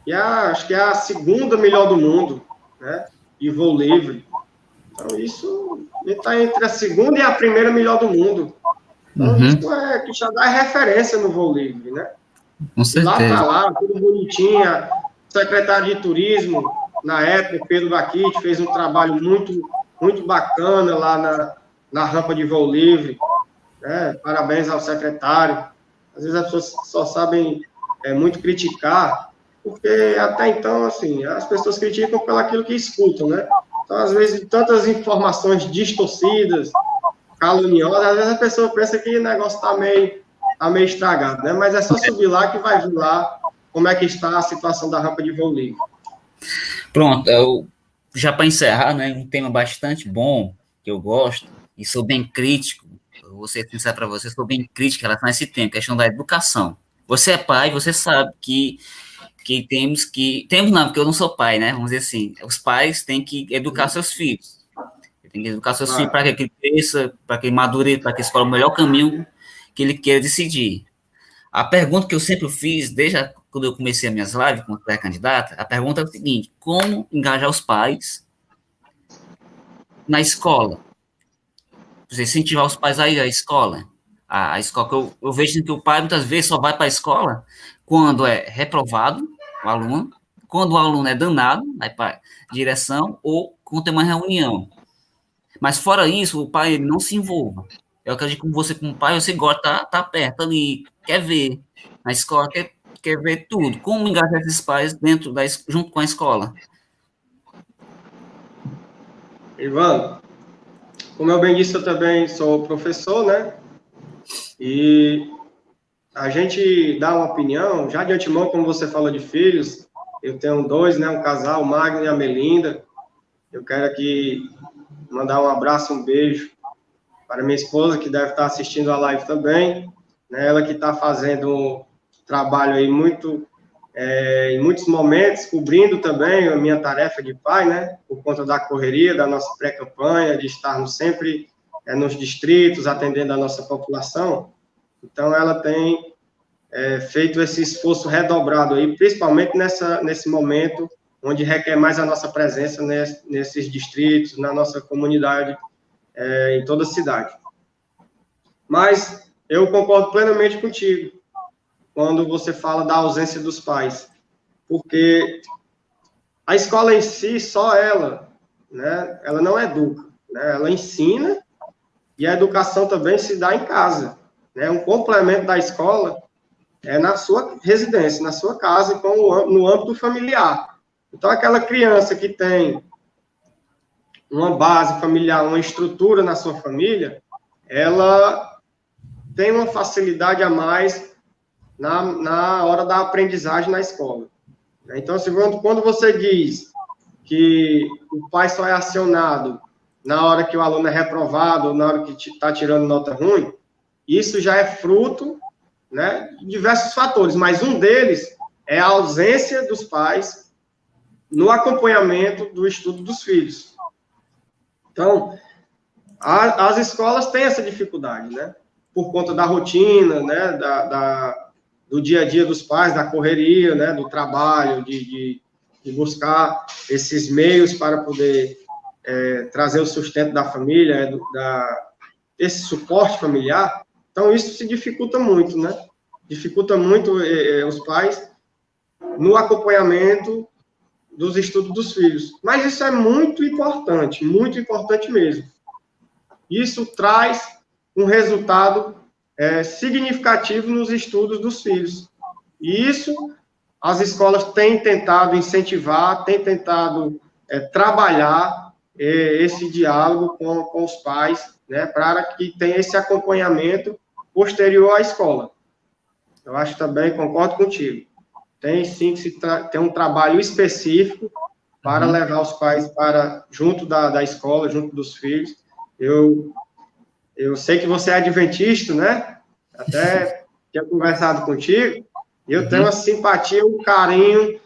que 0.04 0.12
é, 0.12 0.18
acho 0.18 0.68
que 0.68 0.74
é 0.74 0.82
a 0.82 0.94
segunda 0.94 1.58
melhor 1.58 1.88
do 1.88 1.98
mundo, 1.98 2.42
né? 2.80 3.06
E 3.40 3.50
voo 3.50 3.78
livre. 3.78 4.26
Então, 4.92 5.18
isso 5.18 5.88
está 6.06 6.40
entre 6.40 6.64
a 6.66 6.70
segunda 6.70 7.20
e 7.20 7.22
a 7.22 7.32
primeira 7.32 7.72
melhor 7.72 8.00
do 8.00 8.10
mundo. 8.10 8.56
Então, 9.16 9.34
uhum. 9.34 9.46
isso 9.46 9.74
é, 9.74 10.00
Quixadá 10.00 10.46
é 10.46 10.62
referência 10.62 11.18
no 11.18 11.30
voo 11.30 11.54
livre, 11.54 11.92
né? 11.92 12.10
Com 12.76 12.84
certeza. 12.84 13.34
Lá 13.34 13.38
tá 13.38 13.42
lá, 13.44 13.74
tudo 13.74 14.00
bonitinho. 14.00 14.62
Secretário 15.30 15.96
de 15.96 16.02
Turismo, 16.02 16.72
na 17.04 17.22
época, 17.22 17.66
Pedro 17.68 17.90
Vaquite, 17.90 18.42
fez 18.42 18.60
um 18.60 18.66
trabalho 18.66 19.16
muito, 19.16 19.62
muito 20.00 20.26
bacana 20.26 20.96
lá 20.96 21.18
na, 21.18 21.56
na 21.92 22.06
rampa 22.06 22.36
de 22.36 22.44
voo 22.44 22.70
livre. 22.70 23.18
Né? 23.82 24.14
Parabéns 24.24 24.70
ao 24.70 24.80
secretário. 24.80 25.66
Às 26.16 26.24
vezes 26.24 26.36
as 26.36 26.46
pessoas 26.46 26.74
só 26.86 27.06
sabem 27.06 27.62
é, 28.04 28.14
muito 28.14 28.40
criticar, 28.40 29.32
porque 29.64 30.16
até 30.20 30.50
então, 30.50 30.86
assim, 30.86 31.24
as 31.26 31.48
pessoas 31.48 31.78
criticam 31.78 32.20
pelo 32.20 32.38
aquilo 32.38 32.64
que 32.64 32.76
escutam, 32.76 33.30
né? 33.30 33.48
Então, 33.86 33.98
às 33.98 34.12
vezes, 34.12 34.48
tantas 34.48 34.88
informações 34.88 35.70
distorcidas, 35.72 36.72
caluniosas, 37.40 38.06
às 38.06 38.16
vezes 38.16 38.32
a 38.32 38.38
pessoa 38.38 38.70
pensa 38.70 39.00
que 39.00 39.18
o 39.18 39.24
negócio 39.24 39.58
está 39.58 39.78
meio, 39.78 40.22
tá 40.60 40.70
meio 40.70 40.86
estragado, 40.86 41.44
né? 41.44 41.54
Mas 41.54 41.74
é 41.74 41.82
só 41.82 41.98
subir 41.98 42.28
lá 42.28 42.52
que 42.52 42.60
vai 42.60 42.82
vir 42.82 42.94
lá 42.94 43.40
como 43.72 43.88
é 43.88 43.96
que 43.96 44.06
está 44.06 44.38
a 44.38 44.42
situação 44.42 44.90
da 44.90 45.00
rampa 45.00 45.24
de 45.24 45.32
voo 45.32 45.54
livre. 45.54 45.78
Pronto, 46.92 47.30
eu, 47.30 47.68
já 48.14 48.34
para 48.34 48.46
encerrar, 48.46 48.94
né, 48.94 49.14
um 49.14 49.26
tema 49.26 49.50
bastante 49.50 50.08
bom, 50.10 50.54
que 50.84 50.92
eu 50.92 51.00
gosto, 51.00 51.48
e 51.78 51.86
sou 51.86 52.04
bem 52.04 52.24
crítico, 52.24 52.81
vou 53.36 53.48
sincero 53.48 53.96
para 53.96 54.08
você, 54.08 54.30
sou 54.30 54.46
bem 54.46 54.70
crítico 54.74 55.04
em 55.04 55.08
relação 55.08 55.28
a 55.28 55.32
esse 55.32 55.48
tema, 55.48 55.70
questão 55.70 55.96
da 55.96 56.06
educação. 56.06 56.78
Você 57.08 57.32
é 57.32 57.38
pai, 57.38 57.72
você 57.72 57.92
sabe 57.92 58.32
que 58.42 58.80
que 59.44 59.66
temos 59.68 60.06
que. 60.06 60.46
Temos 60.50 60.72
não, 60.72 60.86
porque 60.86 61.00
eu 61.00 61.06
não 61.06 61.14
sou 61.14 61.36
pai, 61.36 61.60
né? 61.60 61.74
Vamos 61.74 61.92
dizer 61.92 61.98
assim. 61.98 62.34
Os 62.44 62.58
pais 62.58 63.04
têm 63.04 63.24
que 63.24 63.48
educar 63.52 63.88
seus 63.88 64.14
filhos. 64.14 64.60
Tem 65.32 65.44
que 65.44 65.50
educar 65.50 65.74
seus 65.74 65.96
filhos 65.96 66.12
para 66.12 66.34
que 66.34 66.44
ele 66.44 66.52
cresça, 66.62 67.14
para 67.26 67.38
que 67.38 67.48
ele 67.48 67.56
madure, 67.56 67.98
para 67.98 68.14
que 68.14 68.22
escolha 68.22 68.44
o 68.44 68.50
melhor 68.50 68.72
caminho 68.72 69.26
que 69.74 69.82
ele 69.82 69.98
queira 69.98 70.20
decidir. 70.20 70.86
A 71.52 71.64
pergunta 71.64 72.08
que 72.08 72.16
eu 72.16 72.20
sempre 72.20 72.50
fiz, 72.50 72.92
desde 72.92 73.18
quando 73.50 73.66
eu 73.66 73.76
comecei 73.76 74.10
as 74.10 74.14
minhas 74.14 74.34
lives 74.34 74.64
como 74.66 74.80
pré-candidata, 74.80 75.56
a 75.56 75.66
pergunta 75.66 76.02
é 76.02 76.04
o 76.04 76.08
seguinte: 76.08 76.52
como 76.60 77.08
engajar 77.12 77.50
os 77.50 77.62
pais 77.62 78.26
na 80.08 80.20
escola? 80.20 80.80
Você 82.12 82.24
incentivar 82.24 82.66
os 82.66 82.76
pais 82.76 83.00
a 83.00 83.08
ir 83.08 83.22
à 83.22 83.26
escola. 83.26 83.86
A, 84.28 84.54
a 84.54 84.60
escola 84.60 84.90
que 84.90 84.96
eu, 84.96 85.14
eu 85.22 85.32
vejo 85.32 85.64
que 85.64 85.72
o 85.72 85.82
pai 85.82 86.02
muitas 86.02 86.26
vezes 86.26 86.48
só 86.48 86.60
vai 86.60 86.76
para 86.76 86.84
a 86.84 86.88
escola 86.88 87.46
quando 87.86 88.26
é 88.26 88.46
reprovado 88.50 89.28
o 89.64 89.70
aluno, 89.70 90.12
quando 90.48 90.74
o 90.74 90.78
aluno 90.78 91.08
é 91.08 91.16
danado, 91.16 91.64
vai 91.78 91.90
para 91.90 92.20
direção, 92.52 93.18
ou 93.24 93.58
quando 93.64 93.86
tem 93.86 93.94
uma 93.94 94.04
reunião. 94.04 94.70
Mas 95.60 95.78
fora 95.78 96.08
isso, 96.08 96.42
o 96.42 96.50
pai 96.50 96.74
ele 96.74 96.86
não 96.86 97.00
se 97.00 97.16
envolva. 97.16 97.66
Eu 98.04 98.16
acredito 98.16 98.42
que 98.42 98.50
você, 98.50 98.76
como 98.76 98.96
pai, 98.96 99.20
você 99.20 99.32
gosta, 99.32 99.62
tá, 99.62 99.86
tá 99.86 100.04
perto 100.04 100.44
ali, 100.44 100.84
quer 101.06 101.22
ver 101.22 101.62
na 102.04 102.12
escola, 102.12 102.50
quer, 102.50 102.74
quer 103.02 103.18
ver 103.22 103.48
tudo. 103.50 103.80
Como 103.80 104.08
engajar 104.08 104.42
esses 104.42 104.60
pais 104.60 104.94
dentro 104.94 105.32
da, 105.32 105.44
junto 105.68 105.92
com 105.92 106.00
a 106.00 106.04
escola? 106.04 106.54
Ivan, 109.58 110.20
como 111.18 111.32
eu 111.32 111.40
bem 111.40 111.56
disse, 111.56 111.76
eu 111.76 111.84
também 111.84 112.28
sou 112.28 112.64
professor, 112.64 113.26
né? 113.26 113.54
E 114.60 115.30
a 116.14 116.30
gente 116.30 117.00
dá 117.00 117.16
uma 117.16 117.32
opinião, 117.32 117.90
já 117.90 118.04
de 118.04 118.14
antemão, 118.14 118.50
como 118.50 118.66
você 118.66 118.88
fala 118.88 119.12
de 119.12 119.20
filhos, 119.20 119.88
eu 120.22 120.38
tenho 120.38 120.68
dois, 120.68 121.00
né, 121.00 121.10
um 121.10 121.22
casal, 121.22 121.62
o 121.62 121.66
Magno 121.66 122.04
e 122.04 122.08
a 122.08 122.16
Melinda. 122.16 122.84
Eu 123.52 123.64
quero 123.64 123.86
aqui 123.86 124.48
mandar 125.10 125.42
um 125.42 125.48
abraço, 125.48 125.94
um 125.94 126.06
beijo 126.06 126.52
para 127.28 127.44
minha 127.44 127.56
esposa, 127.56 127.98
que 127.98 128.10
deve 128.10 128.32
estar 128.32 128.46
assistindo 128.46 128.92
a 128.92 128.98
live 128.98 129.26
também, 129.26 129.92
né, 130.30 130.48
ela 130.48 130.62
que 130.62 130.74
está 130.74 130.94
fazendo 130.94 131.56
um 131.56 131.86
trabalho 132.26 132.74
aí 132.74 132.90
muito, 132.90 133.48
é, 133.94 134.54
em 134.54 134.60
muitos 134.60 134.88
momentos, 134.88 135.46
cobrindo 135.48 136.00
também 136.00 136.48
a 136.48 136.56
minha 136.56 136.80
tarefa 136.80 137.22
de 137.22 137.34
pai, 137.34 137.66
né, 137.66 137.98
por 138.08 138.24
conta 138.24 138.46
da 138.46 138.60
correria, 138.60 139.16
da 139.16 139.28
nossa 139.28 139.54
pré-campanha, 139.58 140.38
de 140.38 140.48
estarmos 140.48 140.96
sempre 140.96 141.50
é, 141.86 141.94
nos 141.94 142.18
distritos, 142.18 142.88
atendendo 142.88 143.34
a 143.34 143.38
nossa 143.38 143.64
população. 143.64 144.54
Então, 145.04 145.36
ela 145.36 145.56
tem 145.56 146.14
é, 146.72 147.00
feito 147.02 147.42
esse 147.42 147.62
esforço 147.62 148.08
redobrado 148.08 148.76
aí, 148.76 148.96
principalmente 148.96 149.58
nessa, 149.58 150.02
nesse 150.04 150.30
momento 150.30 150.90
onde 151.24 151.44
requer 151.44 151.76
mais 151.76 152.00
a 152.00 152.06
nossa 152.06 152.30
presença 152.30 152.82
nesse, 152.82 153.30
nesses 153.30 153.72
distritos, 153.72 154.38
na 154.38 154.54
nossa 154.54 154.82
comunidade, 154.82 155.56
é, 156.16 156.58
em 156.58 156.66
toda 156.66 156.84
a 156.84 156.88
cidade. 156.88 157.34
Mas 158.68 159.32
eu 159.50 159.70
concordo 159.70 160.12
plenamente 160.12 160.58
contigo. 160.58 161.21
Quando 161.94 162.28
você 162.28 162.54
fala 162.54 162.86
da 162.86 162.96
ausência 162.96 163.40
dos 163.40 163.60
pais, 163.60 164.10
porque 164.68 165.42
a 166.46 166.56
escola 166.56 166.94
em 166.94 167.02
si, 167.02 167.40
só 167.40 167.76
ela, 167.76 168.30
né, 168.70 169.20
ela 169.24 169.42
não 169.42 169.60
educa, 169.60 170.04
né, 170.32 170.56
ela 170.56 170.70
ensina 170.70 171.42
e 172.18 172.26
a 172.26 172.34
educação 172.34 172.88
também 172.88 173.18
se 173.18 173.38
dá 173.38 173.56
em 173.56 173.66
casa. 173.66 174.18
Né, 174.56 174.70
um 174.70 174.80
complemento 174.80 175.46
da 175.46 175.58
escola 175.58 176.22
é 176.84 176.98
na 176.98 177.16
sua 177.18 177.58
residência, 177.62 178.24
na 178.24 178.32
sua 178.32 178.58
casa, 178.58 179.00
com 179.00 179.20
o, 179.20 179.52
no 179.52 179.68
âmbito 179.68 179.96
familiar. 179.96 180.80
Então, 181.14 181.30
aquela 181.30 181.60
criança 181.60 182.16
que 182.16 182.30
tem 182.30 182.84
uma 184.30 184.56
base 184.56 185.00
familiar, 185.02 185.46
uma 185.46 185.60
estrutura 185.60 186.24
na 186.24 186.36
sua 186.36 186.56
família, 186.56 187.22
ela 187.68 188.60
tem 189.36 189.52
uma 189.52 189.68
facilidade 189.68 190.42
a 190.42 190.50
mais 190.50 191.11
na, 191.82 192.04
na 192.04 192.64
hora 192.64 192.86
da 192.86 193.00
aprendizagem 193.00 193.72
na 193.72 193.80
escola. 193.80 194.28
Então, 194.94 195.18
segundo, 195.18 195.60
quando 195.62 195.82
você 195.82 196.14
diz 196.14 196.72
que 197.24 197.88
o 198.12 198.30
pai 198.30 198.50
só 198.50 198.68
é 198.68 198.72
acionado 198.72 199.60
na 200.06 200.24
hora 200.24 200.44
que 200.44 200.56
o 200.56 200.62
aluno 200.62 200.88
é 200.88 200.92
reprovado, 200.92 201.70
ou 201.70 201.74
na 201.74 201.88
hora 201.88 202.04
que 202.04 202.30
está 202.30 202.54
tirando 202.54 202.86
nota 202.86 203.16
ruim, 203.16 203.52
isso 204.08 204.40
já 204.40 204.58
é 204.58 204.66
fruto 204.66 205.40
né, 205.92 206.30
de 206.40 206.46
diversos 206.46 206.94
fatores, 206.94 207.36
mas 207.36 207.64
um 207.64 207.80
deles 207.80 208.38
é 208.68 208.78
a 208.78 208.86
ausência 208.86 209.68
dos 209.68 209.84
pais 209.84 210.54
no 211.32 211.50
acompanhamento 211.50 212.54
do 212.54 212.68
estudo 212.68 213.02
dos 213.02 213.24
filhos. 213.24 213.76
Então, 214.92 215.36
a, 216.20 216.68
as 216.68 216.78
escolas 216.78 217.32
têm 217.32 217.44
essa 217.44 217.64
dificuldade, 217.64 218.36
né? 218.36 218.54
Por 218.94 219.12
conta 219.12 219.34
da 219.34 219.46
rotina, 219.46 220.22
né? 220.22 220.52
Da, 220.58 220.86
da, 220.86 221.41
do 221.92 222.02
dia 222.02 222.22
a 222.22 222.26
dia 222.26 222.46
dos 222.46 222.62
pais, 222.64 222.96
da 222.96 223.04
correria, 223.04 223.76
né? 223.76 223.92
Do 223.92 224.08
trabalho, 224.08 224.84
de, 224.86 225.04
de, 225.04 225.42
de 225.84 225.92
buscar 225.92 226.66
esses 226.90 227.30
meios 227.30 227.74
para 227.74 228.02
poder 228.02 228.58
é, 229.04 229.44
trazer 229.52 229.82
o 229.82 229.86
sustento 229.86 230.34
da 230.34 230.46
família, 230.46 230.96
é, 230.96 231.12
da, 231.34 231.92
esse 232.40 232.62
suporte 232.62 233.20
familiar. 233.20 233.86
Então, 234.10 234.34
isso 234.34 234.54
se 234.54 234.66
dificulta 234.66 235.20
muito, 235.20 235.58
né? 235.58 235.78
Dificulta 236.30 236.78
muito 236.78 237.22
é, 237.22 237.60
é 237.60 237.66
os 237.66 237.80
pais 237.82 238.32
no 239.20 239.36
acompanhamento 239.36 240.48
dos 241.18 241.36
estudos 241.36 241.74
dos 241.74 241.94
filhos. 241.94 242.32
Mas 242.42 242.66
isso 242.66 242.86
é 242.86 242.92
muito 242.92 243.44
importante, 243.44 244.24
muito 244.24 244.58
importante 244.58 245.12
mesmo. 245.12 245.44
Isso 246.50 246.86
traz 246.86 247.60
um 247.96 248.06
resultado 248.06 249.01
é, 249.42 249.64
significativo 249.64 250.70
nos 250.70 250.92
estudos 250.92 251.42
dos 251.42 251.64
filhos. 251.64 252.08
E 252.62 252.88
isso 252.88 253.34
as 253.82 254.00
escolas 254.00 254.54
têm 254.54 254.78
tentado 254.78 255.36
incentivar, 255.36 256.24
têm 256.26 256.44
tentado 256.44 257.20
é, 257.50 257.60
trabalhar 257.60 258.72
é, 258.96 259.42
esse 259.42 259.72
diálogo 259.72 260.38
com, 260.38 260.64
com 260.66 260.84
os 260.84 260.98
pais, 260.98 261.56
né, 261.68 261.88
para 261.88 262.24
que 262.36 262.56
tenha 262.56 262.78
esse 262.78 262.96
acompanhamento 262.96 264.00
posterior 264.32 264.96
à 264.96 265.02
escola. 265.02 265.50
Eu 266.46 266.56
acho 266.56 266.78
também, 266.78 267.18
concordo 267.18 267.56
contigo. 267.56 268.08
Tem 268.60 268.86
sim 268.86 269.16
que 269.16 269.22
se 269.22 269.40
tem 269.72 269.82
um 269.82 269.92
trabalho 269.92 270.40
específico 270.40 271.32
para 271.82 272.06
uhum. 272.06 272.12
levar 272.12 272.42
os 272.42 272.54
pais 272.54 272.88
para 272.90 273.44
junto 273.50 273.88
da, 273.88 274.12
da 274.12 274.22
escola, 274.22 274.70
junto 274.70 274.96
dos 274.96 275.16
filhos. 275.16 275.56
Eu 275.98 276.54
eu 277.44 277.56
sei 277.56 277.80
que 277.80 277.88
você 277.88 278.12
é 278.12 278.16
adventista, 278.16 278.94
né? 278.94 279.38
Até 279.78 280.46
tinha 280.72 280.84
conversado 280.86 281.46
contigo. 281.46 282.06
Eu 282.48 282.68
tenho 282.68 282.82
uhum. 282.82 282.88
uma 282.88 282.92
simpatia, 282.92 283.66
um 283.66 283.82
carinho 283.84 284.60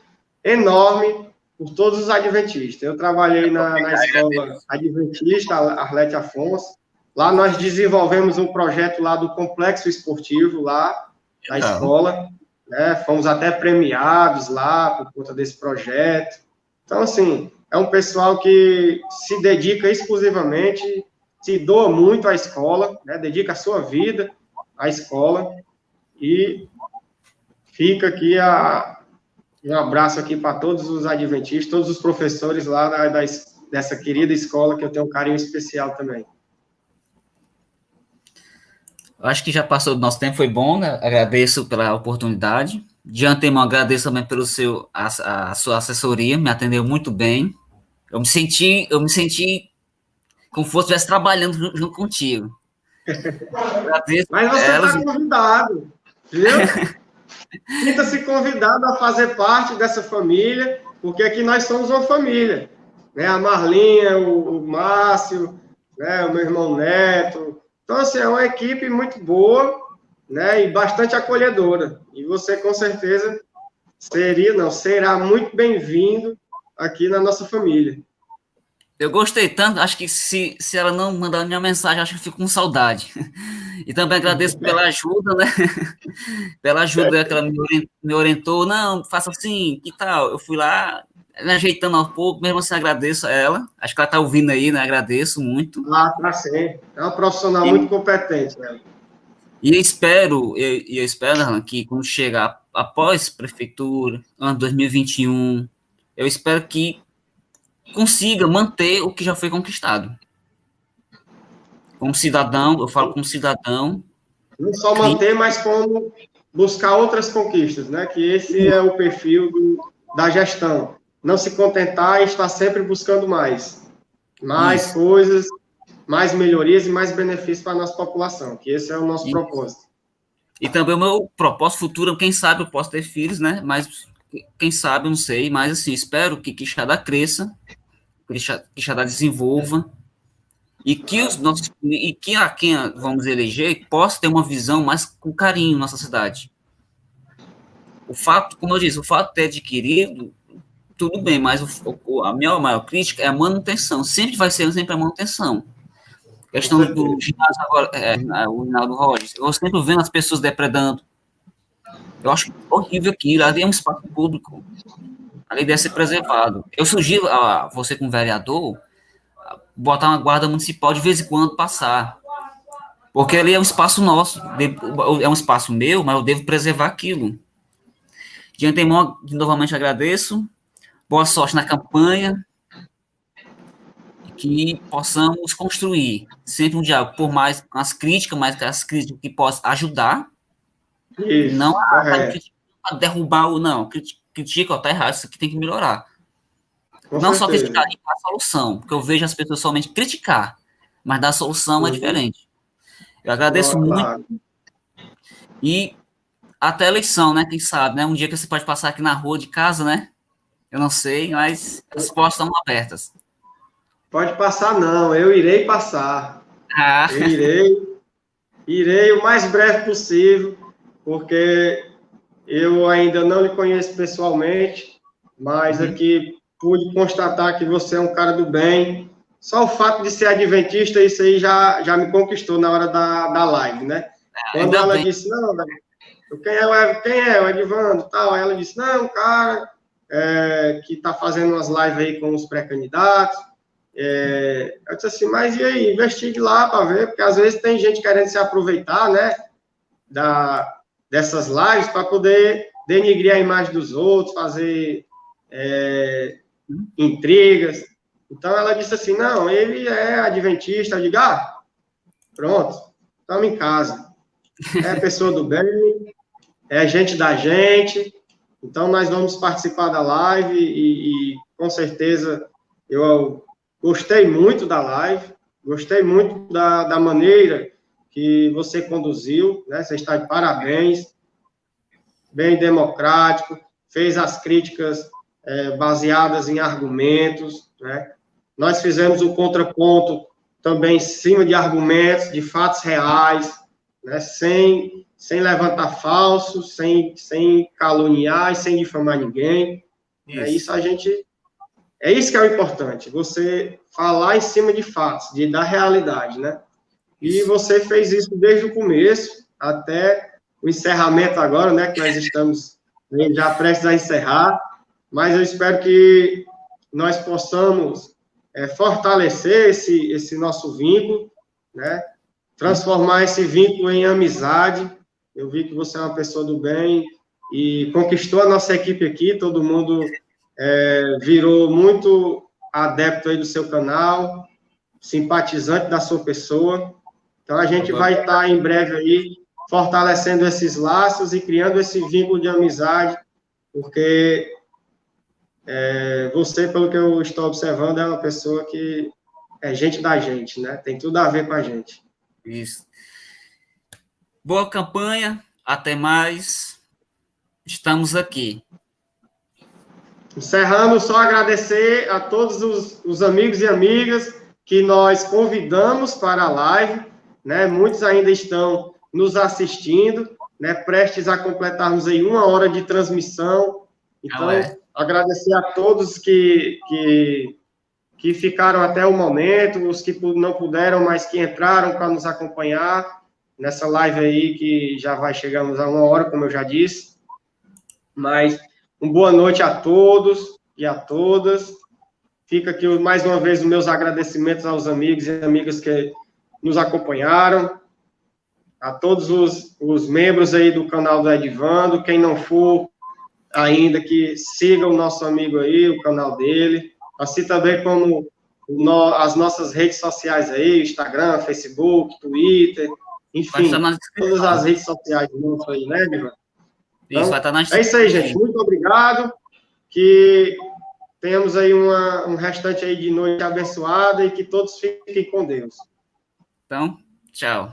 enorme 0.43 1.30
por 1.57 1.69
todos 1.73 1.99
os 1.99 2.09
adventistas. 2.09 2.82
Eu 2.82 2.97
trabalhei 2.97 3.49
na, 3.49 3.69
na 3.71 3.93
escola 3.93 4.57
adventista, 4.67 5.55
Arlete 5.55 6.15
Afonso. 6.15 6.78
Lá 7.15 7.32
nós 7.32 7.57
desenvolvemos 7.57 8.38
um 8.38 8.47
projeto 8.47 9.01
lá 9.01 9.15
do 9.15 9.34
complexo 9.36 9.88
esportivo 9.88 10.61
lá 10.61 11.09
na 11.49 11.59
escola 11.59 12.30
né? 12.67 12.95
Fomos 13.05 13.26
até 13.26 13.51
premiados 13.51 14.49
lá 14.49 14.91
por 14.91 15.11
conta 15.13 15.34
desse 15.34 15.59
projeto. 15.59 16.39
Então, 16.84 17.01
assim, 17.01 17.51
é 17.71 17.78
um 17.78 17.88
pessoal 17.88 18.39
que 18.39 19.01
se 19.09 19.41
dedica 19.41 19.89
exclusivamente, 19.89 21.05
se 21.45 21.59
doa 21.59 21.89
muito 21.89 22.27
à 22.27 22.33
escola, 22.33 22.99
né? 23.05 23.19
dedica 23.19 23.51
a 23.51 23.55
sua 23.55 23.79
vida 23.79 24.31
à 24.75 24.89
escola 24.89 25.55
e 26.19 26.67
fica 27.65 28.07
aqui 28.07 28.35
a, 28.39 28.99
um 29.63 29.75
abraço 29.75 30.19
aqui 30.19 30.35
para 30.35 30.57
todos 30.57 30.89
os 30.89 31.05
adventistas, 31.05 31.69
todos 31.69 31.87
os 31.87 31.99
professores 31.99 32.65
lá 32.65 32.89
da, 32.89 33.09
da, 33.09 33.19
dessa 33.71 33.95
querida 33.95 34.33
escola 34.33 34.75
que 34.75 34.83
eu 34.83 34.89
tenho 34.89 35.05
um 35.05 35.09
carinho 35.09 35.35
especial 35.35 35.95
também. 35.95 36.25
Acho 39.19 39.43
que 39.43 39.51
já 39.51 39.61
passou 39.61 39.93
do 39.93 40.01
nosso 40.01 40.19
tempo, 40.19 40.37
foi 40.37 40.47
bom, 40.47 40.79
né? 40.79 40.99
agradeço 40.99 41.67
pela 41.67 41.93
oportunidade. 41.93 42.83
De 43.03 43.23
antemão, 43.27 43.61
agradeço 43.61 44.05
também 44.05 44.25
pelo 44.25 44.47
seu, 44.47 44.89
a, 44.91 45.51
a, 45.51 45.53
sua 45.53 45.77
assessoria, 45.77 46.39
me 46.39 46.49
atendeu 46.49 46.83
muito 46.83 47.11
bem. 47.11 47.53
Eu 48.11 48.19
me 48.19 48.25
senti, 48.25 48.87
eu 48.89 48.99
me 48.99 49.09
senti 49.09 49.74
como 50.56 50.66
se 50.68 50.78
estivesse 50.80 51.06
trabalhando 51.06 51.53
junto, 51.53 51.78
junto 51.78 51.95
contigo. 51.95 52.49
Agradeço 53.53 54.28
Mas 54.32 54.49
você 54.49 54.72
está 54.72 55.03
convidado, 55.03 55.91
viu? 56.32 56.49
Sinta-se 57.84 58.24
convidado 58.24 58.86
a 58.86 58.95
fazer 58.95 59.36
parte 59.36 59.76
dessa 59.76 60.01
família, 60.01 60.82
porque 61.01 61.22
aqui 61.22 61.43
nós 61.43 61.66
somos 61.66 61.89
uma 61.89 62.01
família. 62.01 62.70
Né? 63.14 63.28
A 63.28 63.38
Marlinha, 63.38 64.18
o, 64.18 64.58
o 64.58 64.68
Márcio, 64.68 65.60
né? 65.97 66.26
o 66.26 66.34
meu 66.34 66.41
irmão 66.41 66.76
Neto, 66.76 67.62
então, 67.86 67.97
assim, 67.97 68.18
é 68.18 68.28
uma 68.28 68.43
equipe 68.43 68.89
muito 68.89 69.24
boa, 69.24 69.80
né, 70.28 70.64
e 70.64 70.72
bastante 70.72 71.16
acolhedora. 71.16 72.01
E 72.16 72.26
você, 72.26 72.58
com 72.58 72.74
certeza, 72.74 73.39
seria, 73.99 74.53
não, 74.53 74.72
será 74.72 75.20
muito 75.20 75.56
bem-vindo 75.56 76.36
aqui 76.76 77.08
na 77.08 77.20
nossa 77.20 77.45
família. 77.45 77.99
Eu 78.97 79.09
gostei 79.09 79.49
tanto, 79.49 79.81
acho 79.81 79.97
que 79.97 80.07
se, 80.07 80.55
se 80.57 80.77
ela 80.77 80.91
não 80.91 81.17
mandar 81.17 81.45
minha 81.45 81.59
mensagem, 81.59 82.01
acho 82.01 82.13
que 82.13 82.21
fico 82.21 82.37
com 82.37 82.47
saudade. 82.47 83.11
E 83.85 83.93
também 83.93 84.17
agradeço 84.17 84.57
pela 84.57 84.83
ajuda, 84.83 85.35
né? 85.35 85.45
pela 86.61 86.81
ajuda 86.81 87.25
que 87.25 87.31
ela 87.31 87.43
me 88.01 88.13
orientou, 88.13 88.65
não, 88.65 89.03
faça 89.03 89.29
assim, 89.29 89.81
que 89.83 89.95
tal? 89.95 90.29
Eu 90.29 90.39
fui 90.39 90.55
lá, 90.55 91.03
me 91.43 91.51
ajeitando 91.51 91.99
um 91.99 92.05
pouco, 92.05 92.41
mesmo 92.41 92.59
assim 92.59 92.73
agradeço 92.73 93.27
a 93.27 93.31
ela. 93.31 93.67
Acho 93.79 93.93
que 93.93 94.01
ela 94.01 94.07
está 94.07 94.19
ouvindo 94.19 94.49
aí, 94.49 94.71
né? 94.71 94.79
Agradeço 94.79 95.41
muito. 95.41 95.83
Ah, 95.93 96.13
tá 96.19 96.31
sim. 96.31 96.75
É 96.95 97.01
uma 97.01 97.11
profissional 97.11 97.67
e, 97.67 97.69
muito 97.69 97.89
competente, 97.89 98.57
né? 98.57 98.79
E 99.61 99.75
eu 99.75 99.81
espero, 99.81 100.57
eu, 100.57 100.81
eu 100.87 101.03
espero, 101.03 101.61
que 101.63 101.85
quando 101.85 102.03
chegar 102.03 102.61
após 102.73 103.29
prefeitura, 103.29 104.21
ano 104.39 104.57
2021, 104.57 105.67
eu 106.15 106.25
espero 106.25 106.65
que 106.67 107.01
consiga 107.93 108.47
manter 108.47 109.01
o 109.01 109.13
que 109.13 109.23
já 109.23 109.36
foi 109.36 109.49
conquistado. 109.49 110.17
Como 111.99 112.13
cidadão, 112.13 112.79
eu 112.79 112.88
falo 112.88 113.13
como 113.13 113.23
cidadão. 113.23 114.03
Não 114.59 114.73
só 114.73 114.95
manter, 114.95 115.33
mas 115.33 115.57
como 115.59 116.13
buscar 116.53 116.97
outras 116.97 117.29
conquistas, 117.29 117.89
né? 117.89 118.05
Que 118.05 118.33
esse 118.33 118.67
é 118.67 118.81
o 118.81 118.95
perfil 118.95 119.51
do, 119.51 119.93
da 120.15 120.29
gestão 120.29 120.95
não 121.25 121.39
se 121.39 121.55
contentar 121.55 122.21
e 122.21 122.25
estar 122.25 122.47
sempre 122.47 122.83
buscando 122.83 123.27
mais. 123.27 123.83
Mais 124.39 124.86
Isso. 124.86 124.93
coisas, 124.93 125.47
mais 126.05 126.36
melhorias 126.36 126.86
e 126.86 126.89
mais 126.89 127.11
benefícios 127.11 127.63
para 127.63 127.71
a 127.71 127.77
nossa 127.77 127.97
população, 127.97 128.55
que 128.55 128.69
esse 128.69 128.91
é 128.91 128.97
o 128.97 129.07
nosso 129.07 129.25
Isso. 129.25 129.31
propósito. 129.31 129.86
E 130.61 130.69
também 130.69 130.93
o 130.93 130.99
meu 130.99 131.31
propósito 131.36 131.79
futuro, 131.79 132.15
quem 132.15 132.31
sabe 132.31 132.61
eu 132.61 132.67
posso 132.67 132.91
ter 132.91 133.01
filhos, 133.01 133.39
né? 133.39 133.59
Mas 133.65 134.07
quem 134.57 134.71
sabe, 134.71 135.05
eu 135.05 135.09
não 135.09 135.17
sei. 135.17 135.49
Mas 135.49 135.71
assim, 135.71 135.93
espero 135.93 136.41
que 136.41 136.53
Quixadá 136.53 136.97
cresça, 136.97 137.51
que 138.27 138.39
Quixadá 138.75 139.03
desenvolva, 139.03 139.89
e 140.86 140.95
que 140.95 141.21
os 141.21 141.38
nossos 141.38 141.71
e 141.83 142.13
que 142.13 142.36
a 142.36 142.49
quem 142.49 142.75
vamos 142.95 143.25
eleger 143.25 143.88
possa 143.89 144.21
ter 144.21 144.27
uma 144.27 144.43
visão 144.43 144.83
mais 144.83 145.05
com 145.05 145.33
carinho 145.33 145.77
nossa 145.77 145.97
cidade. 145.97 146.51
O 148.07 148.13
fato, 148.13 148.57
como 148.57 148.75
eu 148.75 148.79
disse, 148.79 148.99
o 148.99 149.03
fato 149.03 149.29
de 149.29 149.33
ter 149.33 149.45
adquirido 149.45 150.31
tudo 150.97 151.21
bem, 151.21 151.39
mas 151.39 151.61
o, 151.83 152.23
a 152.23 152.33
minha 152.33 152.57
maior 152.59 152.81
crítica 152.81 153.21
é 153.21 153.27
a 153.27 153.33
manutenção. 153.33 154.03
Sempre 154.03 154.38
vai 154.38 154.49
ser 154.49 154.71
sempre 154.71 154.93
a 154.93 154.97
manutenção. 154.97 155.65
A 156.47 156.51
questão 156.51 156.79
do 156.93 157.19
ginásio 157.19 157.61
agora, 157.61 157.89
é, 157.93 158.47
o 158.47 158.63
Rinaldo 158.63 158.95
Rogers, 158.95 159.33
eu 159.36 159.51
sempre 159.51 159.81
vendo 159.83 159.99
as 159.99 160.09
pessoas 160.09 160.39
depredando. 160.39 161.03
Eu 162.26 162.32
acho 162.32 162.51
horrível 162.71 163.11
aquilo. 163.11 163.43
Ali 163.43 163.61
é 163.61 163.65
um 163.67 163.69
espaço 163.69 164.01
público. 164.07 164.63
Ali 165.47 165.63
deve 165.63 165.78
ser 165.78 165.91
preservado. 165.91 166.65
Eu 166.76 166.84
sugiro 166.84 167.28
a 167.28 167.69
você, 167.69 167.95
como 167.95 168.09
vereador, 168.09 168.80
botar 169.76 170.09
uma 170.09 170.17
guarda 170.17 170.47
municipal 170.47 170.91
de 170.91 170.99
vez 170.99 171.21
em 171.21 171.26
quando 171.26 171.55
passar. 171.55 172.17
Porque 173.13 173.38
ali 173.38 173.53
é 173.53 173.59
um 173.59 173.61
espaço 173.61 174.01
nosso, 174.01 174.41
é 175.21 175.30
um 175.30 175.34
espaço 175.34 175.71
meu, 175.71 176.03
mas 176.03 176.15
eu 176.15 176.23
devo 176.23 176.45
preservar 176.45 176.88
aquilo. 176.88 177.38
De 178.57 178.65
antemão, 178.65 179.17
novamente 179.30 179.76
agradeço. 179.76 180.49
Boa 181.07 181.28
sorte 181.28 181.55
na 181.55 181.63
campanha. 181.63 182.43
Que 184.36 184.82
possamos 184.89 185.53
construir 185.53 186.28
sempre 186.43 186.78
um 186.78 186.82
diálogo, 186.82 187.15
por 187.15 187.32
mais 187.32 187.63
as 187.71 187.93
críticas, 187.93 188.38
mas 188.38 188.61
as 188.61 188.84
críticas 188.84 189.19
que 189.21 189.30
possam 189.30 189.69
ajudar. 189.71 190.28
Isso, 191.20 191.55
não 191.55 191.78
a, 191.78 192.01
a, 192.01 192.34
a 192.91 192.95
derrubar 192.95 193.47
o 193.47 193.59
não. 193.59 193.89
Critica, 194.34 194.74
ó, 194.74 194.78
tá 194.78 194.89
errado, 194.89 195.13
isso 195.13 195.28
aqui 195.28 195.38
tem 195.38 195.49
que 195.49 195.57
melhorar. 195.57 196.05
Com 197.09 197.20
não 197.20 197.34
certeza. 197.34 197.39
só 197.39 197.47
criticar, 197.47 197.86
e 197.86 197.97
dar 197.97 198.16
solução, 198.22 198.80
porque 198.80 198.93
eu 198.93 199.01
vejo 199.01 199.24
as 199.24 199.34
pessoas 199.34 199.59
somente 199.59 199.89
criticar, 199.89 200.57
mas 201.03 201.22
dar 201.22 201.32
solução 201.32 201.78
é 201.78 201.82
uhum. 201.82 201.88
é 201.88 201.91
diferente. 201.91 202.49
Eu 203.24 203.34
agradeço 203.34 203.78
muito. 203.78 203.93
Claro. 203.93 204.26
E 205.61 205.95
até 206.59 206.86
a 206.86 206.89
eleição, 206.89 207.34
né? 207.34 207.45
Quem 207.45 207.59
sabe, 207.59 207.95
né? 207.95 208.05
Um 208.05 208.13
dia 208.13 208.28
que 208.28 208.36
você 208.36 208.47
pode 208.47 208.66
passar 208.66 208.89
aqui 208.89 209.01
na 209.01 209.13
rua 209.13 209.38
de 209.38 209.47
casa, 209.47 209.84
né? 209.84 210.09
Eu 210.72 210.80
não 210.80 210.89
sei, 210.89 211.32
mas 211.32 211.84
as 211.95 212.09
portas 212.09 212.34
estão 212.34 212.49
abertas. 212.61 213.13
Pode 214.09 214.38
passar, 214.38 214.80
não. 214.80 215.13
Eu 215.16 215.36
irei 215.36 215.66
passar. 215.66 216.43
Ah. 216.76 217.07
Eu 217.11 217.28
irei. 217.28 217.95
Irei 218.68 219.11
o 219.11 219.22
mais 219.22 219.49
breve 219.51 219.86
possível, 219.86 220.57
porque 221.06 221.86
eu 222.47 222.89
ainda 222.89 223.24
não 223.24 223.43
lhe 223.43 223.49
conheço 223.49 223.95
pessoalmente, 223.95 224.99
mas 225.39 225.80
uhum. 225.80 225.89
aqui 225.89 226.34
pude 226.60 226.93
constatar 226.93 227.58
que 227.58 227.64
você 227.64 227.95
é 227.95 227.99
um 227.99 228.14
cara 228.14 228.34
do 228.34 228.45
bem, 228.47 229.10
só 229.39 229.66
o 229.66 229.68
fato 229.68 230.01
de 230.01 230.10
ser 230.10 230.26
adventista, 230.26 230.99
isso 231.03 231.22
aí 231.22 231.38
já, 231.38 231.84
já 231.84 231.95
me 231.95 232.12
conquistou 232.12 232.58
na 232.58 232.72
hora 232.72 232.88
da, 232.88 233.28
da 233.28 233.45
live, 233.45 233.86
né? 233.86 234.10
É, 234.53 234.60
Quando 234.60 234.76
ela 234.76 234.95
bem. 234.95 235.03
disse, 235.03 235.30
não, 235.30 235.56
quem 236.41 236.53
é, 236.53 236.95
quem 236.95 237.20
é 237.20 237.41
o 237.41 237.47
Edvando, 237.47 238.10
tal, 238.10 238.34
aí 238.34 238.41
ela 238.41 238.56
disse, 238.56 238.76
não, 238.76 239.08
cara 239.08 239.70
é, 240.10 240.82
que 240.86 240.95
está 240.95 241.14
fazendo 241.14 241.53
umas 241.53 241.68
lives 241.68 241.97
aí 241.97 242.20
com 242.20 242.34
os 242.34 242.45
pré-candidatos, 242.45 243.38
é, 243.95 244.78
eu 244.89 244.95
disse 244.95 245.08
assim, 245.08 245.26
mas 245.28 245.56
e 245.56 245.64
aí, 245.64 245.93
investigue 245.93 246.39
lá 246.39 246.68
para 246.68 246.86
ver, 246.86 247.08
porque 247.08 247.22
às 247.22 247.38
vezes 247.38 247.62
tem 247.62 247.80
gente 247.80 248.01
querendo 248.01 248.28
se 248.28 248.38
aproveitar, 248.38 249.10
né, 249.10 249.36
da, 250.10 250.74
dessas 251.16 251.47
lives 251.47 251.88
para 251.88 252.03
poder 252.03 252.72
denigrir 252.86 253.34
a 253.34 253.39
imagem 253.39 253.72
dos 253.74 253.93
outros, 253.93 254.36
fazer 254.36 255.05
é, 255.49 256.39
intrigas, 256.97 257.86
então 258.30 258.51
ela 258.51 258.74
disse 258.74 258.93
assim: 258.93 259.16
não, 259.16 259.49
ele 259.49 259.88
é 259.88 260.20
adventista. 260.20 260.97
Eu 260.97 261.03
digo: 261.03 261.16
ah, 261.18 261.59
pronto, 262.36 262.76
estamos 263.22 263.47
em 263.47 263.55
casa. 263.55 264.13
É 264.84 264.99
pessoa 264.99 265.32
do 265.32 265.45
bem, 265.45 266.13
é 266.70 266.86
gente 266.86 267.16
da 267.16 267.34
gente. 267.38 268.13
Então 268.61 268.89
nós 268.89 269.07
vamos 269.07 269.38
participar 269.38 269.88
da 269.88 270.01
live 270.01 270.57
e, 270.57 271.32
e 271.32 271.36
com 271.55 271.70
certeza 271.70 272.45
eu 272.89 273.45
gostei 273.82 274.28
muito 274.28 274.66
da 274.66 274.82
live, 274.82 275.34
gostei 275.63 276.03
muito 276.03 276.51
da, 276.51 276.84
da 276.84 276.99
maneira 276.99 277.72
que 278.16 278.49
você 278.51 278.82
conduziu, 278.82 279.66
né? 279.68 279.84
Você 279.84 279.95
está 279.95 280.16
de 280.16 280.26
parabéns, 280.26 281.13
bem 282.32 282.57
democrático, 282.57 283.59
fez 283.89 284.18
as 284.18 284.41
críticas 284.41 285.09
é, 285.45 285.76
baseadas 285.76 286.47
em 286.47 286.59
argumentos, 286.59 287.70
né? 287.80 288.13
Nós 288.57 288.82
fizemos 288.82 289.22
o 289.22 289.36
contraponto 289.36 290.26
também 290.61 290.95
em 290.95 290.99
cima 290.99 291.45
de 291.45 291.53
argumentos, 291.53 292.32
de 292.32 292.41
fatos 292.41 292.82
reais, 292.82 293.53
né, 294.01 294.20
sem, 294.22 295.05
sem 295.18 295.41
levantar 295.41 295.97
falsos, 295.97 296.74
sem, 296.74 297.16
sem 297.18 297.70
caluniar 297.78 298.53
e 298.53 298.55
sem 298.55 298.78
difamar 298.78 299.20
ninguém. 299.20 299.84
Isso. 300.26 300.39
É 300.39 300.49
isso 300.49 300.72
a 300.72 300.80
gente. 300.80 301.26
É 302.01 302.11
isso 302.11 302.32
que 302.32 302.38
é 302.38 302.41
o 302.41 302.45
importante, 302.45 303.09
você 303.09 303.80
falar 303.95 304.38
em 304.38 304.41
cima 304.41 304.72
de 304.72 304.84
fatos, 304.84 305.34
de 305.34 305.47
da 305.47 305.63
realidade, 305.63 306.39
né? 306.39 306.61
E 307.22 307.43
você 307.43 307.80
fez 307.80 308.11
isso 308.11 308.36
desde 308.36 308.66
o 308.66 308.74
começo 308.74 309.45
até 309.59 310.36
o 310.61 310.70
encerramento 310.70 311.39
agora, 311.39 311.74
né? 311.74 311.91
Que 311.91 311.99
nós 311.99 312.16
estamos 312.16 312.78
já 313.34 313.53
prestes 313.53 313.86
a 313.86 313.93
encerrar, 313.93 314.59
mas 315.11 315.36
eu 315.36 315.41
espero 315.41 315.80
que 315.80 316.45
nós 316.91 317.18
possamos 317.18 318.16
é, 318.55 318.68
fortalecer 318.68 319.70
esse, 319.70 320.11
esse 320.11 320.38
nosso 320.38 320.78
vínculo, 320.78 321.32
né? 321.74 322.01
transformar 322.57 323.24
esse 323.24 323.43
vínculo 323.43 323.91
em 323.91 324.05
amizade. 324.05 324.89
Eu 325.36 325.49
vi 325.49 325.66
que 325.66 325.74
você 325.74 325.97
é 325.97 326.01
uma 326.01 326.16
pessoa 326.16 326.45
do 326.45 326.57
bem 326.59 327.05
e 327.53 327.91
conquistou 327.93 328.41
a 328.41 328.49
nossa 328.49 328.74
equipe 328.74 329.05
aqui, 329.05 329.38
todo 329.38 329.63
mundo 329.63 330.01
é, 330.57 331.18
virou 331.22 331.70
muito 331.70 332.49
adepto 332.74 333.30
aí 333.30 333.38
do 333.38 333.45
seu 333.45 333.70
canal, 333.70 334.47
simpatizante 335.01 335.89
da 335.89 335.99
sua 335.99 336.24
pessoa. 336.24 336.95
Então 337.45 337.57
a 337.57 337.67
gente 337.67 337.91
vai 337.91 338.19
estar 338.19 338.49
em 338.49 338.59
breve 338.59 338.97
aí 338.97 339.37
fortalecendo 339.69 340.45
esses 340.45 340.75
laços 340.75 341.31
e 341.31 341.39
criando 341.39 341.79
esse 341.79 341.99
vínculo 342.07 342.41
de 342.41 342.47
amizade, 342.47 343.15
porque 343.71 344.51
é, 345.67 346.31
você, 346.33 346.67
pelo 346.67 346.89
que 346.89 346.97
eu 346.97 347.21
estou 347.21 347.45
observando, 347.45 347.99
é 347.99 348.07
uma 348.07 348.17
pessoa 348.17 348.65
que 348.65 349.11
é 349.61 349.73
gente 349.75 350.01
da 350.01 350.19
gente, 350.19 350.59
né? 350.59 350.75
Tem 350.77 350.97
tudo 350.97 351.17
a 351.17 351.29
ver 351.29 351.47
com 351.47 351.53
a 351.53 351.61
gente. 351.61 352.03
Isso. 352.43 352.85
Boa 354.43 354.69
campanha, 354.69 355.43
até 355.63 355.95
mais. 355.95 356.79
Estamos 357.63 358.15
aqui. 358.15 358.63
Encerrando, 360.35 360.99
só 360.99 361.17
agradecer 361.17 362.09
a 362.09 362.19
todos 362.19 362.61
os, 362.61 363.01
os 363.05 363.21
amigos 363.21 363.61
e 363.61 363.67
amigas 363.67 364.35
que 364.65 364.81
nós 364.81 365.23
convidamos 365.23 366.15
para 366.15 366.43
a 366.43 366.49
live, 366.49 367.05
né? 367.45 367.67
Muitos 367.67 368.01
ainda 368.01 368.31
estão 368.31 368.95
nos 369.13 369.35
assistindo, 369.35 370.27
né? 370.59 370.73
Prestes 370.73 371.27
a 371.27 371.37
completarmos 371.37 372.07
aí 372.07 372.23
uma 372.23 372.45
hora 372.47 372.67
de 372.67 372.81
transmissão. 372.81 373.83
Então, 374.23 374.49
é 374.49 374.75
agradecer 374.93 375.53
a 375.53 375.61
todos 375.61 376.17
que, 376.17 376.79
que, 376.87 377.57
que 378.17 378.33
ficaram 378.33 378.81
até 378.81 379.05
o 379.05 379.13
momento, 379.13 379.87
os 379.87 380.01
que 380.01 380.17
não 380.35 380.53
puderam, 380.53 381.03
mas 381.03 381.27
que 381.27 381.39
entraram 381.39 381.91
para 381.91 382.09
nos 382.09 382.25
acompanhar 382.25 383.23
nessa 383.57 383.87
live 383.87 384.19
aí, 384.19 384.57
que 384.57 384.97
já 384.97 385.15
vai 385.15 385.33
chegamos 385.33 385.79
a 385.79 385.87
uma 385.87 386.03
hora, 386.03 386.25
como 386.25 386.45
eu 386.45 386.49
já 386.49 386.63
disse. 386.63 387.15
Mas 388.15 388.57
uma 388.99 389.13
boa 389.13 389.31
noite 389.31 389.61
a 389.61 389.75
todos 389.75 390.59
e 390.77 390.85
a 390.85 390.95
todas. 390.95 391.71
Fica 392.47 392.71
aqui 392.71 392.87
mais 392.99 393.25
uma 393.25 393.39
vez 393.39 393.59
os 393.59 393.65
meus 393.65 393.87
agradecimentos 393.87 394.65
aos 394.65 394.87
amigos 394.87 395.27
e 395.27 395.43
amigas 395.43 395.79
que 395.79 396.13
nos 396.66 396.78
acompanharam, 396.78 397.80
a 398.82 398.91
todos 398.91 399.30
os, 399.30 399.78
os 399.80 400.09
membros 400.09 400.55
aí 400.55 400.72
do 400.72 400.88
canal 400.88 401.22
do 401.22 401.32
Edvando, 401.32 402.01
quem 402.01 402.18
não 402.18 402.36
for 402.36 402.89
ainda 403.53 404.01
que 404.01 404.36
siga 404.36 404.88
o 404.88 404.97
nosso 404.97 405.24
amigo 405.26 405.59
aí, 405.59 405.88
o 405.88 406.01
canal 406.01 406.36
dele, 406.36 406.91
assim 407.20 407.45
também 407.45 407.84
como 407.84 408.28
no, 408.68 409.13
as 409.13 409.36
nossas 409.36 409.74
redes 409.74 409.99
sociais 409.99 410.49
aí, 410.49 410.82
Instagram, 410.82 411.39
Facebook, 411.41 412.20
Twitter, 412.20 412.89
enfim, 413.32 413.70
todas 414.18 414.43
as 414.43 414.63
redes 414.66 414.84
sociais 414.84 415.30
mundo 415.32 415.63
aí, 415.70 415.86
né, 415.86 416.03
Ivan? 416.11 416.32
Então, 417.07 417.22
isso, 417.22 417.30
vai 417.30 417.39
estar 417.39 417.51
na 417.51 417.61
É 417.61 417.82
isso 417.82 417.95
aí, 417.95 418.09
gente. 418.09 418.36
Muito 418.36 418.59
obrigado. 418.59 419.32
Que 419.91 420.57
tenhamos 421.22 421.55
aí 421.55 421.72
uma, 421.72 422.28
um 422.28 422.36
restante 422.36 422.84
aí 422.84 422.95
de 422.95 423.11
noite 423.11 423.43
abençoada 423.43 424.26
e 424.26 424.32
que 424.32 424.43
todos 424.43 424.80
fiquem 424.80 425.30
com 425.30 425.45
Deus. 425.45 425.76
Então, 426.68 426.97
tchau. 427.32 427.63